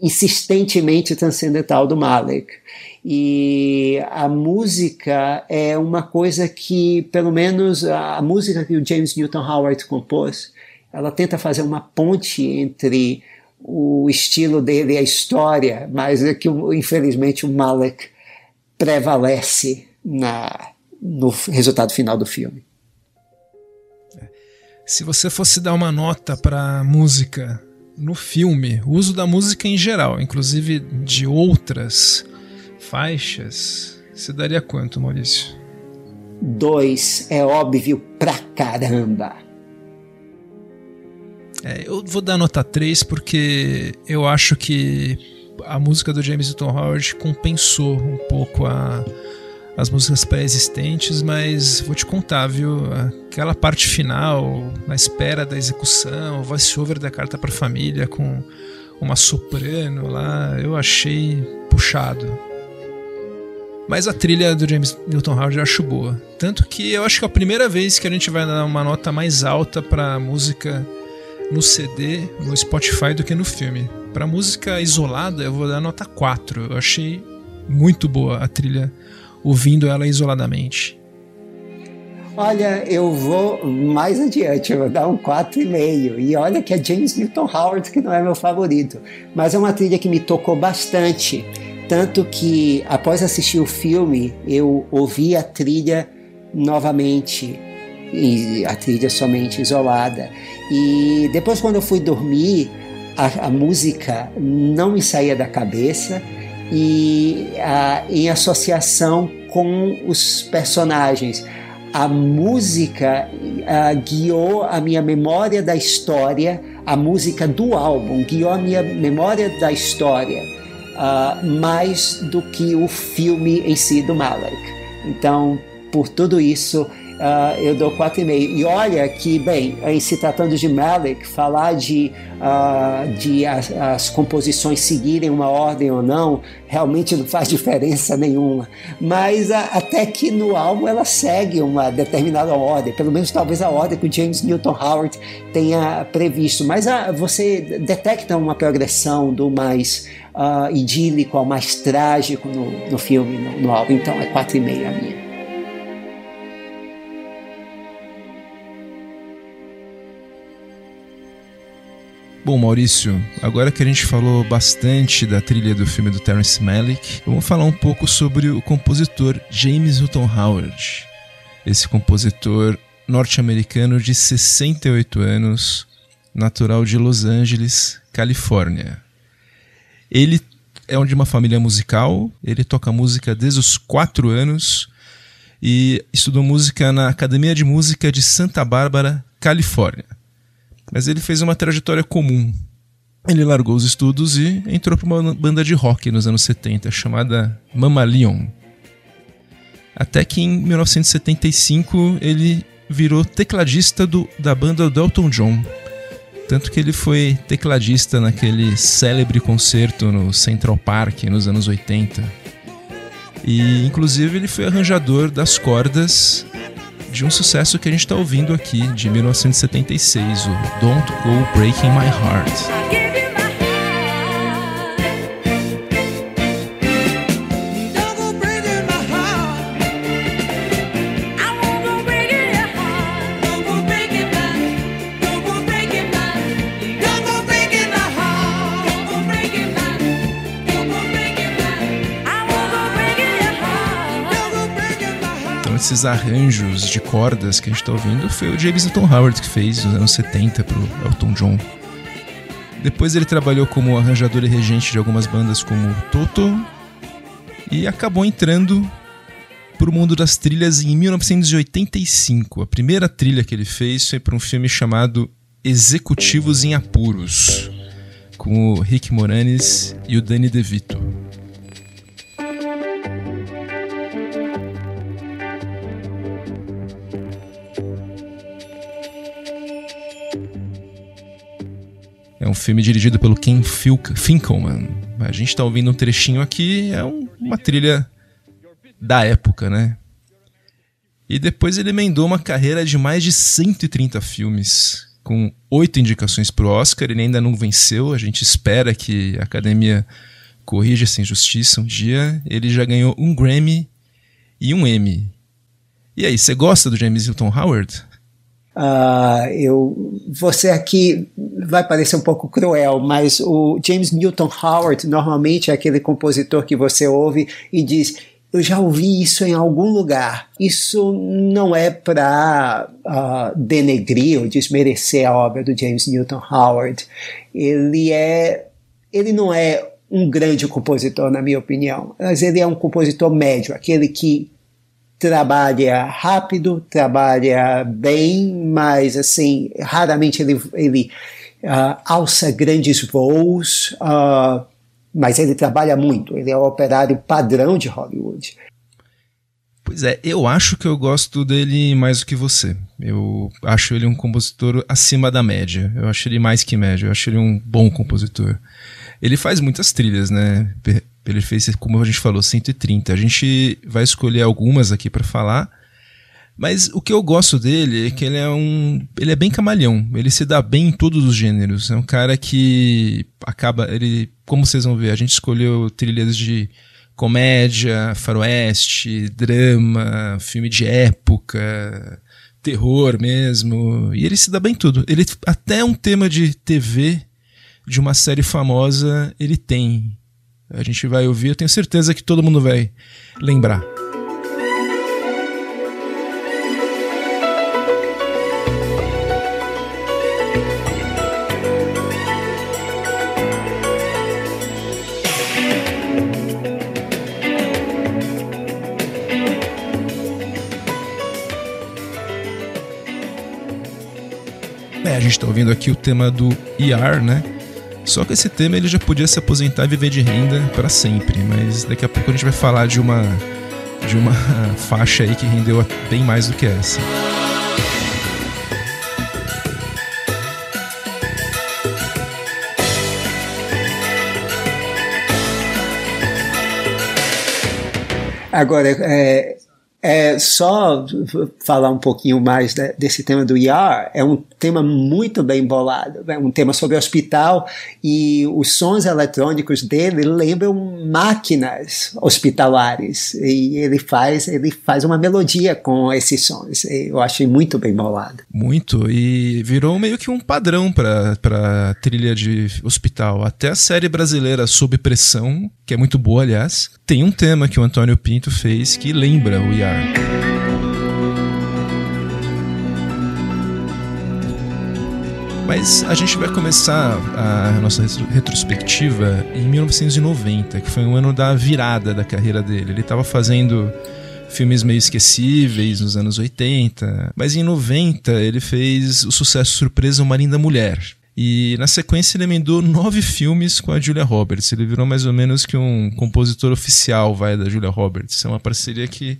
insistentemente 0.00 1.16
transcendental 1.16 1.86
do 1.86 1.96
Malek. 1.96 2.52
E 3.04 4.02
a 4.10 4.28
música 4.28 5.44
é 5.48 5.76
uma 5.76 6.02
coisa 6.02 6.48
que, 6.48 7.02
pelo 7.10 7.32
menos 7.32 7.84
a 7.84 8.20
música 8.22 8.64
que 8.64 8.76
o 8.76 8.86
James 8.86 9.16
Newton 9.16 9.40
Howard 9.40 9.86
compôs, 9.86 10.52
ela 10.92 11.10
tenta 11.10 11.38
fazer 11.38 11.62
uma 11.62 11.80
ponte 11.80 12.42
entre 12.44 13.22
o 13.62 14.08
estilo 14.08 14.60
dele 14.60 14.94
e 14.94 14.98
a 14.98 15.02
história, 15.02 15.88
mas 15.92 16.24
é 16.24 16.34
que 16.34 16.48
infelizmente 16.48 17.44
o 17.44 17.52
Malek 17.52 18.08
prevalece 18.76 19.86
na 20.04 20.69
no 21.00 21.28
resultado 21.28 21.92
final 21.92 22.16
do 22.16 22.26
filme. 22.26 22.64
Se 24.84 25.04
você 25.04 25.30
fosse 25.30 25.60
dar 25.60 25.72
uma 25.72 25.92
nota 25.92 26.36
para 26.36 26.82
música 26.82 27.62
no 27.96 28.14
filme, 28.14 28.82
o 28.84 28.92
uso 28.92 29.14
da 29.14 29.26
música 29.26 29.68
em 29.68 29.76
geral, 29.76 30.20
inclusive 30.20 30.80
de 30.80 31.26
outras 31.26 32.24
faixas, 32.78 34.02
você 34.12 34.32
daria 34.32 34.60
quanto, 34.60 35.00
Maurício? 35.00 35.54
Dois, 36.42 37.30
é 37.30 37.44
óbvio 37.44 38.00
pra 38.18 38.36
caramba. 38.56 39.36
É, 41.62 41.86
eu 41.86 42.02
vou 42.04 42.22
dar 42.22 42.38
nota 42.38 42.64
3 42.64 43.02
porque 43.02 43.92
eu 44.08 44.26
acho 44.26 44.56
que 44.56 45.18
a 45.66 45.78
música 45.78 46.12
do 46.12 46.22
James 46.22 46.48
Newton 46.48 46.70
Howard 46.70 47.14
compensou 47.16 47.96
um 47.96 48.16
pouco 48.28 48.64
a, 48.64 49.04
as 49.76 49.88
músicas 49.88 50.24
pré-existentes, 50.24 51.22
mas 51.22 51.80
vou 51.80 51.94
te 51.94 52.04
contar, 52.04 52.46
viu? 52.46 52.82
Aquela 53.28 53.54
parte 53.54 53.88
final, 53.88 54.72
na 54.86 54.94
espera 54.94 55.46
da 55.46 55.56
execução, 55.56 56.40
o 56.40 56.42
voice-over 56.42 56.98
da 56.98 57.10
carta 57.10 57.38
para 57.38 57.50
família 57.50 58.06
com 58.06 58.42
uma 59.00 59.16
soprano 59.16 60.08
lá, 60.08 60.56
eu 60.60 60.76
achei 60.76 61.42
puxado. 61.70 62.38
Mas 63.88 64.06
a 64.06 64.12
trilha 64.12 64.54
do 64.54 64.68
James 64.68 64.96
Newton 65.08 65.32
Howard 65.32 65.56
eu 65.56 65.62
acho 65.62 65.82
boa. 65.82 66.20
Tanto 66.38 66.66
que 66.66 66.92
eu 66.92 67.04
acho 67.04 67.18
que 67.18 67.24
é 67.24 67.26
a 67.26 67.30
primeira 67.30 67.68
vez 67.68 67.98
que 67.98 68.06
a 68.06 68.10
gente 68.10 68.30
vai 68.30 68.46
dar 68.46 68.64
uma 68.64 68.84
nota 68.84 69.10
mais 69.10 69.42
alta 69.42 69.82
para 69.82 70.20
música 70.20 70.86
no 71.50 71.60
CD, 71.60 72.28
no 72.44 72.56
Spotify, 72.56 73.14
do 73.14 73.24
que 73.24 73.34
no 73.34 73.44
filme. 73.44 73.90
Para 74.12 74.26
música 74.26 74.80
isolada, 74.80 75.42
eu 75.42 75.52
vou 75.52 75.66
dar 75.66 75.80
nota 75.80 76.04
4. 76.04 76.68
Eu 76.70 76.78
achei 76.78 77.24
muito 77.68 78.08
boa 78.08 78.38
a 78.38 78.46
trilha 78.46 78.92
ouvindo 79.42 79.88
ela 79.88 80.06
isoladamente? 80.06 81.00
Olha, 82.36 82.84
eu 82.86 83.12
vou 83.12 83.66
mais 83.66 84.20
adiante, 84.20 84.72
eu 84.72 84.78
vou 84.78 84.88
dar 84.88 85.06
um 85.08 85.16
4,5. 85.16 86.18
E 86.18 86.36
olha 86.36 86.62
que 86.62 86.72
é 86.72 86.82
James 86.82 87.16
Newton 87.16 87.48
Howard, 87.52 87.90
que 87.90 88.00
não 88.00 88.12
é 88.12 88.22
meu 88.22 88.34
favorito. 88.34 88.98
Mas 89.34 89.52
é 89.52 89.58
uma 89.58 89.72
trilha 89.72 89.98
que 89.98 90.08
me 90.08 90.20
tocou 90.20 90.56
bastante. 90.56 91.44
Tanto 91.88 92.24
que, 92.24 92.84
após 92.88 93.22
assistir 93.22 93.58
o 93.58 93.66
filme, 93.66 94.32
eu 94.46 94.86
ouvi 94.90 95.34
a 95.34 95.42
trilha 95.42 96.08
novamente. 96.54 97.58
E 98.12 98.64
a 98.64 98.74
trilha 98.74 99.10
somente 99.10 99.60
isolada. 99.60 100.30
E 100.70 101.28
depois, 101.32 101.60
quando 101.60 101.74
eu 101.76 101.82
fui 101.82 102.00
dormir, 102.00 102.70
a, 103.16 103.46
a 103.46 103.50
música 103.50 104.30
não 104.38 104.92
me 104.92 105.02
saía 105.02 105.36
da 105.36 105.46
cabeça 105.46 106.22
e 106.70 107.52
em 108.08 108.28
associação 108.28 109.30
com 109.50 109.98
os 110.06 110.42
personagens. 110.42 111.44
A 111.92 112.06
música 112.06 113.28
guiou 114.04 114.62
a 114.62 114.80
minha 114.80 115.02
memória 115.02 115.60
da 115.62 115.74
história, 115.74 116.60
a 116.86 116.96
música 116.96 117.48
do 117.48 117.74
álbum 117.74 118.22
guiou 118.22 118.52
a 118.52 118.58
minha 118.58 118.82
memória 118.82 119.48
da 119.58 119.72
história 119.72 120.60
uh, 121.00 121.46
mais 121.60 122.20
do 122.30 122.42
que 122.42 122.74
o 122.74 122.86
filme 122.86 123.60
em 123.60 123.74
si 123.74 124.02
do 124.02 124.14
Malek. 124.14 124.56
Então, 125.06 125.58
por 125.90 126.08
tudo 126.08 126.40
isso, 126.40 126.86
uh, 127.20 127.60
eu 127.60 127.74
dou 127.74 127.92
4,5. 127.92 128.56
E 128.56 128.64
olha 128.64 129.06
que, 129.08 129.38
bem, 129.38 129.76
em 129.86 130.00
se 130.00 130.16
tratando 130.16 130.56
de 130.56 130.68
Malik, 130.68 131.26
falar 131.26 131.74
de, 131.74 132.10
uh, 132.40 133.12
de 133.18 133.44
as, 133.44 133.70
as, 133.70 134.10
composições 134.10 134.80
seguirem 134.80 135.28
uma 135.28 135.48
ordem 135.48 135.90
ou 135.90 136.02
não, 136.02 136.40
realmente 136.66 137.14
não 137.14 137.26
faz 137.26 137.46
diferença 137.50 138.16
nenhuma. 138.16 138.68
Mas 139.00 139.50
uh, 139.50 139.54
até 139.72 140.06
que 140.06 140.30
no 140.30 140.56
álbum 140.56 140.88
ela 140.88 141.04
segue 141.04 141.60
uma 141.60 141.90
determinada 141.90 142.54
ordem, 142.54 142.92
pelo 142.94 143.12
menos 143.12 143.30
talvez 143.30 143.60
a 143.60 143.68
ordem 143.68 143.98
que 143.98 144.06
o 144.06 144.12
James 144.12 144.42
Newton 144.42 144.76
Howard 144.80 145.18
tenha 145.52 146.06
previsto. 146.10 146.64
Mas 146.64 146.86
você 147.14 147.60
detecta 147.80 148.36
uma 148.36 148.54
progressão 148.54 149.32
do 149.32 149.50
mais 149.50 150.08
idílico 150.72 151.36
ao 151.36 151.44
mais 151.44 151.74
trágico 151.76 152.48
no, 152.48 152.90
no 152.90 152.98
filme, 152.98 153.36
no, 153.36 153.60
no 153.60 153.72
álbum. 153.72 153.94
Então 153.94 154.14
é 154.14 154.32
4,5 154.32 154.86
a 154.86 154.90
minha. 154.90 155.19
Bom, 162.50 162.58
Maurício, 162.58 163.24
agora 163.40 163.70
que 163.70 163.80
a 163.80 163.86
gente 163.86 164.04
falou 164.04 164.42
bastante 164.42 165.24
da 165.24 165.40
trilha 165.40 165.72
do 165.72 165.86
filme 165.86 166.10
do 166.10 166.18
Terence 166.18 166.60
Malick, 166.60 167.22
vamos 167.24 167.46
falar 167.46 167.62
um 167.62 167.70
pouco 167.70 168.08
sobre 168.08 168.48
o 168.48 168.60
compositor 168.60 169.40
James 169.48 170.00
Newton 170.00 170.28
Howard. 170.28 171.06
Esse 171.64 171.86
compositor 171.86 172.76
norte-americano 173.06 174.00
de 174.00 174.12
68 174.12 175.20
anos, 175.20 175.86
natural 176.34 176.84
de 176.84 176.98
Los 176.98 177.24
Angeles, 177.24 178.00
Califórnia. 178.12 179.00
Ele 180.10 180.40
é 180.88 181.04
de 181.04 181.14
uma 181.14 181.26
família 181.26 181.60
musical, 181.60 182.32
ele 182.42 182.64
toca 182.64 182.90
música 182.90 183.32
desde 183.32 183.60
os 183.60 183.78
4 183.78 184.28
anos 184.28 184.88
e 185.62 186.04
estudou 186.12 186.42
música 186.42 186.92
na 186.92 187.10
Academia 187.10 187.54
de 187.54 187.62
Música 187.62 188.10
de 188.10 188.20
Santa 188.20 188.64
Bárbara, 188.64 189.24
Califórnia. 189.38 190.19
Mas 190.92 191.08
ele 191.08 191.20
fez 191.20 191.42
uma 191.42 191.54
trajetória 191.54 192.02
comum. 192.02 192.52
Ele 193.28 193.44
largou 193.44 193.74
os 193.74 193.84
estudos 193.84 194.38
e 194.38 194.62
entrou 194.66 194.96
para 194.96 195.06
uma 195.06 195.34
banda 195.34 195.62
de 195.62 195.74
rock 195.74 196.10
nos 196.10 196.26
anos 196.26 196.42
70 196.42 196.90
chamada 196.90 197.60
Mamalion. 197.74 198.46
Até 199.94 200.24
que 200.24 200.40
em 200.40 200.48
1975 200.48 202.18
ele 202.20 202.64
virou 202.88 203.24
tecladista 203.24 204.06
do, 204.06 204.28
da 204.38 204.54
banda 204.54 204.88
do 204.88 205.00
Elton 205.00 205.28
John. 205.28 205.62
Tanto 206.48 206.72
que 206.72 206.80
ele 206.80 206.92
foi 206.92 207.38
tecladista 207.46 208.20
naquele 208.20 208.76
célebre 208.76 209.38
concerto 209.38 210.10
no 210.10 210.32
Central 210.32 210.76
Park 210.76 211.24
nos 211.24 211.46
anos 211.46 211.68
80. 211.68 212.24
E 213.44 213.86
inclusive 213.86 214.38
ele 214.38 214.48
foi 214.48 214.66
arranjador 214.66 215.30
das 215.30 215.58
cordas 215.58 216.44
de 217.10 217.24
um 217.24 217.30
sucesso 217.30 217.78
que 217.78 217.88
a 217.88 217.92
gente 217.92 218.00
está 218.00 218.14
ouvindo 218.14 218.52
aqui, 218.54 218.86
de 218.94 219.10
1976, 219.10 220.46
o 220.46 220.80
Don't 220.80 221.12
Go 221.22 221.58
Breaking 221.58 221.90
My 221.90 222.06
Heart. 222.06 223.09
Esses 245.90 246.04
arranjos 246.04 246.88
de 246.88 247.00
cordas 247.00 247.58
que 247.58 247.68
a 247.68 247.72
gente 247.72 247.82
está 247.82 247.90
ouvindo 247.90 248.30
foi 248.30 248.54
o 248.54 248.58
James 248.58 248.88
Howard 248.94 249.42
que 249.42 249.48
fez 249.48 249.84
nos 249.84 249.96
anos 249.96 250.12
70 250.12 250.62
para 250.62 250.78
o 250.78 250.88
Elton 251.04 251.32
John. 251.32 251.58
Depois 252.80 253.16
ele 253.16 253.24
trabalhou 253.24 253.66
como 253.66 253.98
arranjador 253.98 254.44
e 254.44 254.46
regente 254.46 254.92
de 254.92 254.98
algumas 254.98 255.26
bandas 255.26 255.64
como 255.64 255.92
Toto 256.12 256.64
e 257.72 257.88
acabou 257.88 258.24
entrando 258.24 258.88
para 259.76 259.90
o 259.90 259.92
mundo 259.92 260.14
das 260.14 260.36
trilhas 260.36 260.80
em 260.80 260.96
1985. 260.96 262.62
A 262.62 262.66
primeira 262.68 263.08
trilha 263.08 263.42
que 263.42 263.52
ele 263.52 263.64
fez 263.64 264.08
foi 264.08 264.20
para 264.20 264.36
um 264.36 264.40
filme 264.40 264.68
chamado 264.68 265.28
Executivos 265.64 266.62
em 266.62 266.72
Apuros, 266.72 267.68
com 268.38 268.74
o 268.74 268.80
Rick 268.80 269.12
Moranis 269.12 269.96
e 270.08 270.16
o 270.16 270.22
Danny 270.22 270.48
DeVito. 270.48 271.02
Um 282.50 282.54
filme 282.54 282.82
dirigido 282.82 283.18
pelo 283.18 283.34
Ken 283.34 283.62
Finkelman, 283.62 284.88
A 285.20 285.32
gente 285.32 285.48
está 285.48 285.64
ouvindo 285.64 285.90
um 285.90 285.94
trechinho 285.94 286.40
aqui, 286.40 286.90
é 286.92 287.04
um, 287.04 287.28
uma 287.40 287.56
trilha 287.56 288.08
da 289.00 289.24
época, 289.24 289.70
né? 289.70 289.96
E 291.28 291.38
depois 291.38 291.78
ele 291.78 291.90
emendou 291.90 292.26
uma 292.26 292.38
carreira 292.38 292.84
de 292.84 292.98
mais 292.98 293.22
de 293.22 293.32
130 293.32 294.20
filmes, 294.20 295.06
com 295.22 295.52
oito 295.70 296.00
indicações 296.00 296.50
para 296.50 296.66
o 296.66 296.68
Oscar. 296.68 297.08
Ele 297.08 297.22
ainda 297.22 297.40
não 297.40 297.54
venceu, 297.54 298.12
a 298.12 298.18
gente 298.18 298.42
espera 298.42 298.92
que 298.92 299.36
a 299.38 299.44
academia 299.44 300.04
corrija 300.64 301.04
essa 301.04 301.20
injustiça 301.20 301.80
um 301.80 301.84
dia. 301.84 302.42
Ele 302.44 302.68
já 302.68 302.84
ganhou 302.84 303.14
um 303.16 303.32
Grammy 303.32 303.88
e 304.60 304.74
um 304.74 304.84
Emmy. 304.86 305.32
E 306.16 306.26
aí, 306.26 306.36
você 306.36 306.54
gosta 306.54 306.90
do 306.90 306.96
James 306.96 307.26
Hilton 307.26 307.48
Howard? 307.48 308.04
Uh, 308.80 309.46
eu, 309.52 310.18
você 310.32 310.70
aqui 310.70 311.28
vai 311.66 311.86
parecer 311.86 312.16
um 312.16 312.22
pouco 312.22 312.48
cruel, 312.48 312.98
mas 312.98 313.38
o 313.38 313.78
James 313.84 314.10
Newton 314.10 314.48
Howard 314.62 315.06
normalmente 315.06 315.70
é 315.70 315.74
aquele 315.74 316.00
compositor 316.00 316.64
que 316.64 316.74
você 316.74 317.06
ouve 317.06 317.46
e 317.70 317.82
diz: 317.82 318.16
Eu 318.50 318.62
já 318.62 318.78
ouvi 318.78 319.20
isso 319.20 319.44
em 319.44 319.52
algum 319.52 319.90
lugar. 319.90 320.48
Isso 320.58 321.12
não 321.12 321.76
é 321.76 321.90
para 321.90 322.88
uh, 323.04 323.58
denegrir 323.58 324.40
ou 324.40 324.48
desmerecer 324.48 325.28
a 325.28 325.36
obra 325.36 325.62
do 325.62 325.76
James 325.78 326.06
Newton 326.06 326.40
Howard. 326.50 327.06
Ele 327.54 328.10
é, 328.10 328.68
ele 329.12 329.30
não 329.30 329.52
é 329.52 329.86
um 330.10 330.30
grande 330.30 330.66
compositor, 330.66 331.30
na 331.30 331.42
minha 331.42 331.58
opinião, 331.58 332.14
mas 332.18 332.40
ele 332.40 332.58
é 332.58 332.66
um 332.66 332.74
compositor 332.74 333.30
médio, 333.30 333.74
aquele 333.74 334.08
que 334.08 334.50
trabalha 335.20 336.04
rápido, 336.04 336.80
trabalha 336.88 337.84
bem, 337.84 338.54
mas 338.72 339.18
assim, 339.18 339.70
raramente 339.78 340.40
ele, 340.40 340.58
ele 340.72 341.10
uh, 341.62 342.00
alça 342.06 342.50
grandes 342.50 343.06
voos, 343.06 343.92
uh, 344.00 344.64
mas 345.14 345.38
ele 345.38 345.54
trabalha 345.54 345.94
muito, 345.94 346.38
ele 346.38 346.50
é 346.50 346.56
o 346.56 346.64
operário 346.64 347.18
padrão 347.18 347.76
de 347.76 347.86
Hollywood. 347.86 348.56
Pois 349.84 350.02
é, 350.04 350.18
eu 350.24 350.46
acho 350.46 350.78
que 350.78 350.86
eu 350.86 350.96
gosto 350.96 351.44
dele 351.44 351.94
mais 351.94 352.20
do 352.20 352.26
que 352.26 352.36
você. 352.36 352.76
Eu 352.98 353.50
acho 353.64 353.94
ele 353.94 354.06
um 354.06 354.14
compositor 354.14 354.84
acima 354.88 355.30
da 355.30 355.42
média. 355.42 355.92
Eu 355.96 356.08
acho 356.08 356.28
ele 356.28 356.38
mais 356.38 356.62
que 356.62 356.76
média. 356.76 357.06
Eu 357.06 357.10
acho 357.10 357.28
ele 357.28 357.38
um 357.38 357.58
bom 357.58 357.90
compositor. 357.90 358.56
Ele 359.20 359.36
faz 359.36 359.58
muitas 359.58 359.92
trilhas, 359.92 360.30
né? 360.30 360.72
Ele 361.26 361.40
fez, 361.40 361.68
como 361.76 362.00
a 362.00 362.04
gente 362.04 362.18
falou, 362.18 362.42
130. 362.42 363.12
A 363.12 363.16
gente 363.16 363.78
vai 363.86 364.02
escolher 364.02 364.42
algumas 364.42 364.90
aqui 364.90 365.10
para 365.10 365.24
falar. 365.24 365.70
Mas 366.56 366.88
o 366.92 367.00
que 367.00 367.12
eu 367.12 367.22
gosto 367.22 367.58
dele 367.58 368.08
é 368.08 368.10
que 368.10 368.24
ele 368.24 368.36
é 368.36 368.48
um. 368.48 369.06
Ele 369.18 369.32
é 369.32 369.36
bem 369.36 369.50
camaleão. 369.50 370.06
Ele 370.14 370.30
se 370.30 370.44
dá 370.44 370.60
bem 370.60 370.88
em 370.88 370.92
todos 370.92 371.24
os 371.24 371.34
gêneros. 371.34 371.90
É 371.90 371.96
um 371.96 372.02
cara 372.02 372.36
que 372.36 373.26
acaba. 373.46 373.88
Ele. 373.90 374.30
Como 374.44 374.66
vocês 374.66 374.84
vão 374.84 374.96
ver, 374.96 375.10
a 375.10 375.16
gente 375.16 375.32
escolheu 375.32 375.88
trilhas 375.90 376.36
de 376.36 376.68
comédia, 377.16 378.14
faroeste, 378.14 379.28
drama, 379.30 380.38
filme 380.40 380.68
de 380.68 380.86
época, 380.86 382.20
terror 382.62 383.20
mesmo. 383.20 384.14
E 384.14 384.24
ele 384.24 384.36
se 384.36 384.50
dá 384.50 384.58
bem 384.58 384.72
em 384.72 384.76
tudo. 384.76 385.04
Ele 385.08 385.24
até 385.46 385.84
um 385.84 385.94
tema 385.94 386.28
de 386.28 386.54
TV 386.54 387.22
de 387.86 388.00
uma 388.00 388.14
série 388.14 388.42
famosa 388.42 389.34
ele 389.38 389.56
tem. 389.56 390.16
A 390.72 390.84
gente 390.84 391.04
vai 391.08 391.26
ouvir, 391.26 391.48
eu 391.48 391.56
tenho 391.56 391.68
certeza 391.68 392.14
que 392.14 392.22
todo 392.22 392.44
mundo 392.44 392.60
vai 392.60 392.92
lembrar. 393.42 393.82
É, 415.04 415.16
a 415.16 415.20
gente 415.20 415.32
está 415.32 415.48
ouvindo 415.48 415.72
aqui 415.72 415.90
o 415.90 415.96
tema 415.96 416.30
do 416.30 416.50
ER, 416.78 417.20
né? 417.20 417.59
Só 418.10 418.24
que 418.24 418.32
esse 418.32 418.48
tema 418.48 418.76
ele 418.76 418.88
já 418.88 418.98
podia 418.98 419.24
se 419.24 419.38
aposentar 419.38 419.84
e 419.84 419.86
viver 419.86 420.10
de 420.10 420.20
renda 420.20 420.60
para 420.74 420.88
sempre, 420.88 421.38
mas 421.44 421.84
daqui 421.84 422.04
a 422.04 422.08
pouco 422.08 422.28
a 422.28 422.32
gente 422.32 422.42
vai 422.42 422.52
falar 422.52 422.88
de 422.88 423.00
uma 423.00 423.22
de 424.04 424.16
uma 424.16 424.34
faixa 424.76 425.22
aí 425.22 425.36
que 425.36 425.46
rendeu 425.46 425.86
bem 426.10 426.24
mais 426.24 426.48
do 426.48 426.56
que 426.56 426.66
essa. 426.66 426.98
Agora, 438.50 438.88
é, 438.88 439.56
é, 440.02 440.38
só 440.38 441.04
falar 441.64 441.90
um 441.90 441.98
pouquinho 441.98 442.40
mais 442.40 442.74
de, 442.74 442.94
desse 442.98 443.22
tema 443.22 443.44
do 443.44 443.56
IR, 443.56 444.10
é 444.14 444.24
um 444.24 444.36
tema 444.58 444.82
muito 444.82 445.42
bem 445.42 445.64
bolado, 445.66 446.24
é 446.26 446.38
um 446.38 446.50
tema 446.50 446.72
sobre 446.72 446.96
hospital 446.96 447.68
e 448.02 448.46
os 448.46 448.72
sons 448.72 449.04
eletrônicos 449.04 449.82
dele 449.82 450.22
lembram 450.22 450.74
máquinas 451.06 452.12
hospitalares. 452.20 453.34
E 453.34 453.76
ele 453.78 453.98
faz, 453.98 454.48
ele 454.48 454.70
faz 454.70 455.04
uma 455.04 455.18
melodia 455.18 455.74
com 455.74 456.12
esses 456.12 456.44
sons, 456.44 456.84
eu 456.84 457.20
achei 457.20 457.46
muito 457.46 457.78
bem 457.78 457.94
bolado. 457.94 458.42
Muito, 458.52 459.10
e 459.10 459.62
virou 459.64 459.98
meio 459.98 460.16
que 460.16 460.30
um 460.30 460.40
padrão 460.40 460.92
para 460.92 461.96
trilha 462.00 462.34
de 462.34 462.68
hospital, 462.82 463.44
até 463.44 463.68
a 463.68 463.74
série 463.74 464.08
brasileira 464.08 464.66
Sob 464.66 464.96
Pressão, 464.98 465.70
que 465.84 465.92
é 465.92 465.96
muito 465.96 466.18
boa 466.18 466.42
aliás, 466.42 466.90
tem 467.04 467.22
um 467.22 467.30
tema 467.30 467.68
que 467.68 467.78
o 467.78 467.82
Antônio 467.82 468.16
Pinto 468.16 468.50
fez 468.50 468.96
que 468.96 469.12
lembra 469.12 469.60
o 469.60 469.72
Mas 475.70 476.02
a 476.02 476.14
gente 476.14 476.36
vai 476.36 476.52
começar 476.52 477.16
a 477.36 477.80
nossa 477.80 478.04
retrospectiva 478.32 479.46
em 479.54 479.62
1990, 479.62 480.80
que 480.80 480.90
foi 480.90 481.04
um 481.04 481.14
ano 481.14 481.32
da 481.32 481.54
virada 481.54 482.12
da 482.12 482.24
carreira 482.24 482.60
dele. 482.60 482.90
Ele 482.90 483.00
estava 483.02 483.22
fazendo 483.22 483.88
filmes 484.50 484.82
meio 484.82 484.98
esquecíveis 484.98 486.00
nos 486.00 486.16
anos 486.16 486.38
80, 486.38 487.32
mas 487.36 487.54
em 487.54 487.62
90 487.62 488.32
ele 488.32 488.58
fez 488.58 489.22
o 489.24 489.30
sucesso 489.30 489.70
surpresa 489.72 490.22
Uma 490.22 490.36
Linda 490.36 490.58
Mulher. 490.58 490.98
E 491.36 491.76
na 491.78 491.86
sequência 491.86 492.36
ele 492.36 492.44
emendou 492.44 492.82
nove 492.82 493.22
filmes 493.22 493.80
com 493.80 493.92
a 493.92 494.00
Julia 494.00 494.24
Roberts. 494.24 494.72
Ele 494.72 494.84
virou 494.84 495.06
mais 495.06 495.24
ou 495.24 495.32
menos 495.32 495.64
que 495.64 495.76
um 495.76 496.10
compositor 496.10 496.72
oficial 496.72 497.34
vai 497.34 497.56
da 497.56 497.68
Julia 497.68 497.90
Roberts. 497.90 498.44
É 498.44 498.48
uma 498.48 498.60
parceria 498.60 499.06
que 499.06 499.38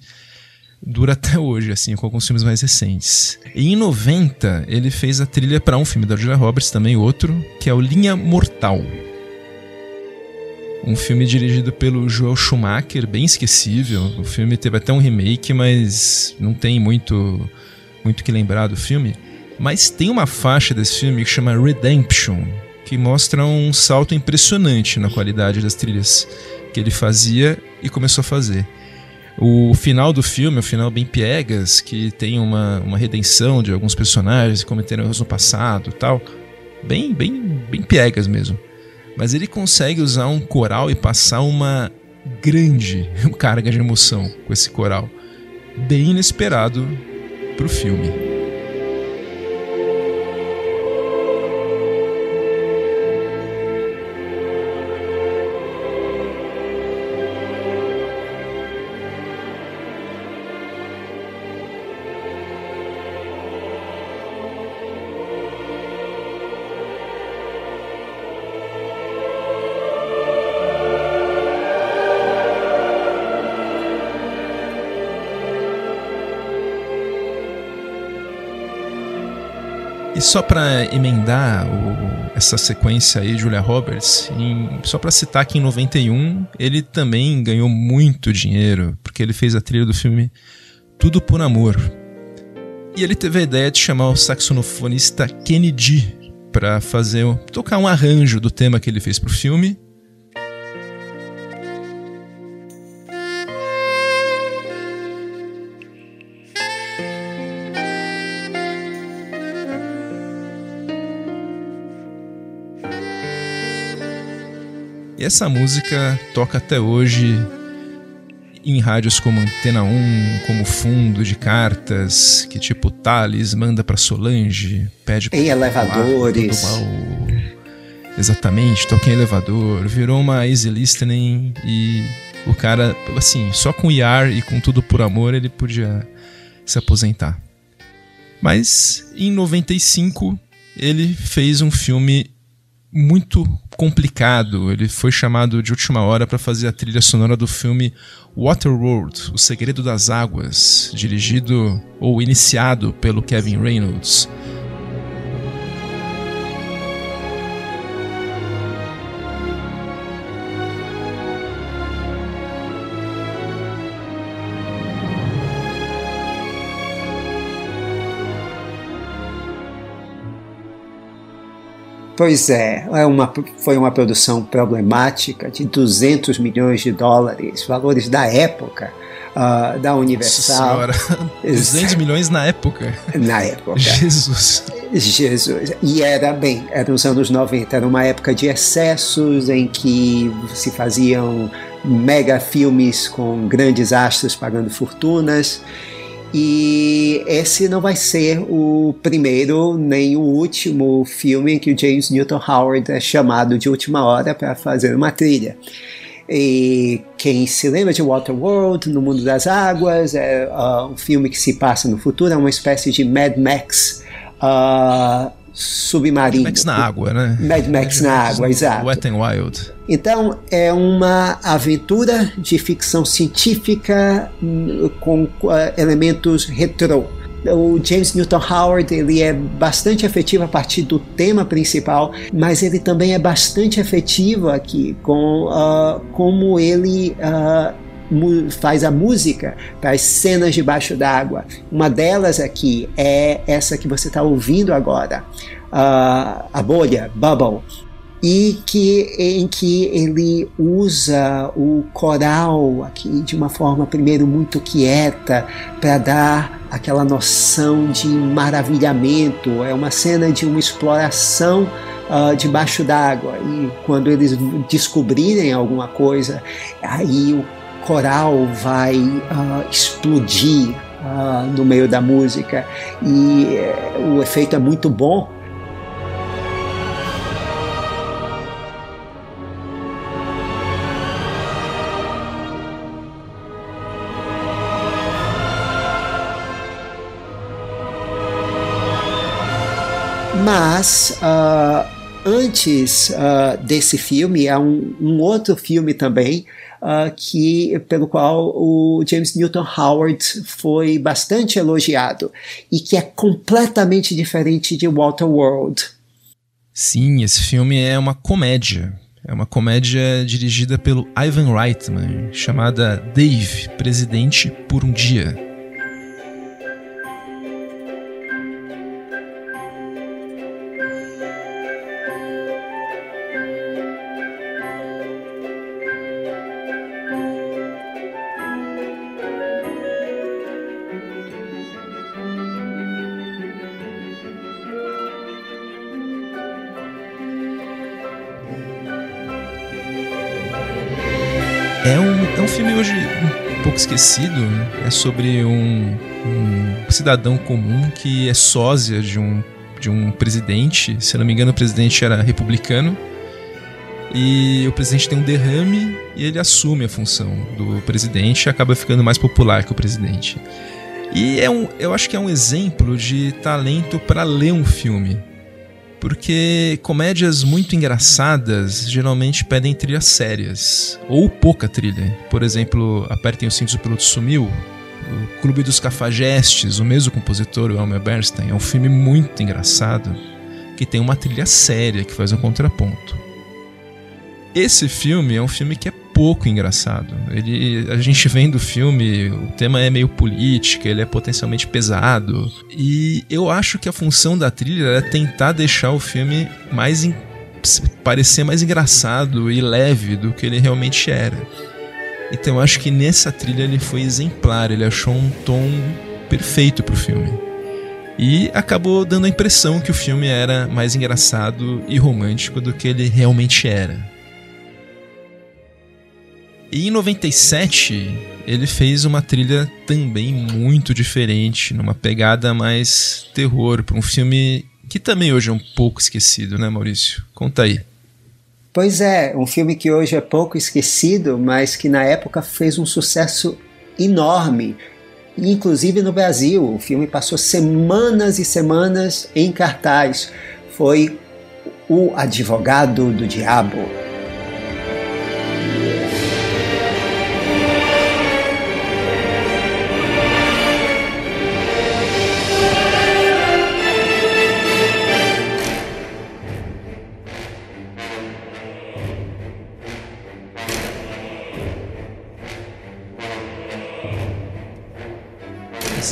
dura 0.82 1.12
até 1.12 1.38
hoje, 1.38 1.72
assim, 1.72 1.94
com 1.94 2.06
alguns 2.06 2.26
filmes 2.26 2.42
mais 2.42 2.60
recentes. 2.60 3.38
E 3.54 3.72
em 3.72 3.76
90, 3.76 4.64
ele 4.68 4.90
fez 4.90 5.20
a 5.20 5.26
trilha 5.26 5.60
para 5.60 5.76
um 5.76 5.84
filme 5.84 6.06
da 6.06 6.16
Julia 6.16 6.36
Roberts, 6.36 6.70
também 6.70 6.96
outro, 6.96 7.44
que 7.60 7.68
é 7.68 7.74
o 7.74 7.80
Linha 7.80 8.16
Mortal. 8.16 8.80
Um 10.82 10.96
filme 10.96 11.26
dirigido 11.26 11.70
pelo 11.72 12.08
Joel 12.08 12.34
Schumacher, 12.34 13.06
bem 13.06 13.24
esquecível. 13.24 14.02
O 14.18 14.24
filme 14.24 14.56
teve 14.56 14.78
até 14.78 14.92
um 14.92 14.98
remake, 14.98 15.52
mas 15.52 16.34
não 16.40 16.54
tem 16.54 16.80
muito 16.80 17.48
muito 18.02 18.24
que 18.24 18.32
lembrar 18.32 18.66
do 18.66 18.76
filme. 18.76 19.14
Mas 19.58 19.90
tem 19.90 20.08
uma 20.08 20.26
faixa 20.26 20.72
desse 20.72 21.00
filme 21.00 21.22
que 21.22 21.30
chama 21.30 21.54
Redemption, 21.54 22.42
que 22.86 22.96
mostra 22.96 23.44
um 23.44 23.74
salto 23.74 24.14
impressionante 24.14 24.98
na 24.98 25.10
qualidade 25.10 25.60
das 25.60 25.74
trilhas 25.74 26.26
que 26.72 26.80
ele 26.80 26.90
fazia 26.90 27.58
e 27.82 27.90
começou 27.90 28.22
a 28.22 28.24
fazer. 28.24 28.66
O 29.40 29.72
final 29.72 30.12
do 30.12 30.22
filme, 30.22 30.58
o 30.58 30.62
final 30.62 30.90
bem 30.90 31.06
piegas, 31.06 31.80
que 31.80 32.10
tem 32.10 32.38
uma, 32.38 32.80
uma 32.80 32.98
redenção 32.98 33.62
de 33.62 33.72
alguns 33.72 33.94
personagens 33.94 34.62
que 34.62 34.68
cometeram 34.68 35.04
erros 35.04 35.18
no 35.18 35.24
passado 35.24 35.92
tal. 35.92 36.20
Bem, 36.82 37.14
bem, 37.14 37.62
bem 37.70 37.82
piegas 37.82 38.26
mesmo. 38.26 38.58
Mas 39.16 39.32
ele 39.32 39.46
consegue 39.46 40.02
usar 40.02 40.26
um 40.26 40.40
coral 40.40 40.90
e 40.90 40.94
passar 40.94 41.40
uma 41.40 41.90
grande 42.42 43.08
carga 43.38 43.70
de 43.70 43.78
emoção 43.78 44.30
com 44.46 44.52
esse 44.52 44.68
coral. 44.68 45.08
Bem 45.88 46.10
inesperado 46.10 46.86
pro 47.56 47.68
filme. 47.68 48.29
E 80.20 80.22
só 80.22 80.42
para 80.42 80.84
emendar 80.94 81.66
o, 81.66 82.36
essa 82.36 82.58
sequência 82.58 83.22
aí, 83.22 83.38
Julia 83.38 83.58
Roberts, 83.58 84.30
em, 84.38 84.78
só 84.82 84.98
para 84.98 85.10
citar 85.10 85.46
que 85.46 85.56
em 85.56 85.62
91 85.62 86.46
ele 86.58 86.82
também 86.82 87.42
ganhou 87.42 87.70
muito 87.70 88.30
dinheiro, 88.30 88.98
porque 89.02 89.22
ele 89.22 89.32
fez 89.32 89.54
a 89.54 89.62
trilha 89.62 89.86
do 89.86 89.94
filme 89.94 90.30
Tudo 90.98 91.22
por 91.22 91.40
Amor. 91.40 91.74
E 92.94 93.02
ele 93.02 93.14
teve 93.14 93.38
a 93.38 93.42
ideia 93.42 93.70
de 93.70 93.78
chamar 93.78 94.10
o 94.10 94.14
saxofonista 94.14 95.26
Kennedy 95.26 96.14
para 96.52 96.82
fazer 96.82 97.24
tocar 97.50 97.78
um 97.78 97.88
arranjo 97.88 98.38
do 98.38 98.50
tema 98.50 98.78
que 98.78 98.90
ele 98.90 99.00
fez 99.00 99.18
pro 99.18 99.30
filme 99.30 99.79
E 115.20 115.24
essa 115.26 115.50
música 115.50 116.18
toca 116.32 116.56
até 116.56 116.80
hoje 116.80 117.36
em 118.64 118.80
rádios 118.80 119.20
como 119.20 119.38
Antena 119.38 119.82
1, 119.82 120.40
como 120.46 120.64
fundo 120.64 121.22
de 121.22 121.34
cartas, 121.34 122.46
que 122.48 122.58
tipo 122.58 122.90
Thales 122.90 123.52
manda 123.52 123.84
para 123.84 123.98
Solange, 123.98 124.90
pede 125.04 125.28
Em 125.30 125.48
elevadores. 125.50 126.64
Exatamente, 128.16 128.86
toca 128.86 129.10
em 129.10 129.12
elevador. 129.12 129.86
Virou 129.86 130.18
uma 130.18 130.48
easy 130.48 130.70
listening 130.70 131.52
e 131.66 132.02
o 132.46 132.54
cara, 132.54 132.96
assim, 133.14 133.52
só 133.52 133.74
com 133.74 133.90
IAR 133.90 134.30
e 134.30 134.40
com 134.40 134.58
tudo 134.58 134.82
por 134.82 135.02
amor 135.02 135.34
ele 135.34 135.50
podia 135.50 136.08
se 136.64 136.78
aposentar. 136.78 137.38
Mas 138.40 139.12
em 139.14 139.30
95 139.30 140.40
ele 140.78 141.12
fez 141.12 141.60
um 141.60 141.70
filme 141.70 142.30
muito 142.90 143.44
complicado. 143.80 144.70
Ele 144.70 144.86
foi 144.90 145.10
chamado 145.10 145.62
de 145.62 145.70
última 145.70 146.02
hora 146.02 146.26
para 146.26 146.36
fazer 146.36 146.68
a 146.68 146.72
trilha 146.72 147.00
sonora 147.00 147.34
do 147.34 147.46
filme 147.46 147.94
Waterworld, 148.36 149.30
O 149.32 149.38
Segredo 149.38 149.82
das 149.82 150.10
Águas, 150.10 150.92
dirigido 150.94 151.80
ou 151.98 152.20
iniciado 152.20 152.92
pelo 153.00 153.22
Kevin 153.22 153.56
Reynolds. 153.56 154.28
Pois 172.20 172.50
é, 172.50 172.86
é 172.92 173.06
uma, 173.06 173.32
foi 173.56 173.78
uma 173.78 173.90
produção 173.90 174.42
problemática 174.42 175.50
de 175.50 175.64
200 175.64 176.38
milhões 176.38 176.82
de 176.82 176.92
dólares, 176.92 177.64
valores 177.66 178.10
da 178.10 178.26
época. 178.26 178.92
Uh, 179.30 179.78
da 179.78 179.94
Universal. 179.94 180.80
Nossa 180.80 180.92
senhora, 180.92 181.30
200 181.42 181.94
milhões 181.94 182.28
na 182.28 182.46
época. 182.46 182.92
Na 183.14 183.42
época. 183.42 183.78
Jesus. 183.78 184.64
Jesus. 184.92 185.72
E 185.80 186.02
era, 186.02 186.32
bem, 186.32 186.66
era 186.70 186.90
nos 186.90 187.06
anos 187.06 187.30
90, 187.30 187.74
era 187.74 187.86
uma 187.86 188.04
época 188.04 188.34
de 188.34 188.48
excessos 188.48 189.48
em 189.48 189.66
que 189.68 190.30
se 190.52 190.72
faziam 190.72 191.50
mega 191.82 192.38
filmes 192.38 193.08
com 193.08 193.46
grandes 193.46 193.94
astros 193.94 194.34
pagando 194.34 194.68
fortunas. 194.68 195.62
E 196.32 197.24
esse 197.26 197.68
não 197.68 197.80
vai 197.80 197.96
ser 197.96 198.38
o 198.48 198.94
primeiro 199.02 199.76
nem 199.76 200.16
o 200.16 200.20
último 200.20 201.04
filme 201.04 201.58
que 201.58 201.72
o 201.72 201.78
James 201.78 202.10
Newton 202.10 202.40
Howard 202.46 202.92
é 202.92 203.00
chamado 203.00 203.58
de 203.58 203.68
última 203.68 204.04
hora 204.04 204.32
para 204.32 204.54
fazer 204.54 204.94
uma 204.94 205.10
trilha. 205.10 205.56
E 206.28 207.02
quem 207.18 207.44
se 207.48 207.68
lembra 207.68 207.92
de 207.92 208.00
Waterworld, 208.00 208.88
No 208.88 209.02
Mundo 209.02 209.24
das 209.24 209.48
Águas, 209.48 210.14
é 210.14 210.48
uh, 210.48 210.92
um 210.92 210.96
filme 210.96 211.28
que 211.28 211.36
se 211.36 211.54
passa 211.54 211.88
no 211.88 211.98
futuro, 211.98 212.32
é 212.32 212.36
uma 212.36 212.48
espécie 212.48 212.92
de 212.92 213.04
Mad 213.04 213.36
Max 213.36 214.04
uh, 214.36 215.32
submarino. 215.52 216.44
Mad 216.44 216.52
Max 216.52 216.64
na 216.64 216.74
água, 216.74 217.12
né? 217.12 217.38
Mad 217.40 217.66
Max 217.68 218.00
na 218.00 218.12
água, 218.12 218.48
exato. 218.50 218.86
Wet 218.86 219.08
and 219.08 219.16
Wild. 219.16 219.72
Então, 219.88 220.38
é 220.50 220.72
uma 220.72 221.38
aventura 221.42 222.32
de 222.38 222.58
ficção 222.58 223.04
científica 223.04 224.30
hum, 224.42 224.90
com 225.00 225.28
elementos 225.76 226.44
retrô. 226.44 227.04
O 227.46 227.80
James 227.82 228.12
Newton 228.12 228.40
Howard 228.50 228.94
ele 228.94 229.22
é 229.22 229.32
bastante 229.32 230.04
afetivo 230.04 230.44
a 230.44 230.48
partir 230.48 230.82
do 230.82 230.98
tema 230.98 231.42
principal, 231.42 232.12
mas 232.32 232.62
ele 232.62 232.78
também 232.78 233.14
é 233.14 233.18
bastante 233.18 233.80
afetivo 233.80 234.50
aqui 234.50 234.94
com 235.02 235.46
uh, 235.46 236.00
como 236.12 236.60
ele 236.60 237.16
uh, 237.18 237.74
faz 238.60 238.84
a 238.84 238.90
música 238.90 239.56
para 239.80 239.90
as 239.90 240.00
cenas 240.00 240.54
debaixo 240.54 240.96
d'água. 240.96 241.44
Uma 241.70 241.88
delas 241.88 242.40
aqui 242.40 242.88
é 242.96 243.40
essa 243.46 243.76
que 243.78 243.88
você 243.88 244.08
está 244.08 244.22
ouvindo 244.22 244.72
agora, 244.72 245.24
uh, 245.72 246.44
a 246.52 246.62
bolha, 246.62 247.10
Bubble, 247.14 247.60
e 248.22 248.58
que 248.66 249.14
em 249.18 249.48
que 249.48 249.84
ele 249.86 250.48
usa 250.58 251.50
o 251.56 251.84
coral 251.92 252.84
aqui 252.84 253.08
de 253.22 253.34
uma 253.34 253.48
forma 253.48 253.86
primeiro 253.86 254.26
muito 254.26 254.60
quieta 254.60 255.46
para 255.80 255.98
dar 255.98 256.60
aquela 256.70 257.02
noção 257.02 257.86
de 257.90 258.08
maravilhamento. 258.08 259.64
É 259.64 259.72
uma 259.72 259.90
cena 259.90 260.30
de 260.30 260.44
uma 260.44 260.58
exploração 260.58 261.66
uh, 262.10 262.36
debaixo 262.36 262.84
d'água 262.84 263.38
e 263.38 263.70
quando 263.86 264.10
eles 264.10 264.36
descobrirem 264.68 265.52
alguma 265.52 265.88
coisa, 265.88 266.42
aí 266.82 267.32
o 267.32 267.59
coral 267.86 268.46
vai 268.62 268.96
uh, 268.96 269.70
explodir 269.70 270.74
uh, 271.00 271.46
no 271.56 271.64
meio 271.64 271.88
da 271.88 272.00
música 272.00 272.66
e 273.02 273.58
uh, 273.98 274.16
o 274.16 274.22
efeito 274.22 274.54
é 274.54 274.58
muito 274.58 274.88
bom. 274.88 275.28
Mas 290.42 291.18
uh, 291.22 291.86
antes 292.26 293.12
desse 293.62 293.96
filme 293.96 294.48
há 294.48 294.58
um, 294.58 294.94
um 295.00 295.20
outro 295.20 295.54
filme 295.54 295.94
também 295.94 296.44
uh, 296.80 297.12
que, 297.14 297.78
pelo 297.88 298.06
qual 298.08 298.52
o 298.56 299.04
James 299.06 299.34
Newton 299.34 299.66
Howard 299.76 300.24
foi 300.44 300.98
bastante 300.98 301.58
elogiado 301.58 302.32
e 302.70 302.80
que 302.80 302.96
é 302.96 303.02
completamente 303.02 304.14
diferente 304.14 304.76
de 304.76 304.88
Walter 304.88 305.24
World. 305.24 305.84
Sim, 306.72 307.22
esse 307.22 307.42
filme 307.42 307.78
é 307.78 307.98
uma 307.98 308.14
comédia. 308.14 308.92
É 309.26 309.34
uma 309.34 309.44
comédia 309.44 310.24
dirigida 310.24 310.78
pelo 310.78 311.06
Ivan 311.16 311.54
Reitman, 311.54 312.32
chamada 312.32 312.96
Dave, 313.14 313.68
Presidente 313.76 314.50
por 314.66 314.82
um 314.82 314.90
Dia. 314.90 315.49
Esquecido 343.80 344.42
é 344.84 344.90
sobre 344.90 345.42
um, 345.42 345.96
um 346.26 346.90
cidadão 346.90 347.38
comum 347.38 347.90
que 347.90 348.28
é 348.28 348.34
sósia 348.34 349.00
de 349.00 349.18
um, 349.18 349.42
de 349.80 349.88
um 349.88 350.10
presidente. 350.10 350.98
Se 351.00 351.16
não 351.16 351.24
me 351.24 351.32
engano, 351.32 351.50
o 351.50 351.54
presidente 351.54 352.04
era 352.04 352.20
republicano. 352.20 352.96
E 354.14 354.66
o 354.68 354.72
presidente 354.72 355.08
tem 355.08 355.18
um 355.18 355.22
derrame 355.22 355.96
e 356.14 356.26
ele 356.26 356.38
assume 356.38 356.84
a 356.84 356.88
função 356.88 357.34
do 357.56 357.80
presidente 357.82 358.46
e 358.46 358.48
acaba 358.50 358.74
ficando 358.74 359.02
mais 359.02 359.16
popular 359.16 359.64
que 359.64 359.72
o 359.72 359.74
presidente. 359.74 360.36
E 361.14 361.40
é 361.40 361.48
um, 361.48 361.66
eu 361.78 361.94
acho 361.94 362.10
que 362.10 362.16
é 362.16 362.20
um 362.20 362.28
exemplo 362.28 362.96
de 362.98 363.32
talento 363.42 363.98
para 363.98 364.24
ler 364.24 364.52
um 364.52 364.64
filme. 364.64 365.18
Porque 366.00 366.78
comédias 366.82 367.44
muito 367.44 367.76
engraçadas 367.76 368.90
geralmente 368.90 369.44
pedem 369.44 369.74
trilhas 369.74 370.06
sérias, 370.06 370.98
ou 371.08 371.28
pouca 371.28 371.68
trilha. 371.68 372.16
Por 372.30 372.42
exemplo, 372.42 373.06
Apertem 373.10 373.46
os 373.46 373.54
Cintos, 373.54 373.74
o 373.74 373.78
Piloto 373.78 374.02
Sumiu, 374.02 374.44
O 374.44 375.40
Clube 375.42 375.62
dos 375.62 375.78
Cafajestes, 375.78 376.78
o 376.78 376.84
mesmo 376.84 377.12
compositor, 377.12 377.70
o 377.70 377.76
Elmer 377.76 378.00
Bernstein, 378.00 378.50
é 378.50 378.54
um 378.54 378.60
filme 378.60 378.88
muito 378.88 379.42
engraçado 379.42 380.14
que 380.76 380.86
tem 380.86 381.00
uma 381.00 381.16
trilha 381.16 381.44
séria 381.44 382.04
que 382.04 382.14
faz 382.14 382.32
um 382.32 382.38
contraponto. 382.38 383.18
Esse 384.54 384.88
filme 384.88 385.34
é 385.36 385.42
um 385.42 385.48
filme 385.48 385.76
que 385.76 385.88
é 385.88 385.92
pouco 386.20 386.46
engraçado. 386.46 387.14
Ele, 387.30 387.90
a 387.90 387.96
gente 387.96 388.28
vendo 388.28 388.56
o 388.56 388.58
filme, 388.58 389.30
o 389.30 389.46
tema 389.56 389.80
é 389.80 389.88
meio 389.88 390.06
política, 390.06 390.86
ele 390.86 391.00
é 391.00 391.06
potencialmente 391.06 391.66
pesado. 391.66 392.52
E 392.70 393.24
eu 393.30 393.48
acho 393.48 393.78
que 393.78 393.88
a 393.88 393.92
função 393.92 394.36
da 394.36 394.50
trilha 394.50 394.84
é 394.88 395.00
tentar 395.00 395.52
deixar 395.52 395.92
o 395.92 395.98
filme 395.98 396.46
mais 396.70 397.08
parecer 398.04 398.44
mais 398.44 398.62
engraçado 398.62 399.50
e 399.50 399.62
leve 399.62 400.14
do 400.14 400.30
que 400.30 400.44
ele 400.44 400.58
realmente 400.58 401.10
era. 401.10 401.38
Então 402.30 402.56
eu 402.56 402.60
acho 402.60 402.80
que 402.80 402.90
nessa 402.90 403.32
trilha 403.32 403.62
ele 403.62 403.78
foi 403.78 404.02
exemplar, 404.02 404.70
ele 404.70 404.84
achou 404.84 405.14
um 405.14 405.30
tom 405.46 405.70
perfeito 406.28 406.82
pro 406.82 406.94
filme. 406.94 407.32
E 408.18 408.50
acabou 408.52 409.06
dando 409.06 409.24
a 409.24 409.30
impressão 409.30 409.80
que 409.80 409.90
o 409.90 409.94
filme 409.94 410.26
era 410.26 410.68
mais 410.68 410.94
engraçado 410.94 411.82
e 411.88 411.96
romântico 411.96 412.60
do 412.60 412.74
que 412.74 412.88
ele 412.88 413.08
realmente 413.08 413.66
era. 413.66 414.19
E 416.72 416.86
em 416.86 416.90
97, 416.90 418.16
ele 418.46 418.66
fez 418.66 419.04
uma 419.04 419.20
trilha 419.20 419.70
também 419.86 420.32
muito 420.32 420.94
diferente, 420.94 421.74
numa 421.74 421.94
pegada 421.94 422.54
mais 422.54 423.26
terror, 423.34 423.82
para 423.82 423.98
um 423.98 424.02
filme 424.02 424.64
que 424.88 425.00
também 425.00 425.32
hoje 425.32 425.50
é 425.50 425.52
um 425.52 425.60
pouco 425.76 426.00
esquecido, 426.00 426.58
né, 426.58 426.68
Maurício? 426.68 427.24
Conta 427.34 427.62
aí. 427.62 427.80
Pois 428.72 429.00
é, 429.00 429.34
um 429.36 429.46
filme 429.46 429.74
que 429.74 429.90
hoje 429.90 430.14
é 430.14 430.20
pouco 430.20 430.56
esquecido, 430.56 431.36
mas 431.36 431.74
que 431.74 431.88
na 431.88 432.04
época 432.04 432.40
fez 432.40 432.78
um 432.78 432.86
sucesso 432.86 433.58
enorme. 433.98 434.76
Inclusive 435.36 436.02
no 436.02 436.12
Brasil, 436.12 436.74
o 436.74 436.78
filme 436.78 437.06
passou 437.06 437.36
semanas 437.36 438.38
e 438.38 438.44
semanas 438.44 439.28
em 439.34 439.50
cartaz. 439.50 440.32
Foi 440.76 441.18
O 441.88 442.12
Advogado 442.14 443.12
do 443.12 443.26
Diabo. 443.26 444.09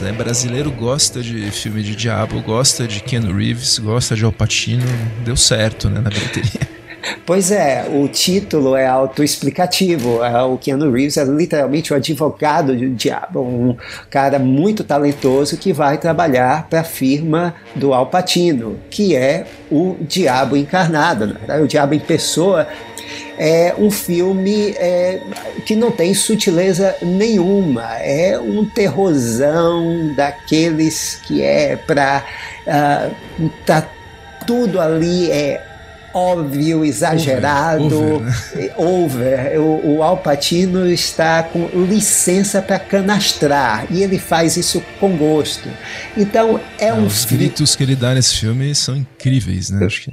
Né? 0.01 0.13
Brasileiro 0.13 0.71
gosta 0.71 1.23
de 1.23 1.51
filme 1.51 1.83
de 1.83 1.95
diabo, 1.95 2.41
gosta 2.43 2.87
de 2.87 3.01
Keanu 3.01 3.33
Reeves, 3.33 3.79
gosta 3.79 4.15
de 4.15 4.25
Al 4.25 4.33
Pacino. 4.33 4.85
Deu 5.25 5.37
certo, 5.37 5.89
né, 5.89 6.01
na 6.01 6.11
bilheteria. 6.11 6.79
Pois 7.25 7.51
é, 7.51 7.87
o 7.91 8.09
título 8.09 8.75
é 8.75 8.87
autoexplicativo. 8.87 10.23
É, 10.23 10.43
o 10.43 10.59
Keanu 10.59 10.91
Reeves 10.91 11.17
é 11.17 11.25
literalmente 11.25 11.93
o 11.93 11.97
advogado 11.97 12.75
do 12.75 12.91
diabo, 12.91 13.41
um 13.41 13.77
cara 14.11 14.39
muito 14.39 14.83
talentoso 14.83 15.57
que 15.57 15.73
vai 15.73 15.99
trabalhar 15.99 16.67
para 16.69 16.81
a 16.81 16.85
firma 16.85 17.55
do 17.75 17.95
Al 17.95 18.07
Pacino, 18.07 18.79
que 18.91 19.15
é 19.15 19.47
o 19.71 19.97
diabo 20.01 20.57
encarnado, 20.57 21.27
né? 21.27 21.61
o 21.61 21.67
diabo 21.67 21.95
em 21.95 22.01
pessoa 22.01 22.67
é 23.39 23.75
um 23.79 23.91
filme 23.91 24.75
é, 24.77 25.21
que 25.65 25.77
não 25.77 25.93
tem 25.93 26.13
sutileza 26.13 26.97
nenhuma, 27.01 27.97
é 27.99 28.39
um 28.39 28.65
terrorzão 28.65 30.13
daqueles 30.15 31.21
que 31.23 31.43
é 31.43 31.77
para 31.77 32.25
uh, 32.67 33.49
tá 33.65 33.89
tudo 34.47 34.81
ali 34.81 35.31
é 35.31 35.68
óbvio, 36.13 36.85
exagerado, 36.85 38.17
over. 38.17 38.73
Over. 38.77 39.61
O, 39.61 39.97
o 39.97 40.03
Alpatino 40.03 40.89
está 40.91 41.43
com 41.43 41.69
licença 41.85 42.61
para 42.63 42.79
canastrar 42.79 43.87
e 43.91 44.03
ele 44.03 44.19
faz 44.19 44.57
isso 44.57 44.83
com 44.99 45.17
gosto. 45.17 45.69
Então 46.17 46.61
é, 46.79 46.93
um. 46.93 47.07
Os 47.07 47.25
gritos 47.25 47.77
que 47.77 47.83
ele 47.83 47.97
dá 47.97 48.15
nesse 48.15 48.37
filme 48.37 48.75
são 48.75 48.97
incríveis, 48.97 49.71
né? 49.71 49.87
Acho 49.87 50.03
que 50.03 50.11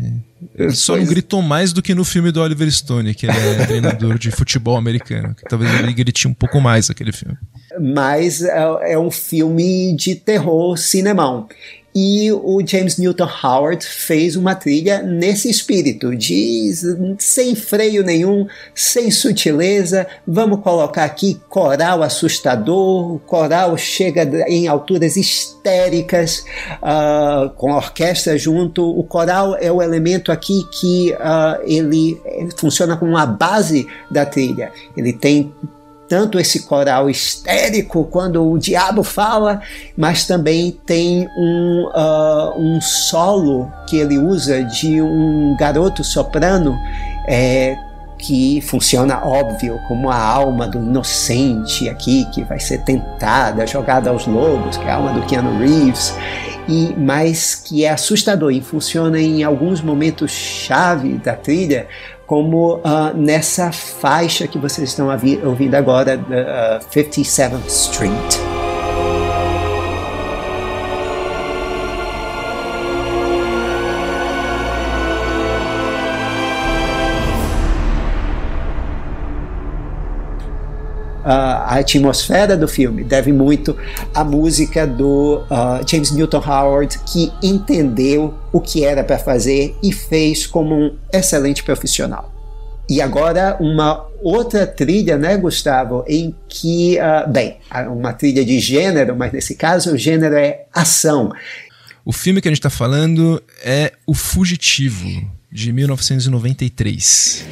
ele 0.54 0.76
só 0.76 0.96
não 0.96 1.06
gritou 1.06 1.42
mais 1.42 1.74
do 1.74 1.82
que 1.82 1.96
no 1.96 2.06
filme 2.06 2.32
do 2.32 2.42
Oliver 2.42 2.70
Stone, 2.72 3.14
que 3.14 3.26
ele 3.26 3.38
é 3.38 3.66
treinador 3.66 4.18
de 4.18 4.32
futebol 4.32 4.78
americano. 4.78 5.34
Que 5.34 5.44
talvez 5.50 5.74
ele 5.80 5.94
grite 5.94 6.28
um 6.28 6.34
pouco 6.34 6.62
mais 6.62 6.90
aquele 6.90 7.12
filme. 7.12 7.38
Mas 7.80 8.42
é, 8.42 8.94
é 8.94 9.00
um 9.00 9.12
filme 9.12 9.96
de 9.96 10.16
terror 10.16 10.78
cinemão. 10.78 11.48
E 11.96 12.30
o 12.30 12.62
James 12.66 12.98
Newton 12.98 13.30
Howard 13.42 13.86
fez 13.86 14.36
uma 14.36 14.54
trilha 14.54 15.02
nesse 15.02 15.50
espírito, 15.50 16.14
de 16.14 16.70
sem 17.18 17.56
freio 17.56 18.04
nenhum, 18.04 18.46
sem 18.74 19.10
sutileza. 19.10 20.06
Vamos 20.28 20.60
colocar 20.60 21.06
aqui 21.06 21.40
coral 21.48 22.04
assustador, 22.04 23.20
coral 23.20 23.78
chega 23.78 24.24
em 24.50 24.68
alturas 24.68 25.16
histéricas, 25.16 26.44
uh, 26.82 27.50
com 27.52 27.72
a 27.72 27.78
orquestra 27.78 28.38
junto. 28.38 28.84
O 28.84 29.04
coral 29.04 29.56
é 29.56 29.72
o 29.72 29.82
elemento 29.82 30.34
aqui 30.34 30.64
que 30.78 31.14
uh, 31.14 31.64
ele, 31.64 32.22
funciona 32.58 32.98
como 32.98 33.12
uma 33.12 33.26
base 33.26 33.88
da 34.12 34.26
trilha. 34.26 34.70
Ele 34.98 35.14
tem 35.14 35.54
tanto 36.08 36.40
esse 36.40 36.64
coral 36.64 37.10
histérico 37.10 38.04
quando 38.06 38.50
o 38.50 38.58
diabo 38.58 39.04
fala, 39.04 39.62
mas 39.98 40.26
também 40.26 40.78
tem 40.86 41.28
um, 41.38 41.90
uh, 41.96 42.60
um 42.60 42.80
solo 42.82 43.72
que 43.88 43.98
ele 43.98 44.18
usa 44.18 44.64
de 44.64 45.02
um 45.02 45.56
garoto 45.60 46.04
soprano 46.04 46.78
é, 47.28 47.76
que 48.18 48.62
funciona 48.62 49.26
óbvio 49.26 49.80
como 49.88 50.10
a 50.10 50.18
alma 50.18 50.68
do 50.68 50.78
inocente 50.78 51.90
aqui 51.90 52.26
que 52.32 52.44
vai 52.44 52.60
ser 52.60 52.80
tentada, 52.84 53.68
jogada 53.68 54.10
aos 54.10 54.26
lobos, 54.26 54.78
que 54.78 54.86
é 54.86 54.92
a 54.92 54.96
alma 54.96 55.14
do 55.14 55.26
Keanu 55.26 55.60
Reeves, 55.60 56.16
e 56.68 56.94
mas 56.98 57.56
que 57.56 57.86
é 57.86 57.92
assustador 57.92 58.52
e 58.52 58.62
funciona 58.62 59.20
em 59.20 59.44
alguns 59.44 59.82
momentos 59.82 60.32
chave 60.32 61.14
da 61.18 61.34
trilha 61.34 61.88
como 62.26 62.76
uh, 62.78 63.16
nessa 63.16 63.72
faixa 63.72 64.48
que 64.48 64.58
vocês 64.58 64.90
estão 64.90 65.08
ouvindo 65.44 65.76
agora, 65.76 66.18
uh, 66.18 66.86
57th 66.90 67.68
Street. 67.68 68.55
A 81.26 81.80
atmosfera 81.80 82.56
do 82.56 82.68
filme 82.68 83.04
deve 83.04 83.34
muito 83.34 83.76
à 84.14 84.24
música 84.24 84.86
do 84.86 85.44
uh, 85.50 85.88
James 85.90 86.12
Newton 86.12 86.38
Howard, 86.46 87.00
que 87.12 87.34
entendeu 87.42 88.36
o 88.54 88.62
que 88.62 88.86
era 88.86 89.04
para 89.04 89.18
fazer 89.18 89.76
e 89.82 89.92
fez 89.92 90.46
como 90.46 90.76
um 90.76 90.96
excelente 91.12 91.64
profissional. 91.64 92.32
E 92.88 93.02
agora 93.02 93.58
uma 93.60 94.06
outra 94.22 94.68
trilha, 94.68 95.18
né, 95.18 95.36
Gustavo, 95.36 96.06
em 96.08 96.36
que, 96.48 97.00
uh, 97.00 97.28
bem, 97.32 97.58
uma 97.90 98.14
trilha 98.14 98.46
de 98.46 98.60
gênero, 98.60 99.16
mas 99.16 99.34
nesse 99.34 99.56
caso 99.56 99.94
o 99.94 99.98
gênero 99.98 100.36
é 100.36 100.66
ação. 100.72 101.32
O 102.06 102.12
filme 102.12 102.40
que 102.40 102.48
a 102.48 102.52
gente 102.52 102.60
está 102.60 102.70
falando 102.70 103.42
é 103.64 103.94
O 104.06 104.14
Fugitivo, 104.14 105.10
de 105.52 105.72
1993. 105.74 107.44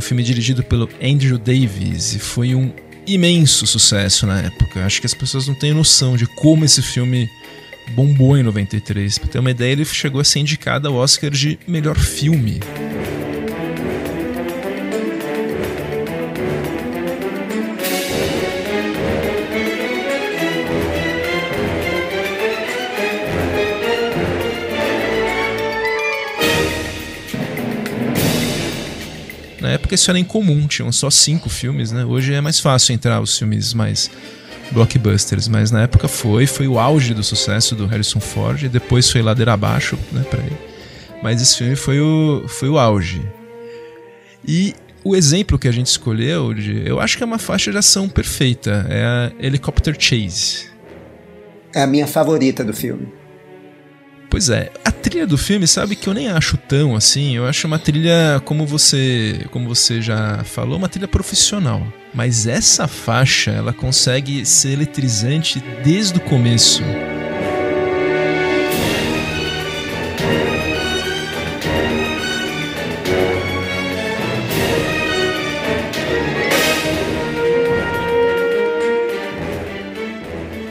Um 0.00 0.02
filme 0.02 0.22
dirigido 0.22 0.62
pelo 0.64 0.88
Andrew 1.02 1.36
Davis 1.36 2.14
e 2.14 2.18
foi 2.18 2.54
um 2.54 2.72
imenso 3.06 3.66
sucesso 3.66 4.26
na 4.26 4.40
época. 4.40 4.84
Acho 4.84 4.98
que 4.98 5.06
as 5.06 5.12
pessoas 5.12 5.46
não 5.46 5.54
têm 5.54 5.74
noção 5.74 6.16
de 6.16 6.26
como 6.26 6.64
esse 6.64 6.80
filme 6.80 7.28
bombou 7.90 8.36
em 8.36 8.42
93. 8.42 9.18
Pra 9.18 9.28
ter 9.28 9.38
uma 9.38 9.50
ideia, 9.50 9.72
ele 9.72 9.84
chegou 9.84 10.20
a 10.20 10.24
ser 10.24 10.38
indicado 10.38 10.88
ao 10.88 10.94
Oscar 10.94 11.30
de 11.30 11.58
melhor 11.68 11.98
filme. 11.98 12.60
Época 29.90 29.94
isso 29.94 30.10
era 30.10 30.18
incomum, 30.18 30.66
tinham 30.68 30.92
só 30.92 31.10
cinco 31.10 31.48
filmes, 31.48 31.90
né? 31.90 32.04
Hoje 32.04 32.32
é 32.32 32.40
mais 32.40 32.60
fácil 32.60 32.94
entrar 32.94 33.20
os 33.20 33.36
filmes 33.36 33.74
mais 33.74 34.10
blockbusters, 34.70 35.48
mas 35.48 35.72
na 35.72 35.82
época 35.82 36.06
foi, 36.06 36.46
foi 36.46 36.68
o 36.68 36.78
auge 36.78 37.12
do 37.12 37.24
sucesso 37.24 37.74
do 37.74 37.86
Harrison 37.86 38.20
Ford, 38.20 38.62
e 38.62 38.68
depois 38.68 39.10
foi 39.10 39.20
ladeira 39.20 39.52
abaixo, 39.52 39.98
né, 40.12 40.22
para 40.30 40.40
ele. 40.40 40.56
Mas 41.22 41.42
esse 41.42 41.58
filme 41.58 41.74
foi 41.74 42.00
o, 42.00 42.44
foi 42.46 42.68
o 42.68 42.78
auge. 42.78 43.20
E 44.46 44.74
o 45.02 45.16
exemplo 45.16 45.58
que 45.58 45.66
a 45.66 45.72
gente 45.72 45.86
escolheu, 45.86 46.54
de, 46.54 46.86
eu 46.86 47.00
acho 47.00 47.16
que 47.16 47.24
é 47.24 47.26
uma 47.26 47.38
faixa 47.38 47.72
de 47.72 47.78
ação 47.78 48.08
perfeita. 48.08 48.86
É 48.88 49.04
a 49.04 49.32
Helicopter 49.44 49.96
Chase. 49.98 50.70
É 51.74 51.82
a 51.82 51.86
minha 51.86 52.06
favorita 52.06 52.64
do 52.64 52.72
filme. 52.72 53.08
Pois 54.30 54.48
é, 54.48 54.70
a 54.84 54.92
trilha 54.92 55.26
do 55.26 55.36
filme, 55.36 55.66
sabe 55.66 55.96
que 55.96 56.08
eu 56.08 56.14
nem 56.14 56.28
acho 56.28 56.56
tão 56.56 56.94
assim. 56.94 57.34
Eu 57.34 57.46
acho 57.46 57.66
uma 57.66 57.80
trilha, 57.80 58.40
como 58.44 58.64
você, 58.64 59.44
como 59.50 59.68
você 59.68 60.00
já 60.00 60.44
falou, 60.44 60.78
uma 60.78 60.88
trilha 60.88 61.08
profissional. 61.08 61.84
Mas 62.14 62.46
essa 62.46 62.86
faixa, 62.86 63.50
ela 63.50 63.72
consegue 63.72 64.46
ser 64.46 64.70
eletrizante 64.70 65.60
desde 65.82 66.18
o 66.18 66.20
começo. 66.20 66.82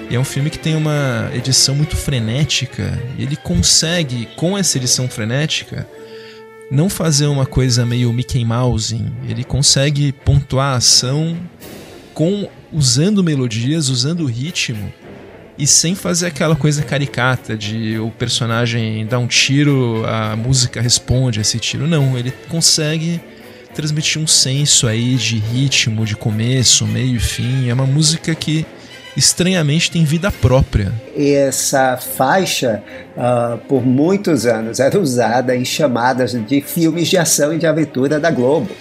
E 0.10 0.16
é 0.16 0.20
um 0.20 0.24
filme 0.24 0.50
que 0.50 0.58
tem 0.58 0.76
uma 0.76 1.30
edição 1.34 1.76
muito 1.76 1.96
frenética. 1.96 3.00
E 3.18 3.24
ele 3.24 3.36
consegue, 3.36 4.28
com 4.36 4.58
essa 4.58 4.78
edição 4.78 5.08
frenética, 5.08 5.88
não 6.72 6.90
fazer 6.90 7.28
uma 7.28 7.46
coisa 7.46 7.86
meio 7.86 8.12
Mickey 8.12 8.44
Mouse. 8.44 9.00
Ele 9.28 9.44
consegue 9.44 10.12
pontuar 10.12 10.74
a 10.74 10.78
ação 10.78 11.38
com 12.14 12.50
usando 12.72 13.24
melodias, 13.24 13.90
usando 13.90 14.26
ritmo 14.26 14.92
e 15.60 15.68
sem 15.68 15.94
fazer 15.94 16.28
aquela 16.28 16.56
coisa 16.56 16.82
caricata 16.82 17.58
de 17.58 18.00
o 18.00 18.10
personagem 18.12 19.06
dar 19.06 19.20
um 19.20 19.28
tiro, 19.28 20.06
a 20.06 20.34
música 20.34 20.80
responde 20.82 21.40
a 21.40 21.42
esse 21.42 21.60
tiro. 21.60 21.86
Não, 21.86 22.18
ele 22.18 22.32
consegue 22.48 23.20
transmitir 23.76 24.22
um 24.22 24.28
senso 24.28 24.88
aí 24.88 25.16
de 25.16 25.38
ritmo, 25.38 26.06
de 26.06 26.16
começo, 26.16 26.88
meio 26.88 27.18
e 27.18 27.20
fim. 27.20 27.68
É 27.68 27.74
uma 27.74 27.86
música 27.86 28.34
que 28.34 28.66
estranhamente 29.20 29.92
tem 29.92 30.04
vida 30.04 30.32
própria. 30.32 30.92
Essa 31.16 31.98
faixa, 31.98 32.82
uh, 33.16 33.58
por 33.68 33.86
muitos 33.86 34.46
anos, 34.46 34.80
era 34.80 35.00
usada 35.00 35.56
em 35.56 35.64
chamadas 35.64 36.32
de 36.32 36.62
filmes 36.62 37.10
de 37.10 37.18
ação 37.18 37.54
e 37.54 37.58
de 37.58 37.68
aventura 37.68 38.20
da 38.20 38.32
Globo. 38.32 38.72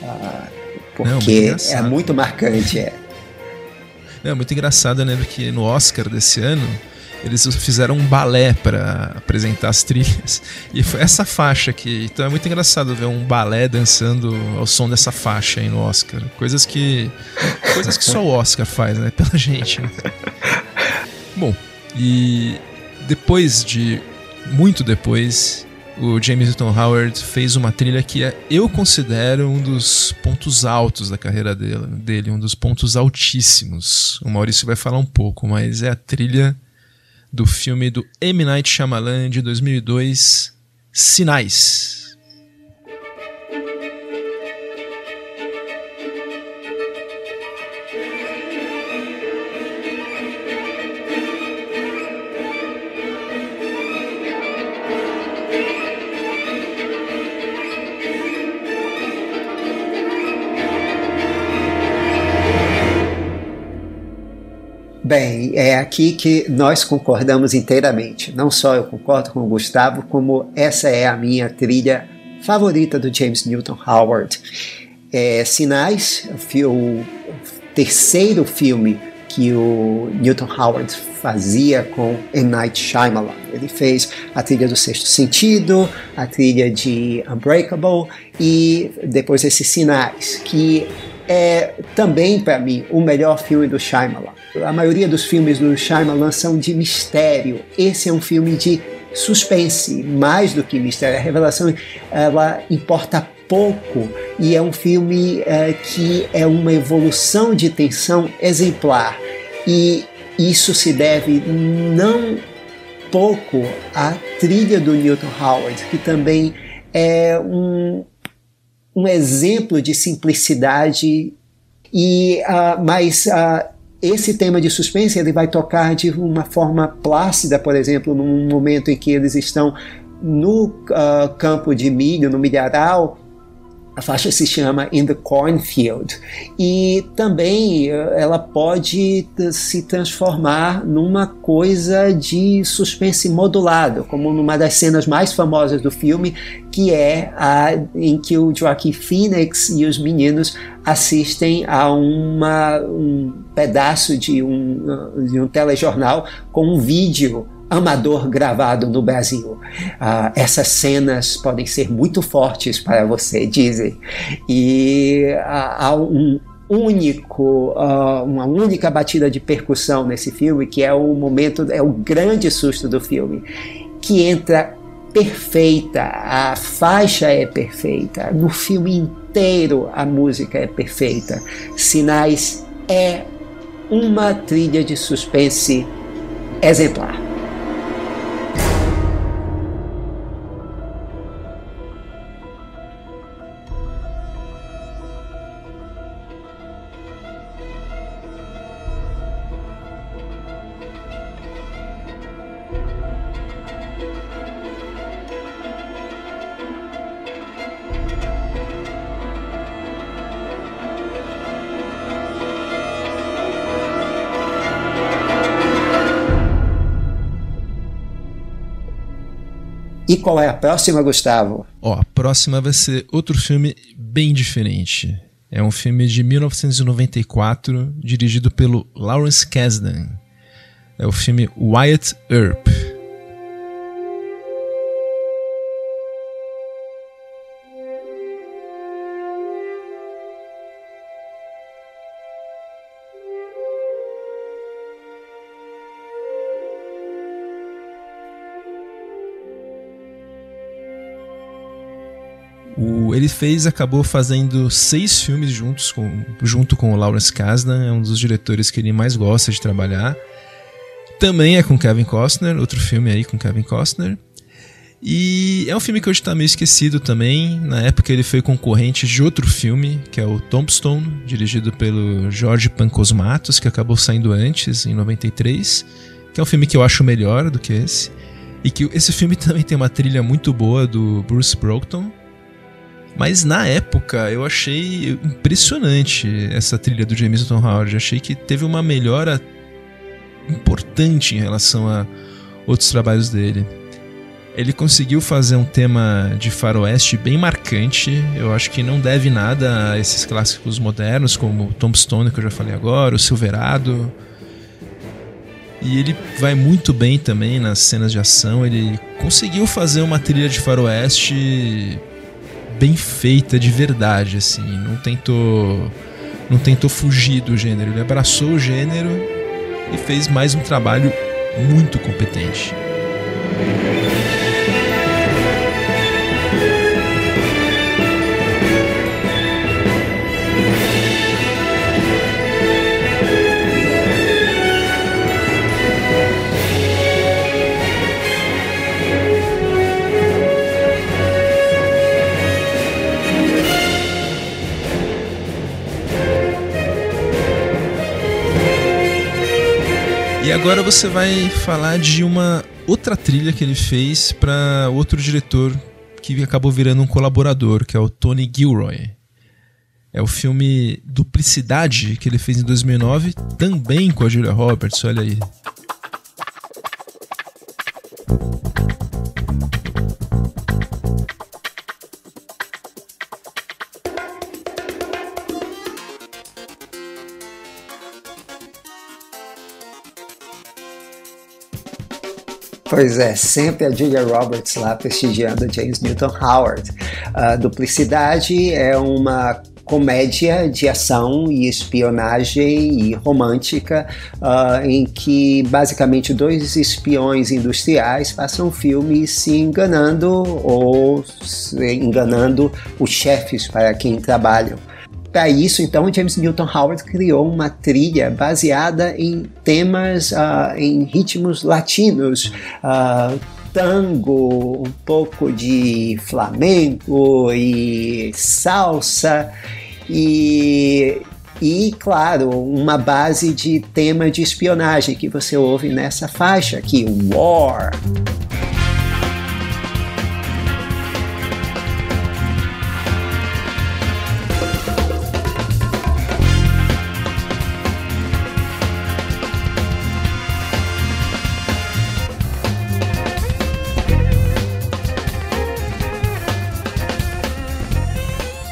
Uh, 0.00 0.60
porque 0.96 1.50
Não, 1.50 1.78
é 1.78 1.82
muito 1.82 2.14
marcante. 2.14 2.78
É. 2.78 2.92
É 4.22 4.34
muito 4.34 4.52
engraçado, 4.52 5.00
eu 5.00 5.06
lembro 5.06 5.24
que 5.24 5.50
no 5.50 5.62
Oscar 5.62 6.08
desse 6.08 6.40
ano 6.40 6.66
eles 7.24 7.44
fizeram 7.56 7.96
um 7.96 8.06
balé 8.06 8.52
para 8.52 9.12
apresentar 9.16 9.68
as 9.68 9.82
trilhas. 9.82 10.42
E 10.72 10.82
foi 10.82 11.00
essa 11.00 11.24
faixa 11.24 11.70
aqui. 11.70 12.08
Então 12.12 12.24
é 12.24 12.28
muito 12.28 12.46
engraçado 12.46 12.94
ver 12.94 13.06
um 13.06 13.24
balé 13.24 13.68
dançando 13.68 14.34
ao 14.56 14.66
som 14.66 14.88
dessa 14.88 15.10
faixa 15.10 15.60
aí 15.60 15.68
no 15.68 15.78
Oscar. 15.78 16.22
Coisas 16.38 16.64
que. 16.64 17.10
Coisas 17.74 17.96
que 17.96 18.04
só 18.04 18.22
o 18.22 18.28
Oscar 18.28 18.64
faz, 18.64 18.96
né? 18.96 19.10
Pela 19.16 19.36
gente. 19.36 19.80
Né? 19.80 19.90
Bom, 21.36 21.54
e 21.96 22.56
depois 23.08 23.64
de. 23.64 24.00
Muito 24.52 24.84
depois, 24.84 25.66
o 25.98 26.20
James 26.20 26.48
Newton 26.48 26.70
Howard 26.70 27.22
fez 27.22 27.56
uma 27.56 27.70
trilha 27.70 28.02
que 28.02 28.24
é, 28.24 28.34
eu 28.50 28.68
considero 28.68 29.48
um 29.48 29.60
dos 29.60 30.12
pontos 30.22 30.64
altos 30.64 31.10
da 31.10 31.18
carreira 31.18 31.54
dele, 31.54 31.86
dele, 31.86 32.30
um 32.30 32.38
dos 32.38 32.54
pontos 32.54 32.96
altíssimos. 32.96 34.18
O 34.22 34.30
Maurício 34.30 34.66
vai 34.66 34.76
falar 34.76 34.98
um 34.98 35.04
pouco, 35.04 35.46
mas 35.46 35.82
é 35.82 35.90
a 35.90 35.94
trilha 35.94 36.56
do 37.32 37.46
filme 37.46 37.90
do 37.90 38.04
M. 38.20 38.44
Night 38.44 38.68
Shyamalan 38.68 39.30
de 39.30 39.42
2002, 39.42 40.52
Sinais. 40.92 41.89
Bem, 65.10 65.50
é 65.56 65.76
aqui 65.76 66.12
que 66.12 66.48
nós 66.48 66.84
concordamos 66.84 67.52
inteiramente. 67.52 68.32
Não 68.32 68.48
só 68.48 68.76
eu 68.76 68.84
concordo 68.84 69.32
com 69.32 69.40
o 69.40 69.46
Gustavo, 69.48 70.02
como 70.02 70.52
essa 70.54 70.88
é 70.88 71.04
a 71.04 71.16
minha 71.16 71.50
trilha 71.50 72.08
favorita 72.42 72.96
do 72.96 73.12
James 73.12 73.44
Newton 73.44 73.76
Howard. 73.84 74.40
É, 75.12 75.44
Sinais, 75.44 76.28
o 76.64 77.04
terceiro 77.74 78.44
filme 78.44 79.00
que 79.28 79.52
o 79.52 80.12
Newton 80.14 80.46
Howard 80.56 80.94
fazia 81.20 81.82
com 81.82 82.16
M. 82.32 82.48
Night 82.48 82.80
Shyamalan. 82.80 83.34
Ele 83.52 83.66
fez 83.66 84.12
a 84.32 84.44
trilha 84.44 84.68
do 84.68 84.76
Sexto 84.76 85.08
Sentido, 85.08 85.88
a 86.16 86.24
trilha 86.24 86.70
de 86.70 87.24
Unbreakable 87.28 88.08
e 88.38 88.92
depois 89.02 89.42
esses 89.42 89.66
Sinais, 89.66 90.40
que 90.44 90.86
é 91.32 91.74
também 91.94 92.40
para 92.40 92.58
mim 92.58 92.84
o 92.90 93.00
melhor 93.00 93.38
filme 93.38 93.68
do 93.68 93.78
Shyamalan. 93.78 94.32
A 94.66 94.72
maioria 94.72 95.06
dos 95.06 95.24
filmes 95.24 95.60
do 95.60 95.76
Shyamalan 95.76 96.32
são 96.32 96.58
de 96.58 96.74
mistério. 96.74 97.60
Esse 97.78 98.08
é 98.08 98.12
um 98.12 98.20
filme 98.20 98.56
de 98.56 98.82
suspense, 99.14 100.02
mais 100.02 100.54
do 100.54 100.64
que 100.64 100.80
mistério. 100.80 101.16
A 101.16 101.22
revelação 101.22 101.72
ela 102.10 102.60
importa 102.68 103.28
pouco 103.46 104.08
e 104.40 104.56
é 104.56 104.60
um 104.60 104.72
filme 104.72 105.40
é, 105.46 105.72
que 105.72 106.28
é 106.32 106.44
uma 106.44 106.72
evolução 106.72 107.54
de 107.54 107.70
tensão 107.70 108.28
exemplar. 108.42 109.16
E 109.64 110.04
isso 110.36 110.74
se 110.74 110.92
deve 110.92 111.40
não 111.46 112.38
pouco 113.12 113.64
à 113.94 114.14
trilha 114.40 114.80
do 114.80 114.94
Newton 114.94 115.28
Howard, 115.40 115.80
que 115.92 115.98
também 115.98 116.52
é 116.92 117.38
um, 117.38 118.04
um 119.00 119.08
exemplo 119.08 119.80
de 119.80 119.94
simplicidade 119.94 121.32
e 121.92 122.42
uh, 122.42 122.84
mas 122.84 123.26
uh, 123.26 123.68
esse 124.02 124.34
tema 124.34 124.60
de 124.60 124.70
suspense 124.70 125.18
ele 125.18 125.32
vai 125.32 125.48
tocar 125.48 125.94
de 125.94 126.10
uma 126.10 126.44
forma 126.44 126.88
plácida, 127.02 127.58
por 127.58 127.74
exemplo, 127.74 128.14
num 128.14 128.48
momento 128.48 128.90
em 128.90 128.96
que 128.96 129.10
eles 129.10 129.34
estão 129.34 129.74
no 130.22 130.66
uh, 130.66 131.34
campo 131.38 131.74
de 131.74 131.90
milho, 131.90 132.30
no 132.30 132.38
milharal, 132.38 133.18
a 134.00 134.02
faixa 134.02 134.32
se 134.32 134.46
chama 134.46 134.88
In 134.90 135.04
the 135.04 135.14
Cornfield 135.14 136.18
e 136.58 137.04
também 137.14 137.90
eh, 137.90 138.14
ela 138.16 138.38
pode 138.38 139.28
se 139.52 139.82
transformar 139.82 140.84
numa 140.86 141.26
coisa 141.26 142.10
de 142.10 142.64
suspense 142.64 143.28
modulado, 143.28 144.04
como 144.04 144.32
numa 144.32 144.56
das 144.56 144.74
cenas 144.74 145.06
mais 145.06 145.34
famosas 145.34 145.82
do 145.82 145.90
filme, 145.90 146.34
que 146.72 146.94
é 146.94 147.30
a 147.36 147.78
em 147.94 148.18
que 148.18 148.38
o 148.38 148.54
Joaquin 148.54 148.92
Phoenix 148.92 149.68
e 149.68 149.84
os 149.84 149.98
meninos 149.98 150.56
assistem 150.82 151.66
a 151.66 151.92
uma, 151.92 152.80
um 152.80 153.34
pedaço 153.54 154.16
de 154.16 154.42
um, 154.42 155.26
de 155.30 155.38
um 155.38 155.46
telejornal 155.46 156.26
com 156.50 156.66
um 156.66 156.80
vídeo 156.80 157.46
amador 157.70 158.28
gravado 158.28 158.88
no 158.88 159.00
Brasil. 159.00 159.52
Uh, 159.52 160.32
essas 160.34 160.66
cenas 160.68 161.36
podem 161.36 161.64
ser 161.64 161.90
muito 161.90 162.20
fortes 162.20 162.80
para 162.80 163.04
você, 163.06 163.46
dizem. 163.46 163.96
E 164.48 165.32
uh, 165.36 165.40
há 165.78 165.94
um 165.94 166.40
único, 166.68 167.72
uh, 167.76 168.24
uma 168.24 168.44
única 168.44 168.90
batida 168.90 169.30
de 169.30 169.38
percussão 169.38 170.04
nesse 170.04 170.32
filme, 170.32 170.66
que 170.66 170.82
é 170.82 170.92
o 170.92 171.14
momento, 171.14 171.66
é 171.70 171.80
o 171.80 171.90
grande 171.90 172.50
susto 172.50 172.88
do 172.88 173.00
filme, 173.00 173.44
que 174.00 174.24
entra 174.24 174.74
perfeita, 175.12 176.02
a 176.02 176.54
faixa 176.56 177.28
é 177.28 177.44
perfeita, 177.44 178.30
no 178.30 178.48
filme 178.48 178.96
inteiro 178.96 179.90
a 179.92 180.04
música 180.04 180.58
é 180.58 180.66
perfeita. 180.66 181.42
Sinais 181.76 182.64
é 182.88 183.22
uma 183.90 184.32
trilha 184.34 184.84
de 184.84 184.96
suspense 184.96 185.84
exemplar. 186.62 187.29
E 220.10 220.16
qual 220.16 220.40
é 220.40 220.48
a 220.48 220.52
próxima, 220.52 221.00
Gustavo? 221.02 221.64
Ó, 221.80 221.92
a 221.92 222.04
próxima 222.04 222.60
vai 222.60 222.72
ser 222.72 223.06
outro 223.12 223.38
filme 223.38 223.76
bem 223.96 224.34
diferente. 224.34 225.16
É 225.48 225.62
um 225.62 225.70
filme 225.70 226.04
de 226.08 226.24
1994, 226.24 227.94
dirigido 227.96 228.50
pelo 228.50 228.84
Lawrence 228.92 229.46
Kasdan. 229.46 230.08
É 230.98 231.06
o 231.06 231.12
filme 231.12 231.48
Wyatt 231.56 232.16
Earp. 232.28 232.79
Ele 253.20 253.28
fez, 253.28 253.66
acabou 253.66 254.02
fazendo 254.02 254.70
seis 254.70 255.22
filmes 255.22 255.50
juntos 255.50 255.92
com, 255.92 256.24
junto 256.42 256.74
com 256.74 256.94
o 256.94 256.96
Lawrence 256.96 257.30
Kasdan, 257.30 257.84
é 257.84 257.92
um 257.92 258.00
dos 258.00 258.18
diretores 258.18 258.70
que 258.70 258.80
ele 258.80 258.92
mais 258.92 259.14
gosta 259.14 259.52
de 259.52 259.60
trabalhar. 259.60 260.16
Também 261.18 261.58
é 261.58 261.62
com 261.62 261.78
Kevin 261.78 262.04
Costner, 262.04 262.56
outro 262.58 262.80
filme 262.80 263.10
aí 263.10 263.24
com 263.24 263.38
Kevin 263.38 263.62
Costner. 263.62 264.16
E 265.02 265.66
é 265.68 265.76
um 265.76 265.80
filme 265.80 266.00
que 266.00 266.08
hoje 266.08 266.20
está 266.20 266.34
meio 266.34 266.46
esquecido 266.46 266.98
também. 266.98 267.60
Na 267.60 267.82
época 267.82 268.10
ele 268.10 268.22
foi 268.22 268.40
concorrente 268.40 269.06
de 269.06 269.22
outro 269.22 269.46
filme, 269.46 270.00
que 270.10 270.18
é 270.18 270.26
o 270.26 270.40
Tombstone, 270.40 271.22
dirigido 271.26 271.72
pelo 271.72 272.30
Jorge 272.30 272.70
Pancosmatos, 272.70 273.60
que 273.60 273.68
acabou 273.68 273.96
saindo 273.96 274.32
antes, 274.32 274.86
em 274.86 274.94
93. 274.94 275.84
Que 276.32 276.40
é 276.40 276.42
um 276.42 276.46
filme 276.46 276.66
que 276.66 276.76
eu 276.76 276.82
acho 276.82 277.04
melhor 277.04 277.50
do 277.50 277.58
que 277.58 277.72
esse. 277.72 278.10
E 278.64 278.70
que 278.70 278.84
esse 278.94 279.12
filme 279.12 279.36
também 279.36 279.62
tem 279.62 279.76
uma 279.76 279.90
trilha 279.90 280.22
muito 280.22 280.54
boa 280.54 280.86
do 280.86 281.22
Bruce 281.22 281.56
Brockton, 281.56 282.10
mas 283.16 283.44
na 283.44 283.66
época 283.66 284.30
eu 284.30 284.44
achei 284.44 285.18
impressionante 285.24 286.28
essa 286.52 286.78
trilha 286.78 287.04
do 287.04 287.14
James 287.14 287.40
Newton 287.40 287.66
Howard. 287.66 287.96
Achei 287.96 288.20
que 288.20 288.34
teve 288.34 288.64
uma 288.64 288.82
melhora 288.82 289.40
importante 290.48 291.36
em 291.36 291.40
relação 291.40 291.88
a 291.88 292.06
outros 292.66 292.90
trabalhos 292.90 293.28
dele. 293.28 293.66
Ele 294.56 294.72
conseguiu 294.72 295.20
fazer 295.20 295.56
um 295.56 295.64
tema 295.64 296.34
de 296.38 296.50
faroeste 296.50 297.16
bem 297.16 297.38
marcante. 297.38 298.22
Eu 298.34 298.52
acho 298.52 298.70
que 298.70 298.82
não 298.82 298.98
deve 298.98 299.30
nada 299.30 299.92
a 299.92 299.98
esses 299.98 300.24
clássicos 300.24 300.78
modernos, 300.78 301.36
como 301.36 301.72
Tombstone, 301.74 302.30
que 302.30 302.38
eu 302.38 302.44
já 302.44 302.50
falei 302.50 302.74
agora, 302.74 303.14
o 303.14 303.18
Silverado. 303.18 304.12
E 305.80 305.98
ele 305.98 306.16
vai 306.38 306.54
muito 306.54 306.92
bem 306.92 307.18
também 307.18 307.58
nas 307.60 307.78
cenas 307.78 308.12
de 308.12 308.18
ação. 308.18 308.66
Ele 308.66 308.98
conseguiu 309.18 309.66
fazer 309.66 310.02
uma 310.02 310.18
trilha 310.18 310.48
de 310.48 310.60
faroeste 310.60 311.98
bem 312.80 312.96
feita 312.96 313.58
de 313.58 313.70
verdade, 313.70 314.38
assim. 314.38 314.62
Não 314.62 314.96
tentou, 314.96 315.92
não 316.48 316.58
tentou 316.58 316.88
fugir 316.88 317.42
do 317.42 317.54
gênero. 317.54 317.90
Ele 317.90 318.00
abraçou 318.00 318.52
o 318.52 318.58
gênero 318.58 319.10
e 319.92 319.98
fez 319.98 320.26
mais 320.26 320.54
um 320.54 320.60
trabalho 320.60 321.12
muito 321.68 321.98
competente. 321.98 322.74
E 350.50 350.52
agora 350.52 350.82
você 350.82 351.06
vai 351.06 351.48
falar 351.48 351.96
de 351.96 352.24
uma 352.24 352.64
outra 352.84 353.16
trilha 353.16 353.52
que 353.52 353.62
ele 353.62 353.76
fez 353.76 354.32
para 354.32 354.90
outro 354.92 355.16
diretor 355.16 355.72
que 356.20 356.42
acabou 356.42 356.72
virando 356.72 357.00
um 357.00 357.06
colaborador, 357.06 357.86
que 357.86 357.96
é 357.96 358.00
o 358.00 358.10
Tony 358.10 358.50
Gilroy. 358.52 359.12
É 360.12 360.20
o 360.20 360.26
filme 360.26 361.00
Duplicidade 361.04 362.16
que 362.16 362.28
ele 362.28 362.36
fez 362.36 362.58
em 362.58 362.64
2009, 362.64 363.32
também 363.56 364.10
com 364.10 364.24
a 364.24 364.28
Julia 364.28 364.50
Roberts, 364.50 365.04
olha 365.04 365.22
aí. 365.22 365.38
Pois 382.90 383.20
é, 383.20 383.36
sempre 383.36 383.86
a 383.86 383.90
Julia 383.92 384.24
Roberts 384.24 384.74
lá 384.74 384.96
prestigiando 384.96 385.72
James 385.72 386.00
Newton 386.00 386.26
Howard. 386.42 386.90
Uh, 386.90 387.56
Duplicidade 387.56 388.74
é 388.74 388.98
uma 388.98 389.62
comédia 389.84 390.68
de 390.68 390.88
ação 390.88 391.50
e 391.52 391.68
espionagem 391.68 393.00
e 393.00 393.14
romântica, 393.14 394.08
uh, 394.42 394.84
em 394.84 395.04
que 395.04 395.62
basicamente 395.68 396.34
dois 396.34 396.74
espiões 396.74 397.52
industriais 397.52 398.32
passam 398.32 398.72
filmes 398.72 399.30
se 399.38 399.56
enganando 399.56 400.42
ou 400.64 401.24
se 401.24 401.94
enganando 401.94 402.72
os 402.98 403.10
chefes 403.10 403.68
para 403.68 403.94
quem 403.94 404.20
trabalham. 404.20 404.89
Para 405.32 405.48
isso, 405.48 405.80
então, 405.80 406.12
James 406.12 406.36
Newton 406.36 406.68
Howard 406.74 407.04
criou 407.04 407.48
uma 407.48 407.70
trilha 407.70 408.30
baseada 408.30 409.14
em 409.16 409.44
temas, 409.62 410.32
uh, 410.32 410.76
em 410.76 411.04
ritmos 411.04 411.62
latinos, 411.62 412.52
uh, 412.82 413.38
tango, 413.72 414.82
um 414.86 414.90
pouco 415.04 415.52
de 415.52 416.18
flamenco 416.26 417.52
e 417.52 418.32
salsa 418.34 419.52
e 420.08 421.22
e, 421.62 421.94
claro, 421.98 422.48
uma 422.48 422.96
base 422.96 423.52
de 423.52 423.80
tema 423.80 424.30
de 424.30 424.40
espionagem 424.40 425.14
que 425.14 425.28
você 425.28 425.58
ouve 425.58 425.90
nessa 425.90 426.26
faixa 426.26 426.78
aqui, 426.78 427.04
War. 427.34 427.90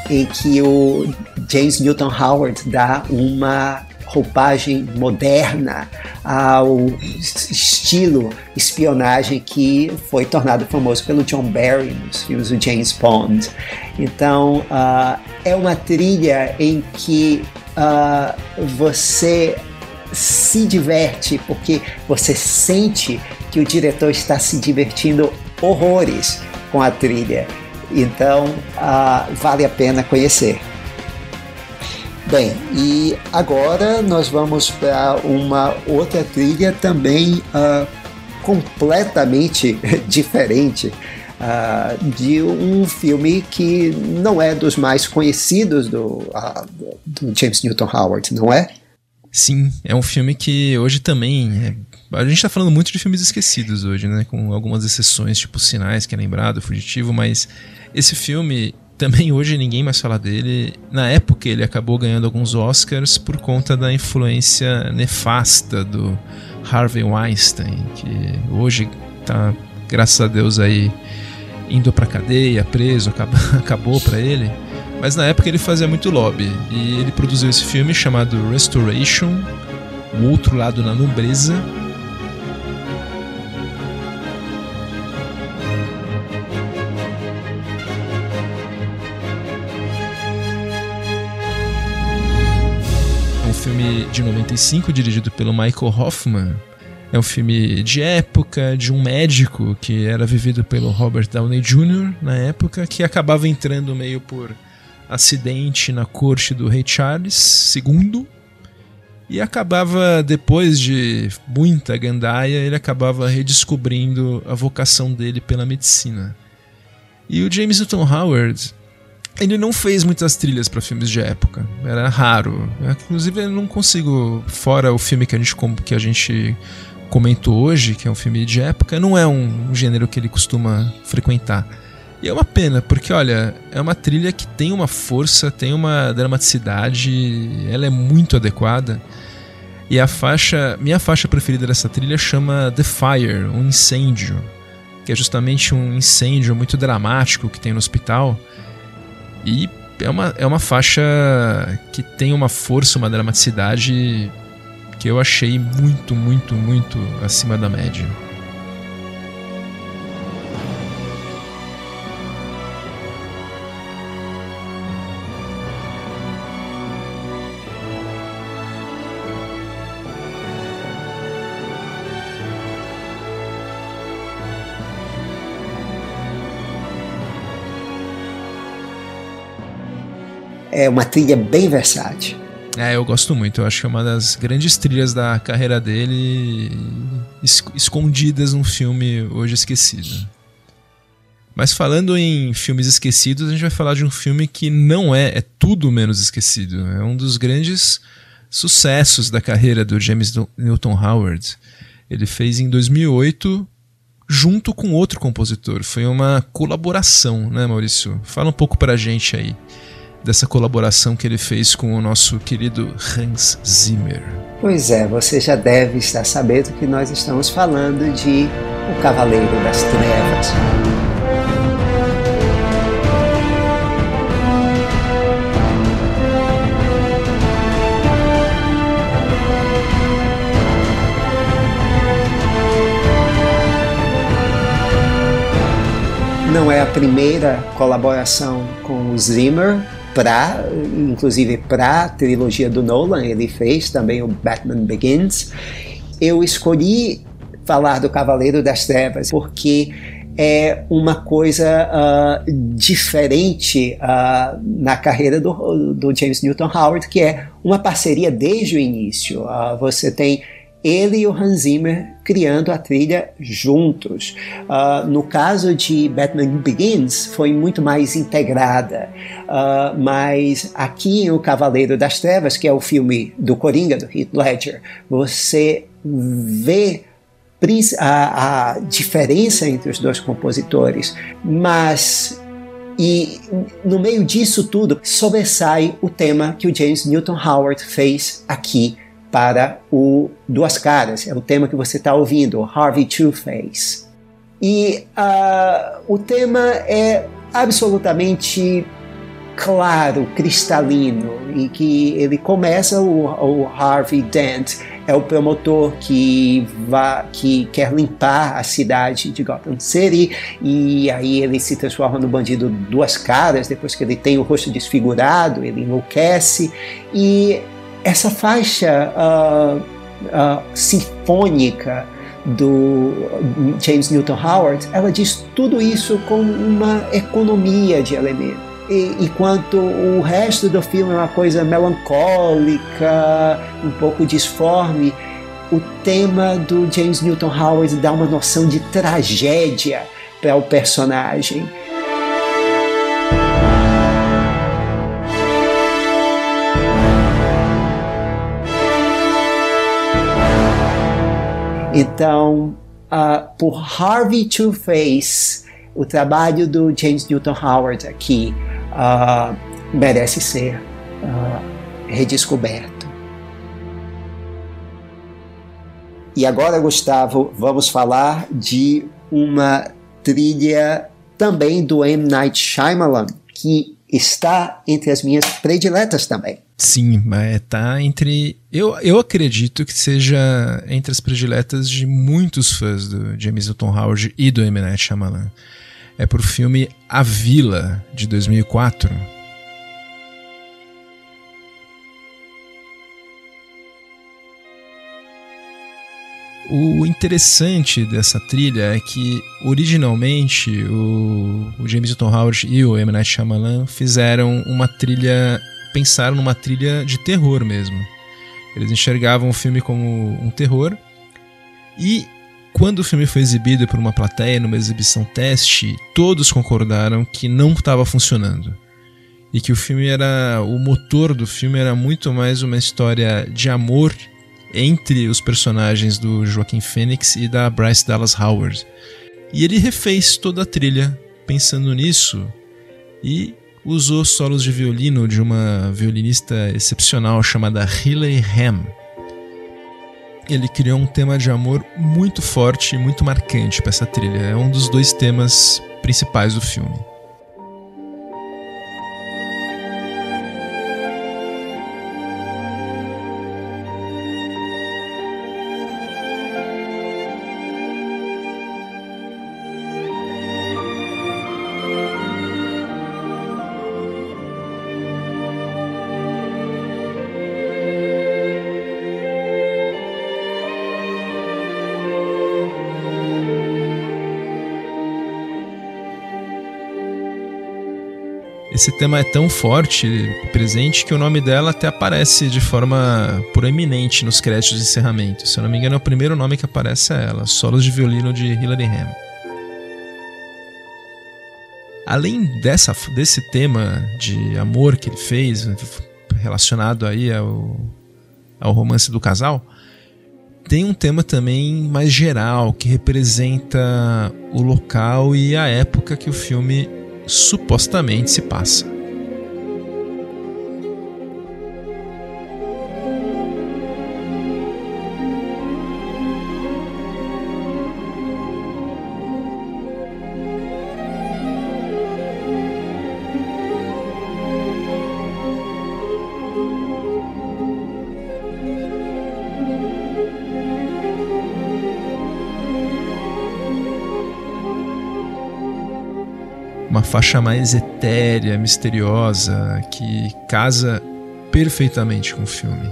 Em 0.09 0.25
que 0.25 0.61
o 0.61 1.13
James 1.47 1.79
Newton 1.79 2.11
Howard 2.11 2.61
dá 2.69 3.03
uma 3.09 3.85
roupagem 4.09 4.87
moderna 4.95 5.87
ao 6.23 6.87
estilo 7.19 8.31
espionagem 8.55 9.39
que 9.39 9.91
foi 10.09 10.25
tornado 10.25 10.65
famoso 10.65 11.03
pelo 11.05 11.23
John 11.23 11.43
Barry 11.43 11.95
nos 12.05 12.23
filmes 12.23 12.49
do 12.49 12.59
James 12.59 12.91
Bond. 12.91 13.49
Então, 13.97 14.65
uh, 14.71 15.19
é 15.45 15.55
uma 15.55 15.75
trilha 15.75 16.55
em 16.59 16.83
que 16.93 17.43
uh, 17.77 18.65
você 18.77 19.55
se 20.11 20.65
diverte 20.65 21.39
porque 21.45 21.81
você 22.07 22.33
sente 22.33 23.21
que 23.51 23.59
o 23.59 23.65
diretor 23.65 24.09
está 24.09 24.39
se 24.39 24.57
divertindo 24.57 25.31
horrores 25.61 26.41
com 26.71 26.81
a 26.81 26.89
trilha. 26.89 27.47
Então, 27.91 28.45
uh, 28.45 29.33
vale 29.35 29.65
a 29.65 29.69
pena 29.69 30.03
conhecer. 30.03 30.59
Bem, 32.29 32.53
e 32.75 33.17
agora 33.33 34.03
nós 34.03 34.27
vamos 34.27 34.69
para 34.69 35.15
uma 35.23 35.75
outra 35.87 36.23
trilha 36.23 36.71
também 36.71 37.41
uh, 37.55 37.87
completamente 38.43 39.79
diferente. 40.07 40.93
Uh, 41.39 42.09
de 42.17 42.41
um 42.41 42.85
filme 42.85 43.41
que 43.49 43.91
não 43.91 44.41
é 44.41 44.53
dos 44.53 44.75
mais 44.75 45.07
conhecidos 45.07 45.87
do, 45.87 46.05
uh, 46.05 46.67
do 47.05 47.33
James 47.33 47.63
Newton 47.63 47.89
Howard, 47.91 48.33
não 48.33 48.51
é? 48.51 48.67
Sim, 49.31 49.71
é 49.83 49.95
um 49.95 50.01
filme 50.01 50.35
que 50.35 50.77
hoje 50.77 50.99
também. 50.99 51.49
É... 52.11 52.17
A 52.17 52.23
gente 52.25 52.33
está 52.33 52.49
falando 52.49 52.71
muito 52.71 52.91
de 52.91 52.99
filmes 52.99 53.21
esquecidos 53.21 53.85
hoje, 53.85 54.07
né? 54.07 54.25
Com 54.25 54.51
algumas 54.51 54.83
exceções, 54.83 55.37
tipo 55.37 55.57
Sinais, 55.59 56.05
que 56.05 56.13
é 56.13 56.17
lembrado, 56.17 56.61
Fugitivo, 56.61 57.13
mas 57.13 57.47
esse 57.93 58.15
filme 58.15 58.73
também 58.97 59.31
hoje 59.31 59.57
ninguém 59.57 59.81
mais 59.81 59.99
fala 59.99 60.19
dele. 60.19 60.73
Na 60.91 61.09
época 61.09 61.47
ele 61.47 61.63
acabou 61.63 61.97
ganhando 61.97 62.25
alguns 62.25 62.53
Oscars 62.53 63.17
por 63.17 63.37
conta 63.37 63.77
da 63.77 63.91
influência 63.93 64.91
nefasta 64.91 65.83
do 65.85 66.19
Harvey 66.69 67.03
Weinstein, 67.03 67.77
que 67.95 68.53
hoje 68.53 68.89
tá, 69.25 69.53
graças 69.87 70.19
a 70.19 70.27
Deus 70.27 70.59
aí 70.59 70.91
indo 71.69 71.93
pra 71.93 72.05
cadeia, 72.05 72.63
preso, 72.63 73.09
acabou 73.57 74.01
para 74.01 74.19
ele. 74.19 74.51
Mas 74.99 75.15
na 75.15 75.25
época 75.25 75.47
ele 75.47 75.57
fazia 75.57 75.87
muito 75.87 76.09
lobby 76.09 76.51
e 76.69 76.99
ele 76.99 77.11
produziu 77.11 77.49
esse 77.49 77.63
filme 77.63 77.93
chamado 77.93 78.49
Restoration, 78.49 79.41
O 80.19 80.25
Outro 80.25 80.57
Lado 80.57 80.83
na 80.83 80.93
Nobreza. 80.93 81.55
De 94.19 94.23
95 94.23 94.91
dirigido 94.91 95.31
pelo 95.31 95.53
Michael 95.53 95.93
Hoffman. 95.97 96.53
É 97.11 97.17
um 97.17 97.23
filme 97.23 97.81
de 97.83 98.01
época, 98.01 98.75
de 98.75 98.91
um 98.91 99.01
médico 99.01 99.77
que 99.79 100.05
era 100.05 100.25
vivido 100.25 100.61
pelo 100.61 100.91
Robert 100.91 101.29
Downey 101.29 101.61
Jr. 101.61 102.13
na 102.21 102.35
época, 102.35 102.85
que 102.85 103.01
acabava 103.01 103.47
entrando 103.47 103.95
meio 103.95 104.19
por 104.19 104.53
acidente 105.07 105.93
na 105.93 106.05
corte 106.05 106.53
do 106.53 106.67
rei 106.67 106.83
Charles 106.85 107.73
II 107.77 108.27
e 109.29 109.39
acabava, 109.39 110.21
depois 110.21 110.77
de 110.77 111.29
muita 111.47 111.95
gandaia, 111.95 112.57
ele 112.57 112.75
acabava 112.75 113.29
redescobrindo 113.29 114.43
a 114.45 114.53
vocação 114.53 115.13
dele 115.13 115.39
pela 115.39 115.65
medicina. 115.65 116.35
E 117.29 117.41
o 117.41 117.51
James 117.51 117.79
Newton 117.79 118.03
Howard, 118.03 118.73
ele 119.39 119.57
não 119.57 119.71
fez 119.71 120.03
muitas 120.03 120.35
trilhas 120.35 120.67
para 120.67 120.81
filmes 120.81 121.09
de 121.09 121.21
época, 121.21 121.65
era 121.83 122.09
raro. 122.09 122.69
Inclusive, 122.81 123.43
eu 123.43 123.49
não 123.49 123.67
consigo, 123.67 124.43
fora 124.47 124.93
o 124.93 124.97
filme 124.97 125.25
que 125.25 125.35
a 125.35 125.39
gente, 125.39 125.55
que 125.83 125.95
a 125.95 125.99
gente 125.99 126.57
comentou 127.09 127.57
hoje, 127.57 127.95
que 127.95 128.07
é 128.07 128.11
um 128.11 128.15
filme 128.15 128.45
de 128.45 128.61
época, 128.61 128.99
não 128.99 129.17
é 129.17 129.25
um, 129.25 129.69
um 129.71 129.75
gênero 129.75 130.07
que 130.07 130.19
ele 130.19 130.29
costuma 130.29 130.93
frequentar. 131.03 131.67
E 132.21 132.27
é 132.27 132.33
uma 132.33 132.43
pena, 132.43 132.81
porque 132.81 133.13
olha, 133.13 133.55
é 133.71 133.79
uma 133.79 133.95
trilha 133.95 134.31
que 134.31 134.45
tem 134.45 134.73
uma 134.73 134.87
força, 134.87 135.49
tem 135.49 135.73
uma 135.73 136.11
dramaticidade, 136.11 137.65
ela 137.69 137.85
é 137.85 137.89
muito 137.89 138.35
adequada. 138.35 139.01
E 139.89 139.99
a 139.99 140.05
faixa, 140.05 140.77
minha 140.81 140.99
faixa 140.99 141.27
preferida 141.27 141.65
dessa 141.65 141.87
trilha 141.87 142.17
chama 142.17 142.71
The 142.75 142.83
Fire, 142.83 143.45
um 143.45 143.67
incêndio, 143.67 144.39
que 145.05 145.11
é 145.11 145.15
justamente 145.15 145.73
um 145.73 145.95
incêndio 145.95 146.53
muito 146.53 146.75
dramático 146.75 147.49
que 147.49 147.59
tem 147.59 147.71
no 147.71 147.79
hospital. 147.79 148.37
E 149.49 149.69
é 149.99 150.09
uma, 150.09 150.33
é 150.37 150.45
uma 150.45 150.59
faixa 150.59 151.01
que 151.91 152.03
tem 152.03 152.33
uma 152.33 152.47
força, 152.47 152.97
uma 152.97 153.09
dramaticidade 153.09 154.31
que 154.99 155.07
eu 155.07 155.19
achei 155.19 155.57
muito, 155.57 156.15
muito, 156.15 156.53
muito 156.53 156.99
acima 157.23 157.57
da 157.57 157.69
média. 157.69 158.05
É 180.79 180.89
uma 180.89 181.03
trilha 181.03 181.35
bem 181.35 181.69
versátil. 181.69 182.37
É, 182.77 182.95
eu 182.95 183.03
gosto 183.03 183.35
muito. 183.35 183.61
Eu 183.61 183.65
acho 183.65 183.81
que 183.81 183.85
é 183.85 183.89
uma 183.89 184.03
das 184.03 184.35
grandes 184.35 184.77
trilhas 184.77 185.13
da 185.13 185.37
carreira 185.37 185.79
dele, 185.81 186.71
es 187.43 187.61
escondidas 187.75 188.53
num 188.53 188.63
filme 188.63 189.23
hoje 189.23 189.53
esquecido. 189.55 190.27
Mas 191.53 191.73
falando 191.73 192.17
em 192.17 192.53
filmes 192.53 192.87
esquecidos, 192.87 193.49
a 193.49 193.51
gente 193.51 193.61
vai 193.61 193.69
falar 193.69 193.93
de 193.93 194.05
um 194.05 194.09
filme 194.09 194.47
que 194.47 194.69
não 194.69 195.13
é, 195.13 195.37
é 195.37 195.41
tudo 195.41 195.91
menos 195.91 196.21
esquecido. 196.21 196.87
É 196.87 197.03
um 197.03 197.17
dos 197.17 197.35
grandes 197.35 197.99
sucessos 198.49 199.29
da 199.29 199.41
carreira 199.41 199.83
do 199.83 199.99
James 199.99 200.33
Newton 200.57 200.93
Howard. 200.93 201.57
Ele 202.09 202.25
fez 202.25 202.61
em 202.61 202.69
2008 202.69 203.67
junto 204.29 204.73
com 204.73 204.93
outro 204.93 205.19
compositor. 205.19 205.83
Foi 205.83 206.05
uma 206.05 206.45
colaboração, 206.53 207.49
né, 207.49 207.67
Maurício? 207.67 208.21
Fala 208.23 208.49
um 208.49 208.53
pouco 208.53 208.77
pra 208.77 208.95
gente 208.95 209.35
aí 209.35 209.55
dessa 210.23 210.47
colaboração 210.47 211.15
que 211.15 211.25
ele 211.25 211.37
fez 211.37 211.75
com 211.75 211.93
o 211.93 212.01
nosso 212.01 212.39
querido 212.39 212.93
Hans 213.17 213.57
Zimmer. 213.65 214.21
Pois 214.61 214.91
é, 214.91 215.07
você 215.07 215.39
já 215.39 215.55
deve 215.55 215.99
estar 215.99 216.25
sabendo 216.25 216.73
que 216.73 216.85
nós 216.85 217.09
estamos 217.09 217.49
falando 217.49 218.13
de 218.13 218.49
O 218.91 219.01
Cavaleiro 219.01 219.47
das 219.63 219.81
Trevas. 219.83 220.53
Não 236.51 236.69
é 236.69 236.81
a 236.81 236.85
primeira 236.85 237.63
colaboração 237.77 238.67
com 238.83 239.13
o 239.13 239.17
Zimmer, 239.17 239.79
para, 240.13 240.65
inclusive 240.97 241.57
para 241.57 242.03
a 242.03 242.09
trilogia 242.09 242.69
do 242.69 242.81
Nolan, 242.83 243.25
ele 243.25 243.47
fez 243.47 243.89
também 243.89 244.21
o 244.21 244.27
Batman 244.27 244.85
Begins. 244.85 245.51
Eu 246.19 246.43
escolhi 246.43 247.21
falar 247.65 247.99
do 247.99 248.09
Cavaleiro 248.09 248.63
das 248.63 248.85
Trevas 248.85 249.29
porque 249.29 249.93
é 250.41 250.83
uma 250.89 251.15
coisa 251.15 251.89
uh, 251.91 252.51
diferente 252.75 253.97
uh, 254.01 254.57
na 254.63 254.95
carreira 254.95 255.39
do, 255.39 255.93
do, 255.93 256.15
James 256.15 256.41
Newton 256.41 256.71
Howard, 256.73 257.09
que 257.09 257.19
é 257.19 257.47
uma 257.61 257.77
parceria 257.77 258.31
desde 258.31 258.77
o 258.77 258.79
início. 258.79 259.41
Uh, 259.41 259.77
você 259.77 260.09
tem 260.09 260.41
ele 260.83 261.17
e 261.17 261.27
o 261.27 261.31
Hans 261.31 261.61
Zimmer 261.61 262.13
criando 262.23 262.71
a 262.71 262.77
trilha 262.77 263.31
juntos. 263.39 264.35
Uh, 264.63 265.07
no 265.07 265.23
caso 265.23 265.75
de 265.75 266.07
Batman 266.09 266.47
Begins, 266.57 267.25
foi 267.25 267.51
muito 267.51 267.81
mais 267.81 268.15
integrada, 268.15 269.09
uh, 269.43 269.99
mas 269.99 270.71
aqui 270.75 271.23
em 271.23 271.31
O 271.31 271.39
Cavaleiro 271.39 271.97
das 271.97 272.19
Trevas, 272.19 272.55
que 272.55 272.67
é 272.67 272.73
o 272.73 272.79
filme 272.79 273.33
do 273.37 273.55
Coringa, 273.55 273.97
do 273.97 274.05
Heath 274.05 274.33
Ledger, 274.33 274.81
você 275.09 275.85
vê 276.03 277.03
a, 277.99 278.71
a 278.71 278.79
diferença 278.79 279.67
entre 279.67 279.89
os 279.89 279.99
dois 279.99 280.19
compositores, 280.19 281.15
mas 281.43 282.39
e 282.97 283.39
no 283.83 283.97
meio 283.99 284.25
disso 284.25 284.65
tudo 284.67 284.99
sobressai 285.03 285.97
o 286.01 286.09
tema 286.09 286.55
que 286.59 286.67
o 286.67 286.75
James 286.75 287.05
Newton 287.05 287.37
Howard 287.37 287.83
fez 287.83 288.43
aqui 288.47 288.97
para 289.31 289.79
o 289.91 290.29
Duas 290.47 290.77
Caras, 290.77 291.27
é 291.27 291.33
o 291.33 291.41
tema 291.41 291.67
que 291.67 291.75
você 291.75 291.97
está 291.97 292.13
ouvindo, 292.13 292.63
Harvey 292.63 293.05
Two-Face. 293.05 294.07
E 294.61 295.05
uh, 295.17 296.01
o 296.07 296.17
tema 296.17 296.59
é 296.59 297.25
absolutamente 297.53 298.85
claro, 299.55 300.25
cristalino, 300.35 301.33
e 301.53 301.67
que 301.67 302.13
ele 302.13 302.37
começa, 302.37 303.01
o, 303.01 303.25
o 303.25 303.67
Harvey 303.67 304.21
Dent 304.21 304.77
é 305.05 305.13
o 305.13 305.21
promotor 305.21 305.91
que, 305.99 306.65
vá, 306.87 307.25
que 307.33 307.65
quer 307.65 307.91
limpar 307.91 308.55
a 308.55 308.63
cidade 308.63 309.31
de 309.31 309.43
Gotham 309.43 309.77
City, 309.77 310.31
e 310.61 311.11
aí 311.11 311.41
ele 311.43 311.59
se 311.59 311.75
transforma 311.75 312.17
no 312.17 312.27
bandido 312.27 312.69
duas 312.69 313.17
caras, 313.17 313.67
depois 313.67 313.95
que 313.95 314.03
ele 314.03 314.15
tem 314.15 314.37
o 314.37 314.43
rosto 314.43 314.71
desfigurado, 314.71 315.65
ele 315.65 315.81
enlouquece, 315.81 316.71
e 317.13 317.61
essa 318.09 318.31
faixa 318.31 319.13
uh, 319.15 319.77
uh, 319.77 320.63
sinfônica 320.73 322.07
do 322.43 323.29
James 323.79 324.09
Newton 324.09 324.33
Howard, 324.33 324.87
ela 324.91 325.11
diz 325.11 325.45
tudo 325.55 325.79
isso 325.79 326.17
com 326.27 326.41
uma 326.41 327.03
economia 327.13 328.01
de 328.01 328.15
elementos. 328.15 328.59
E, 328.89 329.15
enquanto 329.19 329.77
o 329.77 330.21
resto 330.21 330.67
do 330.67 330.81
filme 330.81 331.13
é 331.13 331.17
uma 331.17 331.27
coisa 331.27 331.63
melancólica, 331.63 333.59
um 333.83 333.91
pouco 333.91 334.25
disforme, 334.25 335.13
o 335.71 335.79
tema 336.03 336.55
do 336.55 336.91
James 336.91 337.21
Newton 337.21 337.51
Howard 337.55 337.95
dá 337.97 338.11
uma 338.11 338.25
noção 338.25 338.67
de 338.67 338.79
tragédia 338.79 340.01
para 340.41 340.55
o 340.55 340.63
personagem. 340.63 341.69
Então, 351.93 352.77
uh, 353.11 353.49
por 353.57 353.83
Harvey 353.99 354.45
Two-Face, 354.45 355.65
o 355.95 356.05
trabalho 356.05 356.67
do 356.67 356.93
James 356.95 357.27
Newton 357.27 357.55
Howard 357.61 358.07
aqui 358.07 358.53
uh, 358.91 359.55
merece 359.91 360.39
ser 360.39 360.75
uh, 360.75 362.07
redescoberto. 362.07 363.09
E 366.35 366.45
agora, 366.45 366.79
Gustavo, 366.79 367.51
vamos 367.57 367.89
falar 367.89 368.47
de 368.51 369.05
uma 369.31 369.91
trilha 370.23 371.09
também 371.37 371.83
do 371.83 372.05
M. 372.05 372.29
Night 372.29 372.57
Shyamalan, 372.57 373.25
que 373.53 373.97
está 374.07 374.81
entre 374.87 375.09
as 375.09 375.23
minhas 375.23 375.45
prediletas 375.45 376.27
também. 376.27 376.59
Sim, 376.79 377.21
mas 377.25 377.61
tá 377.67 378.01
entre. 378.01 378.55
Eu, 378.71 378.97
eu 379.01 379.19
acredito 379.19 379.85
que 379.85 379.91
seja 379.91 380.81
entre 380.87 381.11
as 381.11 381.19
prediletas 381.19 381.89
de 381.89 382.05
muitos 382.05 382.71
fãs 382.71 383.09
do 383.09 383.37
James 383.37 383.67
Newton 383.67 383.89
Howard 383.89 384.33
e 384.37 384.49
do 384.49 384.63
M. 384.63 384.79
Night 384.79 385.03
Shyamalan. 385.03 385.51
É 386.17 386.25
pro 386.25 386.41
filme 386.41 386.89
A 387.09 387.21
Vila, 387.21 388.03
de 388.13 388.25
2004 388.27 389.09
O 396.69 397.03
interessante 397.03 398.05
dessa 398.05 398.39
trilha 398.39 398.95
é 398.95 398.99
que 398.99 399.41
originalmente 399.65 400.83
o, 400.83 401.73
o 401.79 401.87
James 401.87 402.11
Newton 402.11 402.31
Howard 402.31 402.67
e 402.69 402.85
o 402.85 402.95
M. 402.95 403.11
Night 403.11 403.27
Shyamalan 403.27 403.87
fizeram 403.87 404.61
uma 404.67 404.87
trilha, 404.87 405.59
pensaram 405.93 406.35
numa 406.35 406.55
trilha 406.55 407.03
de 407.05 407.17
terror 407.17 407.63
mesmo. 407.63 407.99
Eles 408.75 408.91
enxergavam 408.91 409.49
o 409.49 409.53
filme 409.53 409.81
como 409.81 410.03
um 410.41 410.49
terror 410.49 410.95
e 411.97 412.27
quando 412.73 412.99
o 412.99 413.03
filme 413.03 413.25
foi 413.25 413.41
exibido 413.41 413.87
por 413.87 413.99
uma 413.99 414.13
plateia 414.13 414.59
numa 414.59 414.77
exibição 414.77 415.23
teste, 415.23 415.95
todos 416.13 416.51
concordaram 416.51 417.25
que 417.25 417.49
não 417.49 417.73
estava 417.73 418.05
funcionando 418.05 418.73
e 419.53 419.59
que 419.59 419.71
o 419.71 419.75
filme 419.75 420.07
era 420.07 420.61
o 420.63 420.77
motor 420.77 421.33
do 421.33 421.47
filme 421.47 421.79
era 421.79 421.95
muito 421.95 422.31
mais 422.31 422.61
uma 422.61 422.77
história 422.77 423.47
de 423.51 423.69
amor 423.69 424.15
entre 424.73 425.27
os 425.27 425.41
personagens 425.41 426.17
do 426.17 426.45
Joaquim 426.45 426.79
Phoenix 426.79 427.35
e 427.35 427.47
da 427.47 427.69
Bryce 427.69 428.05
Dallas 428.05 428.39
Howard. 428.39 428.85
E 429.51 429.63
ele 429.63 429.79
refez 429.79 430.37
toda 430.37 430.61
a 430.61 430.65
trilha 430.65 431.19
pensando 431.47 431.93
nisso 431.93 432.47
e 433.23 433.55
usou 433.83 434.23
solos 434.25 434.63
de 434.63 434.71
violino 434.71 435.27
de 435.27 435.41
uma 435.41 435.91
violinista 435.93 436.71
excepcional 436.75 437.41
chamada 437.41 437.87
Hilary 438.05 438.43
Ham. 438.57 438.85
Ele 440.49 440.67
criou 440.67 440.99
um 440.99 441.05
tema 441.05 441.37
de 441.37 441.51
amor 441.51 441.85
muito 441.95 442.41
forte 442.41 442.95
e 442.95 442.97
muito 442.97 443.23
marcante 443.23 443.81
para 443.81 443.89
essa 443.89 444.05
trilha. 444.05 444.39
É 444.39 444.55
um 444.55 444.69
dos 444.69 444.89
dois 444.89 445.13
temas 445.13 445.81
principais 446.01 446.55
do 446.55 446.61
filme. 446.61 447.08
Esse 478.79 478.93
tema 478.93 479.19
é 479.19 479.23
tão 479.25 479.49
forte 479.49 480.33
presente 480.53 481.05
que 481.05 481.13
o 481.13 481.17
nome 481.17 481.41
dela 481.41 481.71
até 481.71 481.87
aparece 481.87 482.47
de 482.47 482.61
forma 482.61 483.43
proeminente 483.53 484.23
nos 484.23 484.39
créditos 484.39 484.77
de 484.77 484.83
encerramento. 484.83 485.45
Se 485.45 485.59
eu 485.59 485.63
não 485.63 485.69
me 485.69 485.77
engano, 485.77 485.95
é 485.95 485.97
o 485.97 485.99
primeiro 485.99 486.33
nome 486.33 486.55
que 486.55 486.63
aparece 486.63 487.11
é 487.11 487.25
ela, 487.25 487.45
Solos 487.45 487.83
de 487.83 487.91
Violino 487.91 488.31
de 488.31 488.45
Hilary 488.45 488.85
Ham. 488.85 489.09
Além 492.07 492.61
dessa, 492.61 492.95
desse 493.13 493.41
tema 493.51 494.01
de 494.17 494.57
amor 494.57 494.95
que 494.95 495.09
ele 495.09 495.17
fez, 495.17 495.67
relacionado 496.37 497.05
aí 497.05 497.33
ao, 497.33 497.77
ao 498.61 498.71
romance 498.71 499.11
do 499.11 499.19
casal, 499.19 499.61
tem 500.69 500.85
um 500.85 500.93
tema 500.93 501.21
também 501.21 501.83
mais 501.83 502.13
geral 502.13 502.71
que 502.71 502.87
representa 502.87 504.33
o 504.53 504.61
local 504.61 505.35
e 505.35 505.57
a 505.57 505.67
época 505.67 506.15
que 506.15 506.29
o 506.29 506.33
filme 506.33 506.98
supostamente 507.29 508.31
se 508.31 508.41
passa. 508.41 508.98
Uma 536.99 537.03
faixa 537.03 537.39
mais 537.39 537.73
etérea, 537.73 538.57
misteriosa, 538.57 539.81
que 539.89 540.33
casa 540.49 541.01
perfeitamente 541.49 542.35
com 542.35 542.43
o 542.43 542.47
filme. 542.47 542.89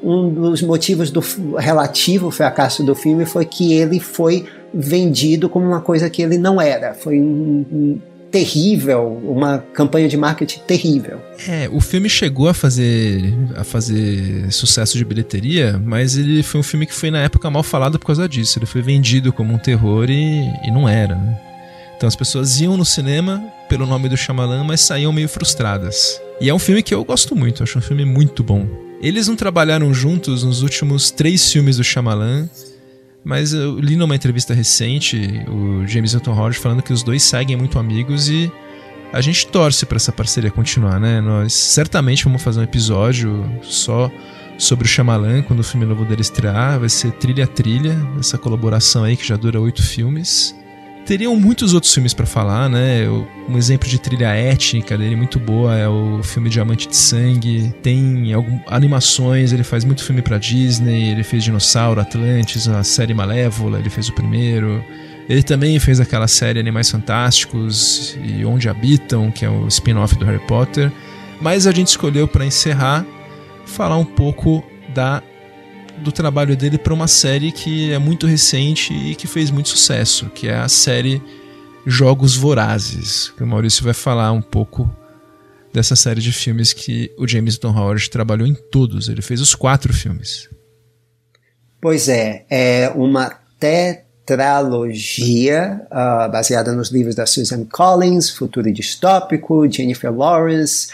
Um 0.00 0.32
dos 0.32 0.62
motivos 0.62 1.10
do 1.10 1.20
relativo 1.56 2.30
fracasso 2.30 2.84
do 2.84 2.94
filme 2.94 3.26
foi 3.26 3.44
que 3.44 3.72
ele 3.72 3.98
foi 3.98 4.46
vendido 4.72 5.48
como 5.48 5.66
uma 5.66 5.80
coisa 5.80 6.08
que 6.08 6.22
ele 6.22 6.38
não 6.38 6.60
era. 6.60 6.94
Foi 6.94 7.20
um, 7.20 7.66
um 7.70 8.00
terrível, 8.30 9.20
uma 9.24 9.58
campanha 9.74 10.08
de 10.08 10.16
marketing 10.16 10.60
terrível. 10.60 11.18
É, 11.48 11.68
o 11.72 11.80
filme 11.80 12.08
chegou 12.08 12.48
a 12.48 12.54
fazer 12.54 13.34
a 13.56 13.64
fazer 13.64 14.52
sucesso 14.52 14.96
de 14.96 15.04
bilheteria, 15.04 15.82
mas 15.84 16.16
ele 16.16 16.44
foi 16.44 16.60
um 16.60 16.62
filme 16.62 16.86
que 16.86 16.94
foi 16.94 17.10
na 17.10 17.18
época 17.18 17.50
mal 17.50 17.64
falado 17.64 17.98
por 17.98 18.06
causa 18.06 18.28
disso. 18.28 18.56
Ele 18.56 18.66
foi 18.66 18.82
vendido 18.82 19.32
como 19.32 19.52
um 19.52 19.58
terror 19.58 20.08
e, 20.08 20.46
e 20.64 20.70
não 20.70 20.88
era. 20.88 21.16
Né? 21.16 21.47
Então 21.98 22.06
as 22.06 22.14
pessoas 22.14 22.60
iam 22.60 22.76
no 22.76 22.84
cinema 22.84 23.44
pelo 23.68 23.84
nome 23.84 24.08
do 24.08 24.16
Shyamalan, 24.16 24.62
mas 24.62 24.82
saíam 24.82 25.12
meio 25.12 25.28
frustradas. 25.28 26.20
E 26.40 26.48
é 26.48 26.54
um 26.54 26.58
filme 26.58 26.80
que 26.80 26.94
eu 26.94 27.04
gosto 27.04 27.34
muito, 27.34 27.64
acho 27.64 27.76
um 27.76 27.82
filme 27.82 28.04
muito 28.04 28.44
bom. 28.44 28.68
Eles 29.02 29.26
não 29.26 29.34
trabalharam 29.34 29.92
juntos 29.92 30.44
nos 30.44 30.62
últimos 30.62 31.10
três 31.10 31.50
filmes 31.50 31.76
do 31.76 31.82
Shyamalan, 31.82 32.48
mas 33.24 33.52
eu 33.52 33.80
li 33.80 33.96
numa 33.96 34.14
entrevista 34.14 34.54
recente 34.54 35.44
o 35.48 35.84
James 35.88 36.14
Newton 36.14 36.38
Howard 36.38 36.56
falando 36.56 36.82
que 36.82 36.92
os 36.92 37.02
dois 37.02 37.20
seguem 37.24 37.56
muito 37.56 37.80
amigos 37.80 38.28
e 38.28 38.50
a 39.12 39.20
gente 39.20 39.48
torce 39.48 39.84
para 39.84 39.96
essa 39.96 40.12
parceria 40.12 40.52
continuar, 40.52 41.00
né? 41.00 41.20
Nós 41.20 41.52
certamente 41.52 42.22
vamos 42.22 42.42
fazer 42.42 42.60
um 42.60 42.64
episódio 42.64 43.44
só 43.60 44.08
sobre 44.56 44.84
o 44.84 44.88
Shyamalan 44.88 45.42
quando 45.42 45.60
o 45.60 45.64
filme 45.64 45.84
novo 45.84 46.04
dele 46.04 46.22
estrear, 46.22 46.78
vai 46.78 46.88
ser 46.88 47.10
trilha 47.10 47.42
a 47.42 47.48
trilha, 47.48 47.98
essa 48.20 48.38
colaboração 48.38 49.02
aí 49.02 49.16
que 49.16 49.26
já 49.26 49.34
dura 49.34 49.60
oito 49.60 49.82
filmes 49.82 50.54
teriam 51.08 51.34
muitos 51.34 51.72
outros 51.72 51.94
filmes 51.94 52.12
para 52.12 52.26
falar, 52.26 52.68
né? 52.68 53.08
Um 53.48 53.56
exemplo 53.56 53.88
de 53.88 53.98
trilha 53.98 54.28
étnica 54.28 54.96
dele 54.98 55.16
muito 55.16 55.40
boa 55.40 55.74
é 55.74 55.88
o 55.88 56.22
filme 56.22 56.50
Diamante 56.50 56.86
de 56.86 56.94
Sangue. 56.94 57.74
Tem 57.82 58.34
algumas 58.34 58.60
animações, 58.66 59.50
ele 59.50 59.64
faz 59.64 59.86
muito 59.86 60.04
filme 60.04 60.20
para 60.20 60.36
Disney, 60.36 61.12
ele 61.12 61.24
fez 61.24 61.42
Dinossauro, 61.42 61.98
Atlantis, 61.98 62.68
a 62.68 62.84
série 62.84 63.14
Malévola, 63.14 63.78
ele 63.78 63.88
fez 63.88 64.10
o 64.10 64.12
primeiro. 64.12 64.84
Ele 65.30 65.42
também 65.42 65.78
fez 65.78 65.98
aquela 65.98 66.28
série 66.28 66.60
Animais 66.60 66.90
Fantásticos 66.90 68.14
e 68.22 68.44
Onde 68.44 68.68
Habitam, 68.68 69.30
que 69.30 69.46
é 69.46 69.48
o 69.48 69.66
spin-off 69.66 70.14
do 70.14 70.26
Harry 70.26 70.46
Potter. 70.46 70.92
Mas 71.40 71.66
a 71.66 71.72
gente 71.72 71.88
escolheu 71.88 72.28
para 72.28 72.44
encerrar 72.44 73.06
falar 73.64 73.96
um 73.96 74.04
pouco 74.04 74.62
da 74.94 75.22
do 75.98 76.12
trabalho 76.12 76.56
dele 76.56 76.78
para 76.78 76.94
uma 76.94 77.06
série 77.06 77.52
que 77.52 77.92
é 77.92 77.98
muito 77.98 78.26
recente 78.26 78.92
e 78.92 79.14
que 79.14 79.26
fez 79.26 79.50
muito 79.50 79.68
sucesso, 79.68 80.30
que 80.30 80.48
é 80.48 80.56
a 80.56 80.68
série 80.68 81.22
Jogos 81.86 82.36
Vorazes, 82.36 83.32
que 83.36 83.42
o 83.42 83.46
Maurício 83.46 83.84
vai 83.84 83.94
falar 83.94 84.32
um 84.32 84.42
pouco 84.42 84.90
dessa 85.72 85.94
série 85.94 86.20
de 86.20 86.32
filmes 86.32 86.72
que 86.72 87.12
o 87.18 87.26
James 87.26 87.58
Don 87.58 87.76
Howard 87.76 88.10
trabalhou 88.10 88.46
em 88.46 88.54
todos. 88.54 89.08
Ele 89.08 89.22
fez 89.22 89.40
os 89.40 89.54
quatro 89.54 89.92
filmes. 89.92 90.48
Pois 91.80 92.08
é, 92.08 92.44
é 92.50 92.90
uma 92.94 93.26
até 93.26 94.07
tetralogia 94.28 95.80
uh, 95.86 96.30
baseada 96.30 96.72
nos 96.72 96.90
livros 96.90 97.14
da 97.14 97.24
Susan 97.24 97.64
Collins, 97.64 98.28
Futuro 98.28 98.70
Distópico, 98.70 99.66
Jennifer 99.70 100.14
Lawrence. 100.14 100.88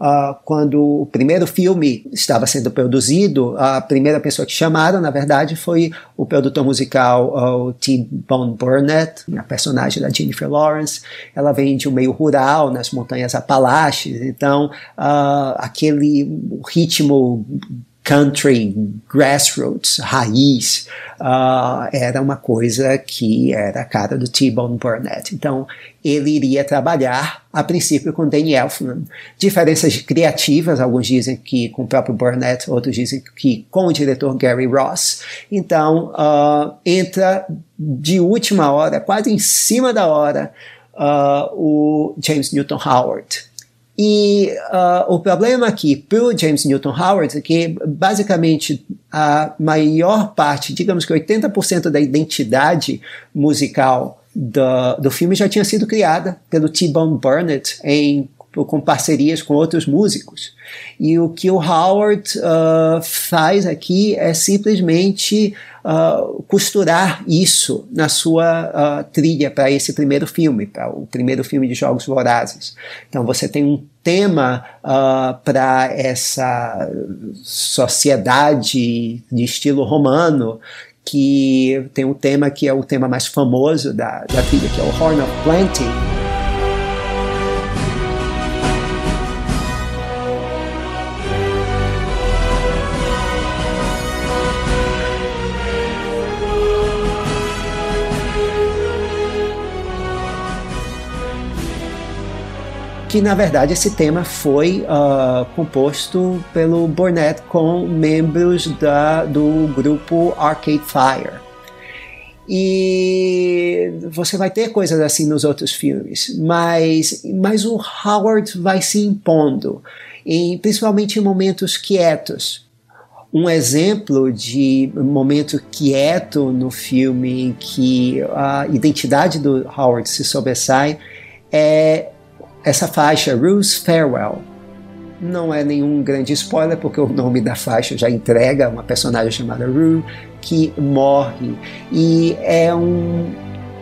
Uh, 0.00 0.34
quando 0.42 1.02
o 1.02 1.06
primeiro 1.06 1.46
filme 1.46 2.06
estava 2.10 2.46
sendo 2.46 2.70
produzido, 2.70 3.54
a 3.58 3.80
primeira 3.82 4.18
pessoa 4.18 4.46
que 4.46 4.52
chamaram, 4.52 5.02
na 5.02 5.10
verdade, 5.10 5.54
foi 5.54 5.90
o 6.16 6.24
produtor 6.24 6.64
musical 6.64 7.34
uh, 7.34 7.68
o 7.68 7.72
Tim 7.74 8.08
Bone 8.10 8.56
Burnett, 8.56 9.24
a 9.36 9.42
personagem 9.42 10.02
da 10.02 10.08
Jennifer 10.08 10.48
Lawrence. 10.48 11.02
Ela 11.36 11.52
vem 11.52 11.76
de 11.76 11.90
um 11.90 11.92
meio 11.92 12.10
rural, 12.10 12.72
nas 12.72 12.90
montanhas 12.90 13.34
Apalaches, 13.34 14.22
então 14.22 14.70
aquele 15.56 16.26
ritmo 16.66 17.44
country, 18.08 18.74
grassroots, 19.06 19.98
raiz, 19.98 20.88
uh, 21.20 21.90
era 21.92 22.22
uma 22.22 22.36
coisa 22.36 22.96
que 22.96 23.52
era 23.52 23.82
a 23.82 23.84
cara 23.84 24.16
do 24.16 24.26
T-Bone 24.26 24.78
Burnett. 24.78 25.34
Então, 25.34 25.66
ele 26.02 26.30
iria 26.30 26.64
trabalhar, 26.64 27.42
a 27.52 27.62
princípio, 27.62 28.14
com 28.14 28.26
Danny 28.26 28.54
Elfman. 28.54 29.02
Diferenças 29.36 29.98
criativas, 29.98 30.80
alguns 30.80 31.06
dizem 31.06 31.36
que 31.36 31.68
com 31.68 31.82
o 31.82 31.86
próprio 31.86 32.14
Burnett, 32.14 32.70
outros 32.70 32.94
dizem 32.96 33.22
que 33.36 33.66
com 33.70 33.84
o 33.88 33.92
diretor 33.92 34.34
Gary 34.38 34.64
Ross. 34.64 35.20
Então, 35.52 36.10
uh, 36.14 36.78
entra 36.86 37.44
de 37.78 38.20
última 38.20 38.72
hora, 38.72 39.00
quase 39.00 39.30
em 39.30 39.38
cima 39.38 39.92
da 39.92 40.06
hora, 40.06 40.50
uh, 40.94 41.52
o 41.52 42.14
James 42.22 42.54
Newton 42.54 42.80
Howard 42.82 43.47
e 43.98 44.52
uh, 44.70 45.12
o 45.12 45.18
problema 45.18 45.66
aqui 45.66 45.96
para 45.96 46.22
o 46.22 46.38
James 46.38 46.64
Newton 46.64 46.90
Howard 46.90 47.36
é 47.36 47.40
que 47.40 47.76
basicamente 47.84 48.86
a 49.10 49.54
maior 49.58 50.34
parte, 50.34 50.72
digamos 50.72 51.04
que 51.04 51.12
80% 51.12 51.90
da 51.90 51.98
identidade 51.98 53.00
musical 53.34 54.22
do, 54.32 54.94
do 55.00 55.10
filme 55.10 55.34
já 55.34 55.48
tinha 55.48 55.64
sido 55.64 55.84
criada 55.84 56.38
pelo 56.48 56.68
T-Bone 56.68 57.18
Burnett 57.18 57.80
em 57.82 58.28
com 58.52 58.80
parcerias 58.80 59.42
com 59.42 59.54
outros 59.54 59.86
músicos. 59.86 60.54
E 60.98 61.18
o 61.18 61.28
que 61.28 61.50
o 61.50 61.56
Howard 61.56 62.38
uh, 62.38 63.02
faz 63.02 63.66
aqui 63.66 64.16
é 64.16 64.32
simplesmente 64.34 65.54
uh, 65.84 66.42
costurar 66.44 67.22
isso 67.26 67.86
na 67.90 68.08
sua 68.08 69.02
uh, 69.02 69.04
trilha 69.12 69.50
para 69.50 69.70
esse 69.70 69.92
primeiro 69.92 70.26
filme, 70.26 70.66
para 70.66 70.88
o 70.88 71.06
primeiro 71.06 71.44
filme 71.44 71.68
de 71.68 71.74
Jogos 71.74 72.06
Vorazes. 72.06 72.74
Então 73.08 73.24
você 73.24 73.48
tem 73.48 73.64
um 73.64 73.84
tema 74.02 74.64
para 75.44 75.90
essa 75.92 76.90
sociedade 77.42 79.22
de 79.30 79.44
estilo 79.44 79.84
romano 79.84 80.58
que 81.04 81.86
tem 81.92 82.04
um 82.04 82.14
tema 82.14 82.50
que 82.50 82.66
é 82.66 82.72
o 82.72 82.82
tema 82.84 83.08
mais 83.08 83.26
famoso 83.26 83.92
da, 83.92 84.24
da 84.24 84.42
trilha, 84.42 84.68
que 84.68 84.80
é 84.80 84.84
o 84.84 85.02
Horn 85.02 85.20
of 85.20 85.32
Plenty. 85.42 86.17
Que 103.08 103.22
na 103.22 103.34
verdade 103.34 103.72
esse 103.72 103.92
tema 103.92 104.22
foi 104.22 104.82
uh, 104.82 105.46
composto 105.56 106.44
pelo 106.52 106.86
Burnett 106.86 107.40
com 107.48 107.86
membros 107.86 108.66
da, 108.78 109.24
do 109.24 109.72
grupo 109.74 110.34
Arcade 110.36 110.82
Fire. 110.84 111.40
E 112.46 113.92
você 114.10 114.36
vai 114.36 114.50
ter 114.50 114.68
coisas 114.68 115.00
assim 115.00 115.26
nos 115.26 115.44
outros 115.44 115.72
filmes, 115.72 116.38
mas, 116.38 117.22
mas 117.40 117.64
o 117.64 117.80
Howard 118.04 118.58
vai 118.58 118.82
se 118.82 119.00
impondo, 119.00 119.82
em, 120.24 120.58
principalmente 120.58 121.18
em 121.18 121.22
momentos 121.22 121.78
quietos. 121.78 122.66
Um 123.32 123.48
exemplo 123.48 124.32
de 124.32 124.90
momento 124.94 125.62
quieto 125.70 126.50
no 126.50 126.70
filme 126.70 127.42
em 127.42 127.52
que 127.58 128.22
a 128.34 128.66
identidade 128.70 129.38
do 129.38 129.66
Howard 129.66 130.08
se 130.08 130.24
sobressai 130.24 130.98
é 131.50 132.08
essa 132.64 132.88
faixa, 132.88 133.36
Rue's 133.36 133.74
Farewell, 133.74 134.42
não 135.20 135.52
é 135.52 135.64
nenhum 135.64 136.02
grande 136.02 136.32
spoiler, 136.32 136.76
porque 136.76 137.00
o 137.00 137.08
nome 137.08 137.40
da 137.40 137.54
faixa 137.54 137.96
já 137.96 138.08
entrega 138.08 138.68
uma 138.68 138.82
personagem 138.82 139.30
chamada 139.30 139.66
Rue 139.66 140.04
que 140.40 140.72
morre. 140.78 141.54
E 141.90 142.36
é, 142.40 142.72
um, 142.74 143.26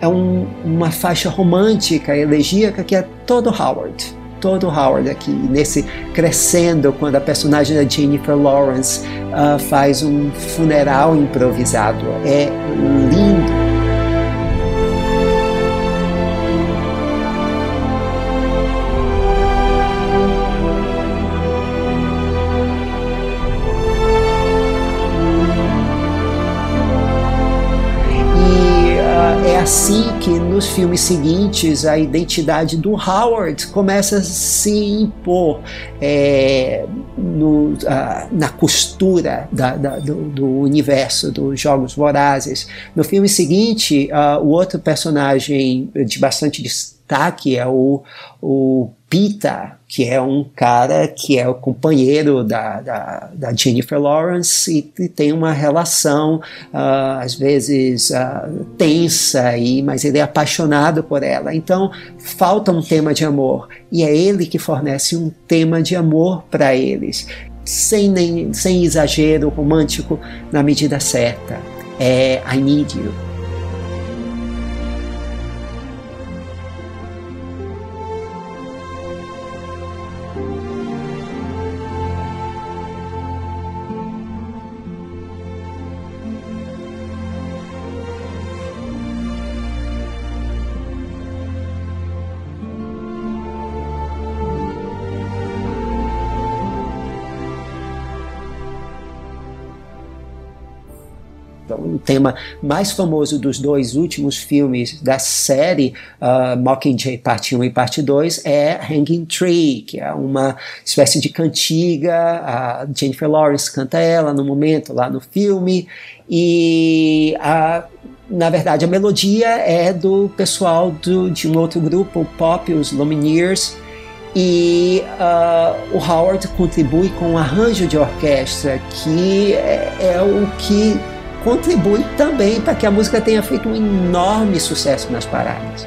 é 0.01 0.09
um, 0.09 0.47
uma 0.65 0.90
faixa 0.90 1.28
romântica, 1.28 2.16
elegíaca, 2.16 2.82
que 2.82 2.97
é 2.97 3.07
todo 3.27 3.51
Howard. 3.51 4.16
Todo 4.40 4.69
Howard 4.69 5.09
aqui, 5.11 5.31
nesse 5.31 5.82
crescendo, 6.15 6.93
quando 6.93 7.16
a 7.16 7.20
personagem 7.20 7.77
da 7.77 7.85
Jennifer 7.85 8.36
Lawrence 8.36 9.01
uh, 9.07 9.59
faz 9.59 10.03
um 10.03 10.31
funeral 10.31 11.16
improvisado. 11.16 12.05
É 12.24 12.48
lindo. 13.11 13.35
Assim 29.66 30.16
que 30.20 30.30
nos 30.30 30.68
filmes 30.68 31.01
seguintes 31.01 31.84
a 31.84 31.98
identidade 31.98 32.76
do 32.76 32.93
Howard 32.93 33.66
começa 33.66 34.18
a 34.18 34.22
se 34.22 34.70
impor 34.70 35.60
é, 36.01 36.86
no, 37.18 37.76
na 38.30 38.48
costura 38.48 39.48
da, 39.51 39.74
da, 39.74 39.98
do, 39.98 40.22
do, 40.22 40.47
universo 40.60 41.32
dos 41.32 41.60
Jogos 41.60 41.97
Vorazes. 41.97 42.68
No 42.94 43.02
filme 43.02 43.28
seguinte, 43.28 44.09
uh, 44.12 44.40
o 44.40 44.51
outro 44.51 44.78
personagem 44.78 45.90
de 45.93 46.20
bastante 46.20 46.62
destaque 46.62 47.56
é 47.56 47.66
o, 47.66 48.05
o 48.40 48.93
Pita, 49.08 49.78
que 49.86 50.04
é 50.04 50.20
um 50.20 50.44
cara 50.56 51.06
que 51.06 51.38
é 51.38 51.48
o 51.48 51.54
companheiro 51.54 52.42
da, 52.42 52.80
da, 52.80 53.30
da 53.32 53.52
Jennifer 53.52 54.00
Lawrence 54.00 54.92
e, 54.98 55.08
tem 55.08 55.32
uma 55.32 55.52
relação 55.52 56.36
uh, 56.74 57.20
às 57.20 57.36
vezes 57.36 58.10
uh, 58.10 58.64
tensa, 58.76 59.56
e, 59.56 59.80
mas 59.80 60.04
ele 60.04 60.18
é 60.18 60.22
apaixonado 60.22 61.04
por 61.04 61.22
ela. 61.22 61.54
Então 61.54 61.92
falta 62.18 62.72
um 62.72 62.82
tema 62.82 63.14
de 63.14 63.24
amor 63.24 63.68
e 63.92 64.02
é 64.02 64.14
ele 64.14 64.44
que 64.44 64.58
fornece 64.58 65.16
um 65.16 65.30
tema 65.46 65.80
de 65.80 65.94
amor 65.94 66.42
para 66.50 66.74
eles, 66.74 67.28
sem, 67.64 68.10
nem, 68.10 68.52
sem 68.52 68.84
exagero 68.84 69.48
romântico 69.50 70.18
na 70.50 70.64
medida 70.64 70.98
certa. 70.98 71.60
É 72.00 72.42
I 72.52 72.56
Need 72.56 72.98
You. 72.98 73.35
Tema 102.16 102.34
mais 102.62 102.93
famoso 102.93 103.38
dos 103.38 103.59
dois 103.59 103.94
últimos 103.94 104.38
filmes 104.38 105.01
da 105.02 105.18
série 105.18 105.93
uh, 106.20 106.59
Mockingjay 106.59 107.18
Parte 107.18 107.55
1 107.55 107.64
e 107.64 107.70
Parte 107.70 108.02
2 108.02 108.44
é 108.47 108.80
Hanging 108.82 109.26
Tree, 109.26 109.84
que 109.86 110.01
é 110.01 110.12
uma 110.12 110.56
espécie 110.84 111.20
de 111.20 111.28
cantiga, 111.28 112.16
a 112.16 112.86
Jennifer 112.94 113.30
Lawrence 113.30 113.70
canta 113.72 113.98
ela 113.98 114.32
no 114.32 114.44
momento 114.44 114.93
lá 114.93 115.10
no 115.10 115.20
filme, 115.20 115.86
e 116.28 117.36
a 117.38 117.84
na 118.28 118.51
verdade, 118.51 118.84
a 118.84 118.88
melodia 118.88 119.47
é 119.47 119.93
do 119.93 120.28
pessoal 120.36 120.90
do, 120.90 121.30
de 121.30 121.48
um 121.48 121.56
outro 121.56 121.80
grupo, 121.80 122.22
o 122.22 122.24
Pop, 122.24 122.72
os 122.72 122.90
Lumineers, 122.90 123.76
e 124.34 125.01
uh, 125.20 125.97
o 125.97 125.98
Howard 125.98 126.48
contribui 126.48 127.09
com 127.10 127.30
um 127.30 127.38
arranjo 127.38 127.86
de 127.86 127.97
orquestra 127.97 128.80
que 128.90 129.52
é, 129.52 129.97
é 130.01 130.20
o 130.20 130.44
que 130.59 130.98
contribui 131.47 132.05
também 132.16 132.60
para 132.60 132.74
que 132.74 132.85
a 132.85 132.90
música 132.90 133.20
tenha 133.20 133.40
feito 133.40 133.68
um 133.68 133.77
enorme 133.77 134.59
sucesso 134.59 135.12
nas 135.12 135.24
paradas. 135.24 135.86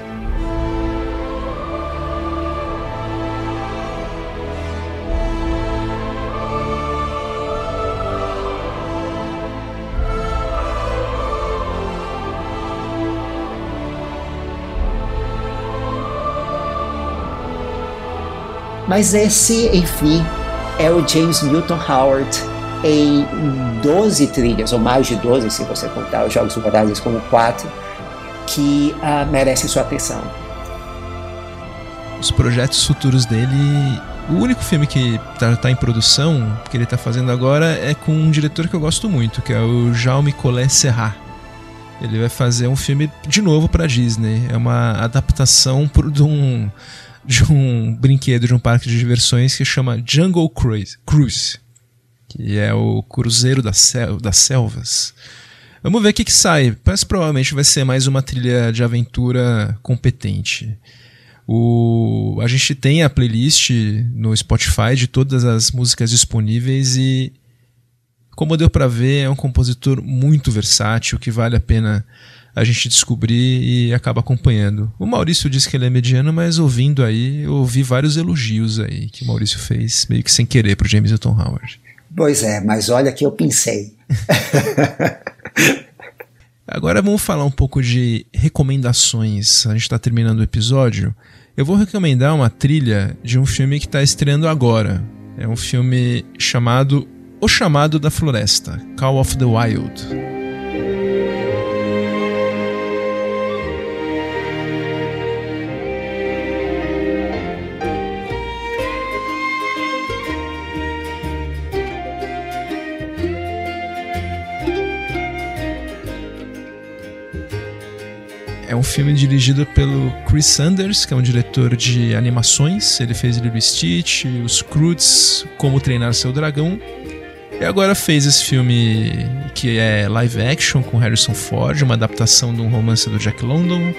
Mas 18.88 19.14
esse, 19.14 19.68
enfim, 19.76 20.26
é 20.80 20.90
o 20.90 21.06
James 21.06 21.42
Newton 21.42 21.78
Howard 21.78 22.49
em 22.84 23.26
12 23.82 24.28
trilhas, 24.28 24.74
ou 24.74 24.80
mais 24.80 25.08
de 25.08 25.16
12 25.16 25.50
se 25.50 25.64
você 25.64 25.88
contar 25.90 26.26
os 26.26 26.34
Jogos 26.34 26.56
Vorazes 26.56 27.00
como 27.00 27.20
4, 27.22 27.70
que 28.48 28.96
uh, 28.98 29.68
sua 29.68 29.82
atenção. 29.82 30.22
Os 32.20 32.32
projetos 32.32 32.86
futuros 32.86 33.26
dele 33.26 34.02
O 34.30 34.34
único 34.34 34.62
filme 34.62 34.86
que 34.86 35.20
tá, 35.40 35.56
tá, 35.56 35.72
em 35.72 35.76
produção, 35.76 36.58
que 36.70 36.76
ele 36.76 36.86
tá 36.86 36.98
fazendo 36.98 37.32
agora, 37.32 37.66
é 37.66 37.94
com 37.94 38.12
um 38.12 38.30
diretor 38.30 38.68
que 38.68 38.76
eu 38.76 38.80
gosto 38.80 39.10
muito, 39.10 39.42
que 39.42 39.54
é 39.54 39.60
o 39.60 39.94
Jaume 39.94 40.32
Collet 40.34 40.72
Serrat. 40.72 41.16
Ele 42.02 42.20
vai 42.20 42.30
fazer 42.30 42.68
um 42.68 42.76
filme 42.76 43.12
de 43.28 43.42
novo 43.42 43.68
para 43.68 43.88
Disney. 43.88 44.48
É 44.50 44.56
uma 44.56 44.92
adaptação 44.94 45.88
por, 45.88 46.10
de, 46.10 46.24
um, 46.24 46.70
de 47.26 47.44
um 47.52 47.94
brinquedo 47.94 48.48
de 48.48 48.54
um 48.54 48.60
parque 48.60 48.88
de 48.88 48.98
diversões 48.98 49.56
que 49.56 49.66
chama 49.66 50.02
Jungle 50.06 50.50
Cruise, 50.50 50.98
Cruise 51.06 51.60
que 52.30 52.58
é 52.58 52.74
o 52.74 53.02
Cruzeiro 53.04 53.62
das, 53.62 53.78
Sel 53.78 54.18
das 54.18 54.38
Selvas. 54.38 55.14
Vamos 55.82 56.02
ver 56.04 56.10
o 56.10 56.14
que, 56.14 56.26
que 56.26 56.32
sai, 56.32 56.76
mas 56.86 57.04
provavelmente 57.04 57.54
vai 57.54 57.64
ser 57.64 57.84
mais 57.84 58.06
uma 58.06 58.22
trilha 58.22 58.72
de 58.72 58.84
aventura 58.84 59.78
competente. 59.82 60.78
O, 61.48 62.38
a 62.42 62.48
gente 62.48 62.76
tem 62.76 63.02
a 63.02 63.10
playlist 63.10 63.72
no 64.14 64.36
Spotify 64.36 64.96
de 64.96 65.08
todas 65.08 65.44
as 65.44 65.72
músicas 65.72 66.12
disponíveis 66.12 66.96
e, 66.96 67.34
como 68.36 68.56
deu 68.56 68.70
para 68.70 68.88
ver, 68.88 69.24
é 69.24 69.30
um 69.30 69.36
compositor 69.36 70.04
muito 70.04 70.52
versátil 70.52 71.18
que 71.18 71.32
vale 71.32 71.56
a 71.56 71.60
pena 71.60 72.06
a 72.56 72.64
gente 72.64 72.90
descobrir 72.90 73.64
e 73.64 73.94
acaba 73.94 74.20
acompanhando. 74.20 74.92
O 75.00 75.06
Maurício 75.06 75.50
disse 75.50 75.70
que 75.70 75.78
ele 75.78 75.86
é 75.86 75.90
mediano, 75.90 76.34
mas 76.34 76.60
ouvindo 76.60 77.04
aí, 77.04 77.44
eu 77.44 77.54
ouvi 77.54 77.84
vários 77.84 78.18
elogios 78.18 78.80
aí 78.80 79.10
que 79.10 79.24
o 79.24 79.28
Maurício 79.28 79.58
fez, 79.58 80.06
meio 80.10 80.24
que 80.24 80.32
sem 80.32 80.46
querer, 80.46 80.76
pro 80.76 80.88
James 80.88 81.10
Newton 81.10 81.32
Howard. 81.32 81.80
Pois 82.16 82.44
é, 82.44 82.60
mas 82.60 82.90
olha 82.90 83.12
que 83.12 83.26
eu 83.26 83.32
pensei. 83.32 83.96
Agora 86.68 87.02
vamos 87.02 87.22
falar 87.22 87.46
um 87.46 87.52
pouco 87.52 87.82
de 87.82 88.26
recomendações. 88.34 89.66
A 89.66 89.72
gente 89.72 89.84
está 89.84 89.98
terminando 89.98 90.40
o 90.40 90.44
episódio 90.44 91.16
eu 91.60 91.66
vou 91.66 91.76
recomendar 91.76 92.34
uma 92.34 92.50
trilha 92.50 93.18
de 93.22 93.38
um 93.38 93.46
filme 93.46 93.82
que 93.82 93.86
está 93.86 94.02
estreando 94.02 94.48
agora. 94.48 95.04
É 95.38 95.46
um 95.46 95.58
filme 95.58 96.26
chamado 96.38 97.06
O 97.42 97.50
Chamado 97.50 98.00
da 98.00 98.10
Floresta 98.10 98.80
Call 98.98 99.20
of 99.20 99.38
the 99.38 99.44
Wild. 99.44 100.08
Um 119.00 119.02
filme 119.02 119.14
dirigido 119.14 119.66
pelo 119.66 120.12
Chris 120.28 120.46
Sanders, 120.46 121.06
que 121.06 121.14
é 121.14 121.16
um 121.16 121.22
diretor 121.22 121.74
de 121.74 122.14
animações. 122.16 123.00
Ele 123.00 123.14
fez 123.14 123.38
Lilo 123.38 123.62
Stitch, 123.62 124.26
Os 124.44 124.62
Croods, 124.62 125.46
Como 125.58 125.80
Treinar 125.80 126.14
Seu 126.14 126.34
Dragão. 126.34 126.78
E 127.62 127.64
agora 127.64 127.96
fez 127.96 128.26
esse 128.26 128.44
filme 128.44 129.26
que 129.56 129.78
é 129.78 130.06
live 130.10 130.42
action 130.42 130.84
com 130.84 130.98
Harrison 130.98 131.34
Ford, 131.34 131.82
uma 131.82 131.94
adaptação 131.94 132.54
de 132.54 132.60
um 132.60 132.68
romance 132.68 133.10
do 133.10 133.18
Jack 133.18 133.46
London, 133.46 133.94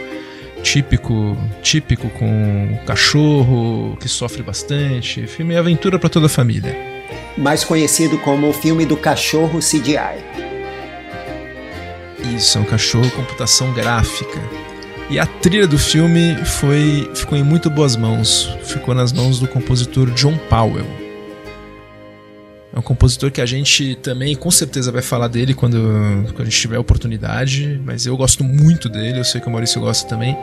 típico, 0.62 1.34
típico 1.62 2.10
com 2.10 2.26
um 2.26 2.84
cachorro 2.84 3.96
que 3.98 4.08
sofre 4.08 4.42
bastante. 4.42 5.26
Filme 5.26 5.56
aventura 5.56 5.98
para 5.98 6.10
toda 6.10 6.26
a 6.26 6.28
família. 6.28 6.76
Mais 7.38 7.64
conhecido 7.64 8.18
como 8.18 8.50
o 8.50 8.52
filme 8.52 8.84
do 8.84 8.98
cachorro 8.98 9.60
CGI. 9.60 10.22
Isso, 12.36 12.58
é 12.58 12.60
um 12.60 12.64
cachorro 12.64 13.10
computação 13.12 13.72
gráfica. 13.72 14.69
E 15.10 15.18
a 15.18 15.26
trilha 15.26 15.66
do 15.66 15.76
filme 15.76 16.36
foi 16.44 17.10
ficou 17.16 17.36
em 17.36 17.42
muito 17.42 17.68
boas 17.68 17.96
mãos. 17.96 18.48
Ficou 18.62 18.94
nas 18.94 19.12
mãos 19.12 19.40
do 19.40 19.48
compositor 19.48 20.08
John 20.12 20.38
Powell. 20.48 20.86
É 22.72 22.78
um 22.78 22.82
compositor 22.82 23.32
que 23.32 23.40
a 23.40 23.46
gente 23.46 23.96
também 23.96 24.36
com 24.36 24.52
certeza 24.52 24.92
vai 24.92 25.02
falar 25.02 25.26
dele 25.26 25.52
quando, 25.52 25.78
quando 26.26 26.42
a 26.42 26.44
gente 26.44 26.60
tiver 26.60 26.78
oportunidade, 26.78 27.80
mas 27.84 28.06
eu 28.06 28.16
gosto 28.16 28.44
muito 28.44 28.88
dele, 28.88 29.18
eu 29.18 29.24
sei 29.24 29.40
que 29.40 29.48
o 29.48 29.50
Maurício 29.50 29.80
gosta 29.80 30.08
também. 30.08 30.38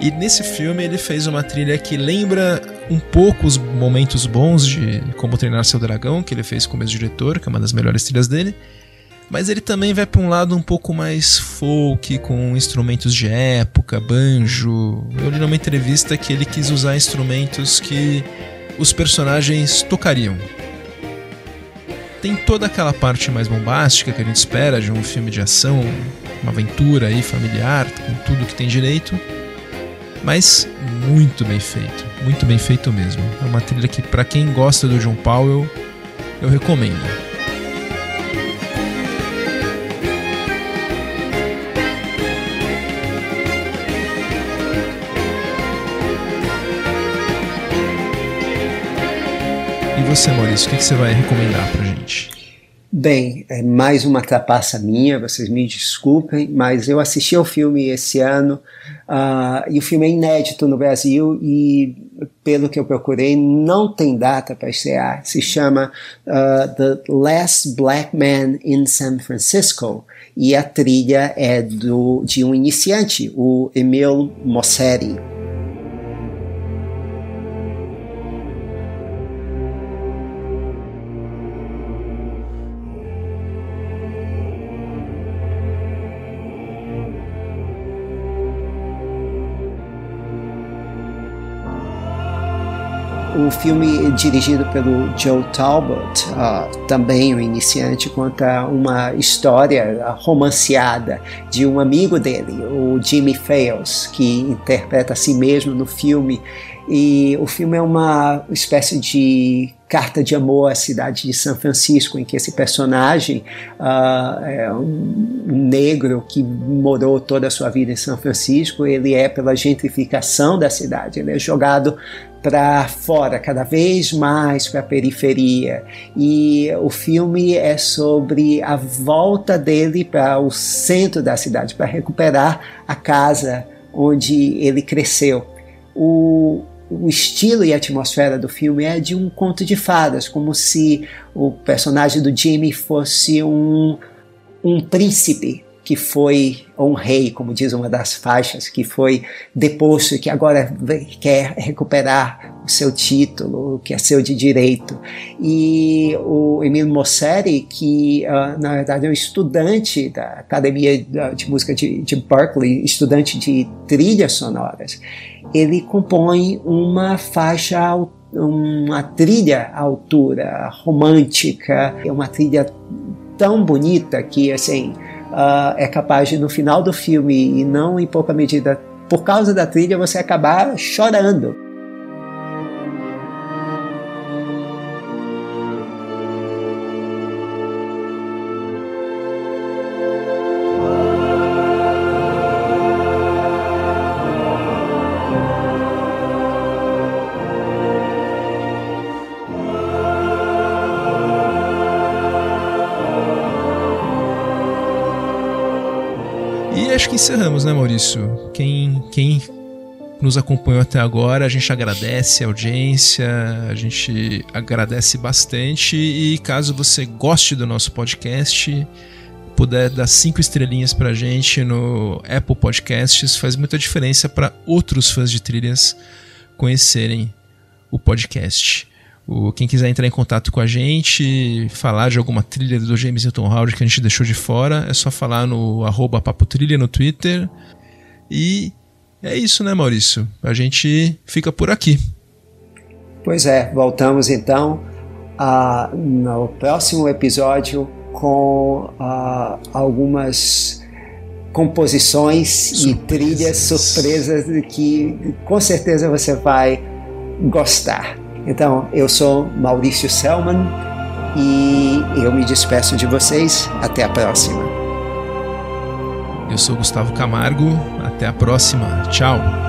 E 0.00 0.12
nesse 0.12 0.44
filme 0.44 0.84
ele 0.84 0.96
fez 0.96 1.26
uma 1.26 1.42
trilha 1.42 1.76
que 1.76 1.96
lembra 1.96 2.62
um 2.88 3.00
pouco 3.00 3.48
os 3.48 3.58
momentos 3.58 4.26
bons 4.26 4.64
de 4.64 5.00
Como 5.16 5.36
Treinar 5.36 5.64
Seu 5.64 5.80
Dragão, 5.80 6.22
que 6.22 6.32
ele 6.32 6.44
fez 6.44 6.66
como 6.66 6.84
ex-diretor, 6.84 7.40
que 7.40 7.48
é 7.48 7.50
uma 7.50 7.58
das 7.58 7.72
melhores 7.72 8.04
trilhas 8.04 8.28
dele. 8.28 8.54
Mas 9.30 9.50
ele 9.50 9.60
também 9.60 9.92
vai 9.92 10.06
para 10.06 10.20
um 10.20 10.28
lado 10.28 10.56
um 10.56 10.62
pouco 10.62 10.94
mais 10.94 11.38
folk, 11.38 12.18
com 12.18 12.56
instrumentos 12.56 13.14
de 13.14 13.28
época, 13.28 14.00
banjo. 14.00 15.06
Eu 15.22 15.30
li 15.30 15.38
numa 15.38 15.54
entrevista 15.54 16.16
que 16.16 16.32
ele 16.32 16.46
quis 16.46 16.70
usar 16.70 16.96
instrumentos 16.96 17.78
que 17.78 18.24
os 18.78 18.92
personagens 18.92 19.82
tocariam. 19.82 20.36
Tem 22.22 22.34
toda 22.34 22.66
aquela 22.66 22.92
parte 22.92 23.30
mais 23.30 23.46
bombástica 23.46 24.12
que 24.12 24.22
a 24.22 24.24
gente 24.24 24.36
espera 24.36 24.80
de 24.80 24.90
um 24.90 25.02
filme 25.02 25.30
de 25.30 25.40
ação, 25.40 25.80
uma 26.42 26.50
aventura 26.50 27.08
aí 27.08 27.22
familiar, 27.22 27.86
com 27.86 28.14
tudo 28.24 28.46
que 28.46 28.54
tem 28.54 28.66
direito, 28.66 29.18
mas 30.24 30.66
muito 31.06 31.44
bem 31.44 31.60
feito, 31.60 32.04
muito 32.24 32.46
bem 32.46 32.58
feito 32.58 32.92
mesmo. 32.92 33.22
É 33.42 33.44
uma 33.44 33.60
trilha 33.60 33.86
que 33.86 34.02
para 34.02 34.24
quem 34.24 34.52
gosta 34.52 34.88
do 34.88 34.98
John 34.98 35.14
Powell, 35.16 35.68
eu 36.40 36.48
recomendo. 36.48 37.27
Você, 50.18 50.32
Maurício, 50.32 50.66
o 50.66 50.70
que, 50.70 50.76
que 50.78 50.84
você 50.84 50.94
vai 50.96 51.12
recomendar 51.12 51.70
pra 51.70 51.84
gente? 51.84 52.28
Bem, 52.90 53.46
é 53.48 53.62
mais 53.62 54.04
uma 54.04 54.20
trapaça 54.20 54.76
minha, 54.76 55.16
vocês 55.16 55.48
me 55.48 55.64
desculpem, 55.64 56.48
mas 56.48 56.88
eu 56.88 56.98
assisti 56.98 57.36
ao 57.36 57.44
filme 57.44 57.88
esse 57.88 58.18
ano 58.18 58.58
uh, 59.08 59.70
e 59.70 59.78
o 59.78 59.82
filme 59.82 60.06
é 60.06 60.10
inédito 60.10 60.66
no 60.66 60.76
Brasil 60.76 61.38
e, 61.40 61.94
pelo 62.42 62.68
que 62.68 62.80
eu 62.80 62.84
procurei, 62.84 63.36
não 63.36 63.94
tem 63.94 64.16
data 64.16 64.56
para 64.56 64.70
estrear. 64.70 65.24
Se 65.24 65.40
chama 65.40 65.92
uh, 66.26 66.74
The 66.74 67.02
Last 67.08 67.76
Black 67.76 68.16
Man 68.16 68.58
in 68.64 68.86
San 68.86 69.20
Francisco 69.20 70.04
e 70.36 70.56
a 70.56 70.64
trilha 70.64 71.32
é 71.36 71.62
do, 71.62 72.24
de 72.24 72.42
um 72.42 72.52
iniciante, 72.52 73.32
o 73.36 73.70
Emil 73.72 74.32
Mosseri. 74.44 75.37
O 93.48 93.50
filme 93.50 94.10
dirigido 94.12 94.62
pelo 94.66 95.08
Joe 95.16 95.42
Talbot, 95.54 96.26
uh, 96.32 96.86
também 96.86 97.34
um 97.34 97.40
iniciante, 97.40 98.10
conta 98.10 98.66
uma 98.66 99.14
história 99.14 100.04
romanceada 100.18 101.18
de 101.50 101.64
um 101.64 101.80
amigo 101.80 102.20
dele, 102.20 102.52
o 102.66 103.02
Jimmy 103.02 103.32
Fails, 103.32 104.06
que 104.06 104.40
interpreta 104.40 105.14
a 105.14 105.16
si 105.16 105.32
mesmo 105.32 105.74
no 105.74 105.86
filme. 105.86 106.42
E 106.90 107.38
o 107.40 107.46
filme 107.46 107.76
é 107.76 107.82
uma 107.82 108.44
espécie 108.50 108.98
de 108.98 109.74
carta 109.88 110.22
de 110.22 110.34
amor 110.34 110.70
à 110.70 110.74
cidade 110.74 111.26
de 111.26 111.32
São 111.32 111.56
Francisco, 111.56 112.18
em 112.18 112.24
que 112.24 112.36
esse 112.36 112.52
personagem 112.52 113.42
uh, 113.80 114.44
é 114.44 114.72
um 114.72 115.46
negro 115.46 116.22
que 116.28 116.42
morou 116.42 117.18
toda 117.18 117.46
a 117.46 117.50
sua 117.50 117.70
vida 117.70 117.92
em 117.92 117.96
São 117.96 118.16
Francisco, 118.18 118.86
ele 118.86 119.14
é 119.14 119.28
pela 119.28 119.54
gentrificação 119.54 120.58
da 120.58 120.68
cidade, 120.68 121.20
ele 121.20 121.32
é 121.32 121.38
jogado 121.38 121.96
para 122.42 122.86
fora, 122.88 123.38
cada 123.38 123.64
vez 123.64 124.12
mais 124.12 124.68
para 124.68 124.80
a 124.80 124.82
periferia. 124.82 125.84
E 126.16 126.70
o 126.80 126.88
filme 126.88 127.54
é 127.54 127.76
sobre 127.76 128.62
a 128.62 128.76
volta 128.76 129.58
dele 129.58 130.04
para 130.04 130.38
o 130.38 130.50
centro 130.50 131.22
da 131.22 131.36
cidade, 131.36 131.74
para 131.74 131.86
recuperar 131.86 132.60
a 132.86 132.94
casa 132.94 133.66
onde 133.92 134.58
ele 134.58 134.82
cresceu. 134.82 135.46
O, 135.94 136.62
o 136.90 137.08
estilo 137.08 137.64
e 137.64 137.72
a 137.72 137.76
atmosfera 137.76 138.38
do 138.38 138.48
filme 138.48 138.84
é 138.84 139.00
de 139.00 139.14
um 139.14 139.28
conto 139.28 139.64
de 139.64 139.74
fadas, 139.74 140.28
como 140.28 140.54
se 140.54 141.08
o 141.34 141.50
personagem 141.50 142.22
do 142.22 142.34
Jimmy 142.34 142.72
fosse 142.72 143.42
um, 143.42 143.98
um 144.62 144.80
príncipe 144.80 145.64
que 145.88 145.96
foi, 145.96 146.66
um 146.78 146.92
rei, 146.92 147.30
como 147.30 147.54
diz 147.54 147.72
uma 147.72 147.88
das 147.88 148.12
faixas, 148.12 148.68
que 148.68 148.84
foi 148.84 149.22
deposto 149.54 150.16
e 150.16 150.18
que 150.18 150.28
agora 150.28 150.70
quer 151.18 151.54
recuperar 151.56 152.60
o 152.62 152.68
seu 152.68 152.92
título, 152.92 153.80
que 153.82 153.94
é 153.94 153.98
seu 153.98 154.20
de 154.20 154.34
direito. 154.34 155.00
E 155.40 156.14
o 156.20 156.62
Emile 156.62 156.90
Mosseri, 156.90 157.62
que 157.62 158.26
uh, 158.26 158.60
na 158.60 158.74
verdade 158.74 159.06
é 159.06 159.08
um 159.08 159.14
estudante 159.14 160.10
da 160.10 160.24
Academia 160.24 161.02
de 161.34 161.48
Música 161.48 161.74
de, 161.74 162.02
de 162.02 162.16
Berkeley, 162.16 162.84
estudante 162.84 163.38
de 163.38 163.66
trilhas 163.86 164.34
sonoras, 164.34 165.00
ele 165.54 165.80
compõe 165.80 166.60
uma 166.66 167.16
faixa 167.16 167.96
uma 168.30 169.02
trilha 169.02 169.70
à 169.72 169.80
altura, 169.80 170.68
romântica, 170.84 171.94
é 172.04 172.12
uma 172.12 172.28
trilha 172.28 172.70
tão 173.38 173.64
bonita 173.64 174.22
que 174.22 174.52
assim 174.52 174.92
uh, 175.30 175.74
é 175.76 175.86
capaz 175.86 176.28
de 176.28 176.38
no 176.38 176.48
final 176.48 176.82
do 176.82 176.92
filme 176.92 177.60
e 177.60 177.64
não 177.64 177.98
em 177.98 178.06
pouca 178.06 178.32
medida 178.32 178.80
por 179.08 179.22
causa 179.22 179.54
da 179.54 179.66
trilha 179.66 179.96
você 179.96 180.18
acabar 180.18 180.76
chorando. 180.76 181.67
Encerramos, 207.28 207.62
né, 207.62 207.74
Maurício? 207.74 208.50
Quem, 208.54 209.04
quem 209.12 209.42
nos 210.18 210.38
acompanhou 210.38 210.80
até 210.80 210.98
agora, 210.98 211.44
a 211.44 211.48
gente 211.48 211.70
agradece 211.70 212.42
a 212.42 212.46
audiência, 212.46 213.28
a 213.68 213.74
gente 213.74 214.42
agradece 214.54 215.18
bastante 215.18 215.94
e 215.94 216.38
caso 216.38 216.72
você 216.72 217.04
goste 217.04 217.54
do 217.54 217.66
nosso 217.66 217.92
podcast, 217.92 218.86
puder 219.54 219.90
dar 219.90 220.06
cinco 220.06 220.40
estrelinhas 220.40 220.94
pra 220.94 221.12
gente 221.12 221.62
no 221.62 222.22
Apple 222.26 222.56
Podcasts, 222.56 223.36
faz 223.36 223.56
muita 223.56 223.78
diferença 223.78 224.26
para 224.26 224.50
outros 224.64 225.10
fãs 225.10 225.30
de 225.30 225.42
trilhas 225.42 225.94
conhecerem 226.56 227.32
o 227.90 227.98
podcast. 227.98 228.87
O, 229.28 229.52
quem 229.52 229.68
quiser 229.68 229.90
entrar 229.90 230.06
em 230.06 230.10
contato 230.10 230.50
com 230.50 230.58
a 230.58 230.66
gente, 230.66 231.68
falar 231.68 232.08
de 232.08 232.16
alguma 232.16 232.42
trilha 232.42 232.80
do 232.80 232.96
James 232.96 233.24
Newton 233.24 233.44
Howard 233.44 233.76
que 233.76 233.84
a 233.84 233.86
gente 233.86 234.00
deixou 234.00 234.24
de 234.24 234.32
fora, 234.32 234.86
é 234.88 234.94
só 234.94 235.10
falar 235.10 235.46
no 235.46 235.84
arroba 235.84 236.18
papotrilha 236.18 236.78
no 236.78 236.88
Twitter. 236.88 237.46
E 238.30 238.72
é 239.22 239.36
isso, 239.36 239.62
né, 239.62 239.74
Maurício? 239.74 240.26
A 240.42 240.54
gente 240.54 241.20
fica 241.26 241.52
por 241.52 241.70
aqui. 241.70 242.00
Pois 243.22 243.44
é, 243.44 243.70
voltamos 243.74 244.30
então 244.30 244.80
uh, 245.38 245.94
no 245.94 246.48
próximo 246.58 247.06
episódio 247.06 247.86
com 248.14 248.90
uh, 248.98 249.60
algumas 249.74 250.82
composições 251.52 252.48
surpresas. 252.48 252.84
e 252.86 252.94
trilhas 253.06 253.56
surpresas 253.58 254.66
que 254.68 255.34
com 255.44 255.60
certeza 255.60 256.08
você 256.08 256.34
vai 256.34 256.82
gostar. 257.42 258.17
Então, 258.48 258.88
eu 258.94 259.06
sou 259.10 259.52
Maurício 259.58 260.08
Selman 260.08 260.66
e 261.36 262.02
eu 262.16 262.32
me 262.32 262.46
despeço 262.46 262.96
de 262.96 263.04
vocês. 263.04 263.70
Até 263.82 264.04
a 264.04 264.08
próxima. 264.08 264.62
Eu 266.50 266.56
sou 266.56 266.74
Gustavo 266.74 267.12
Camargo. 267.12 267.78
Até 268.02 268.26
a 268.26 268.32
próxima. 268.32 269.02
Tchau. 269.10 269.67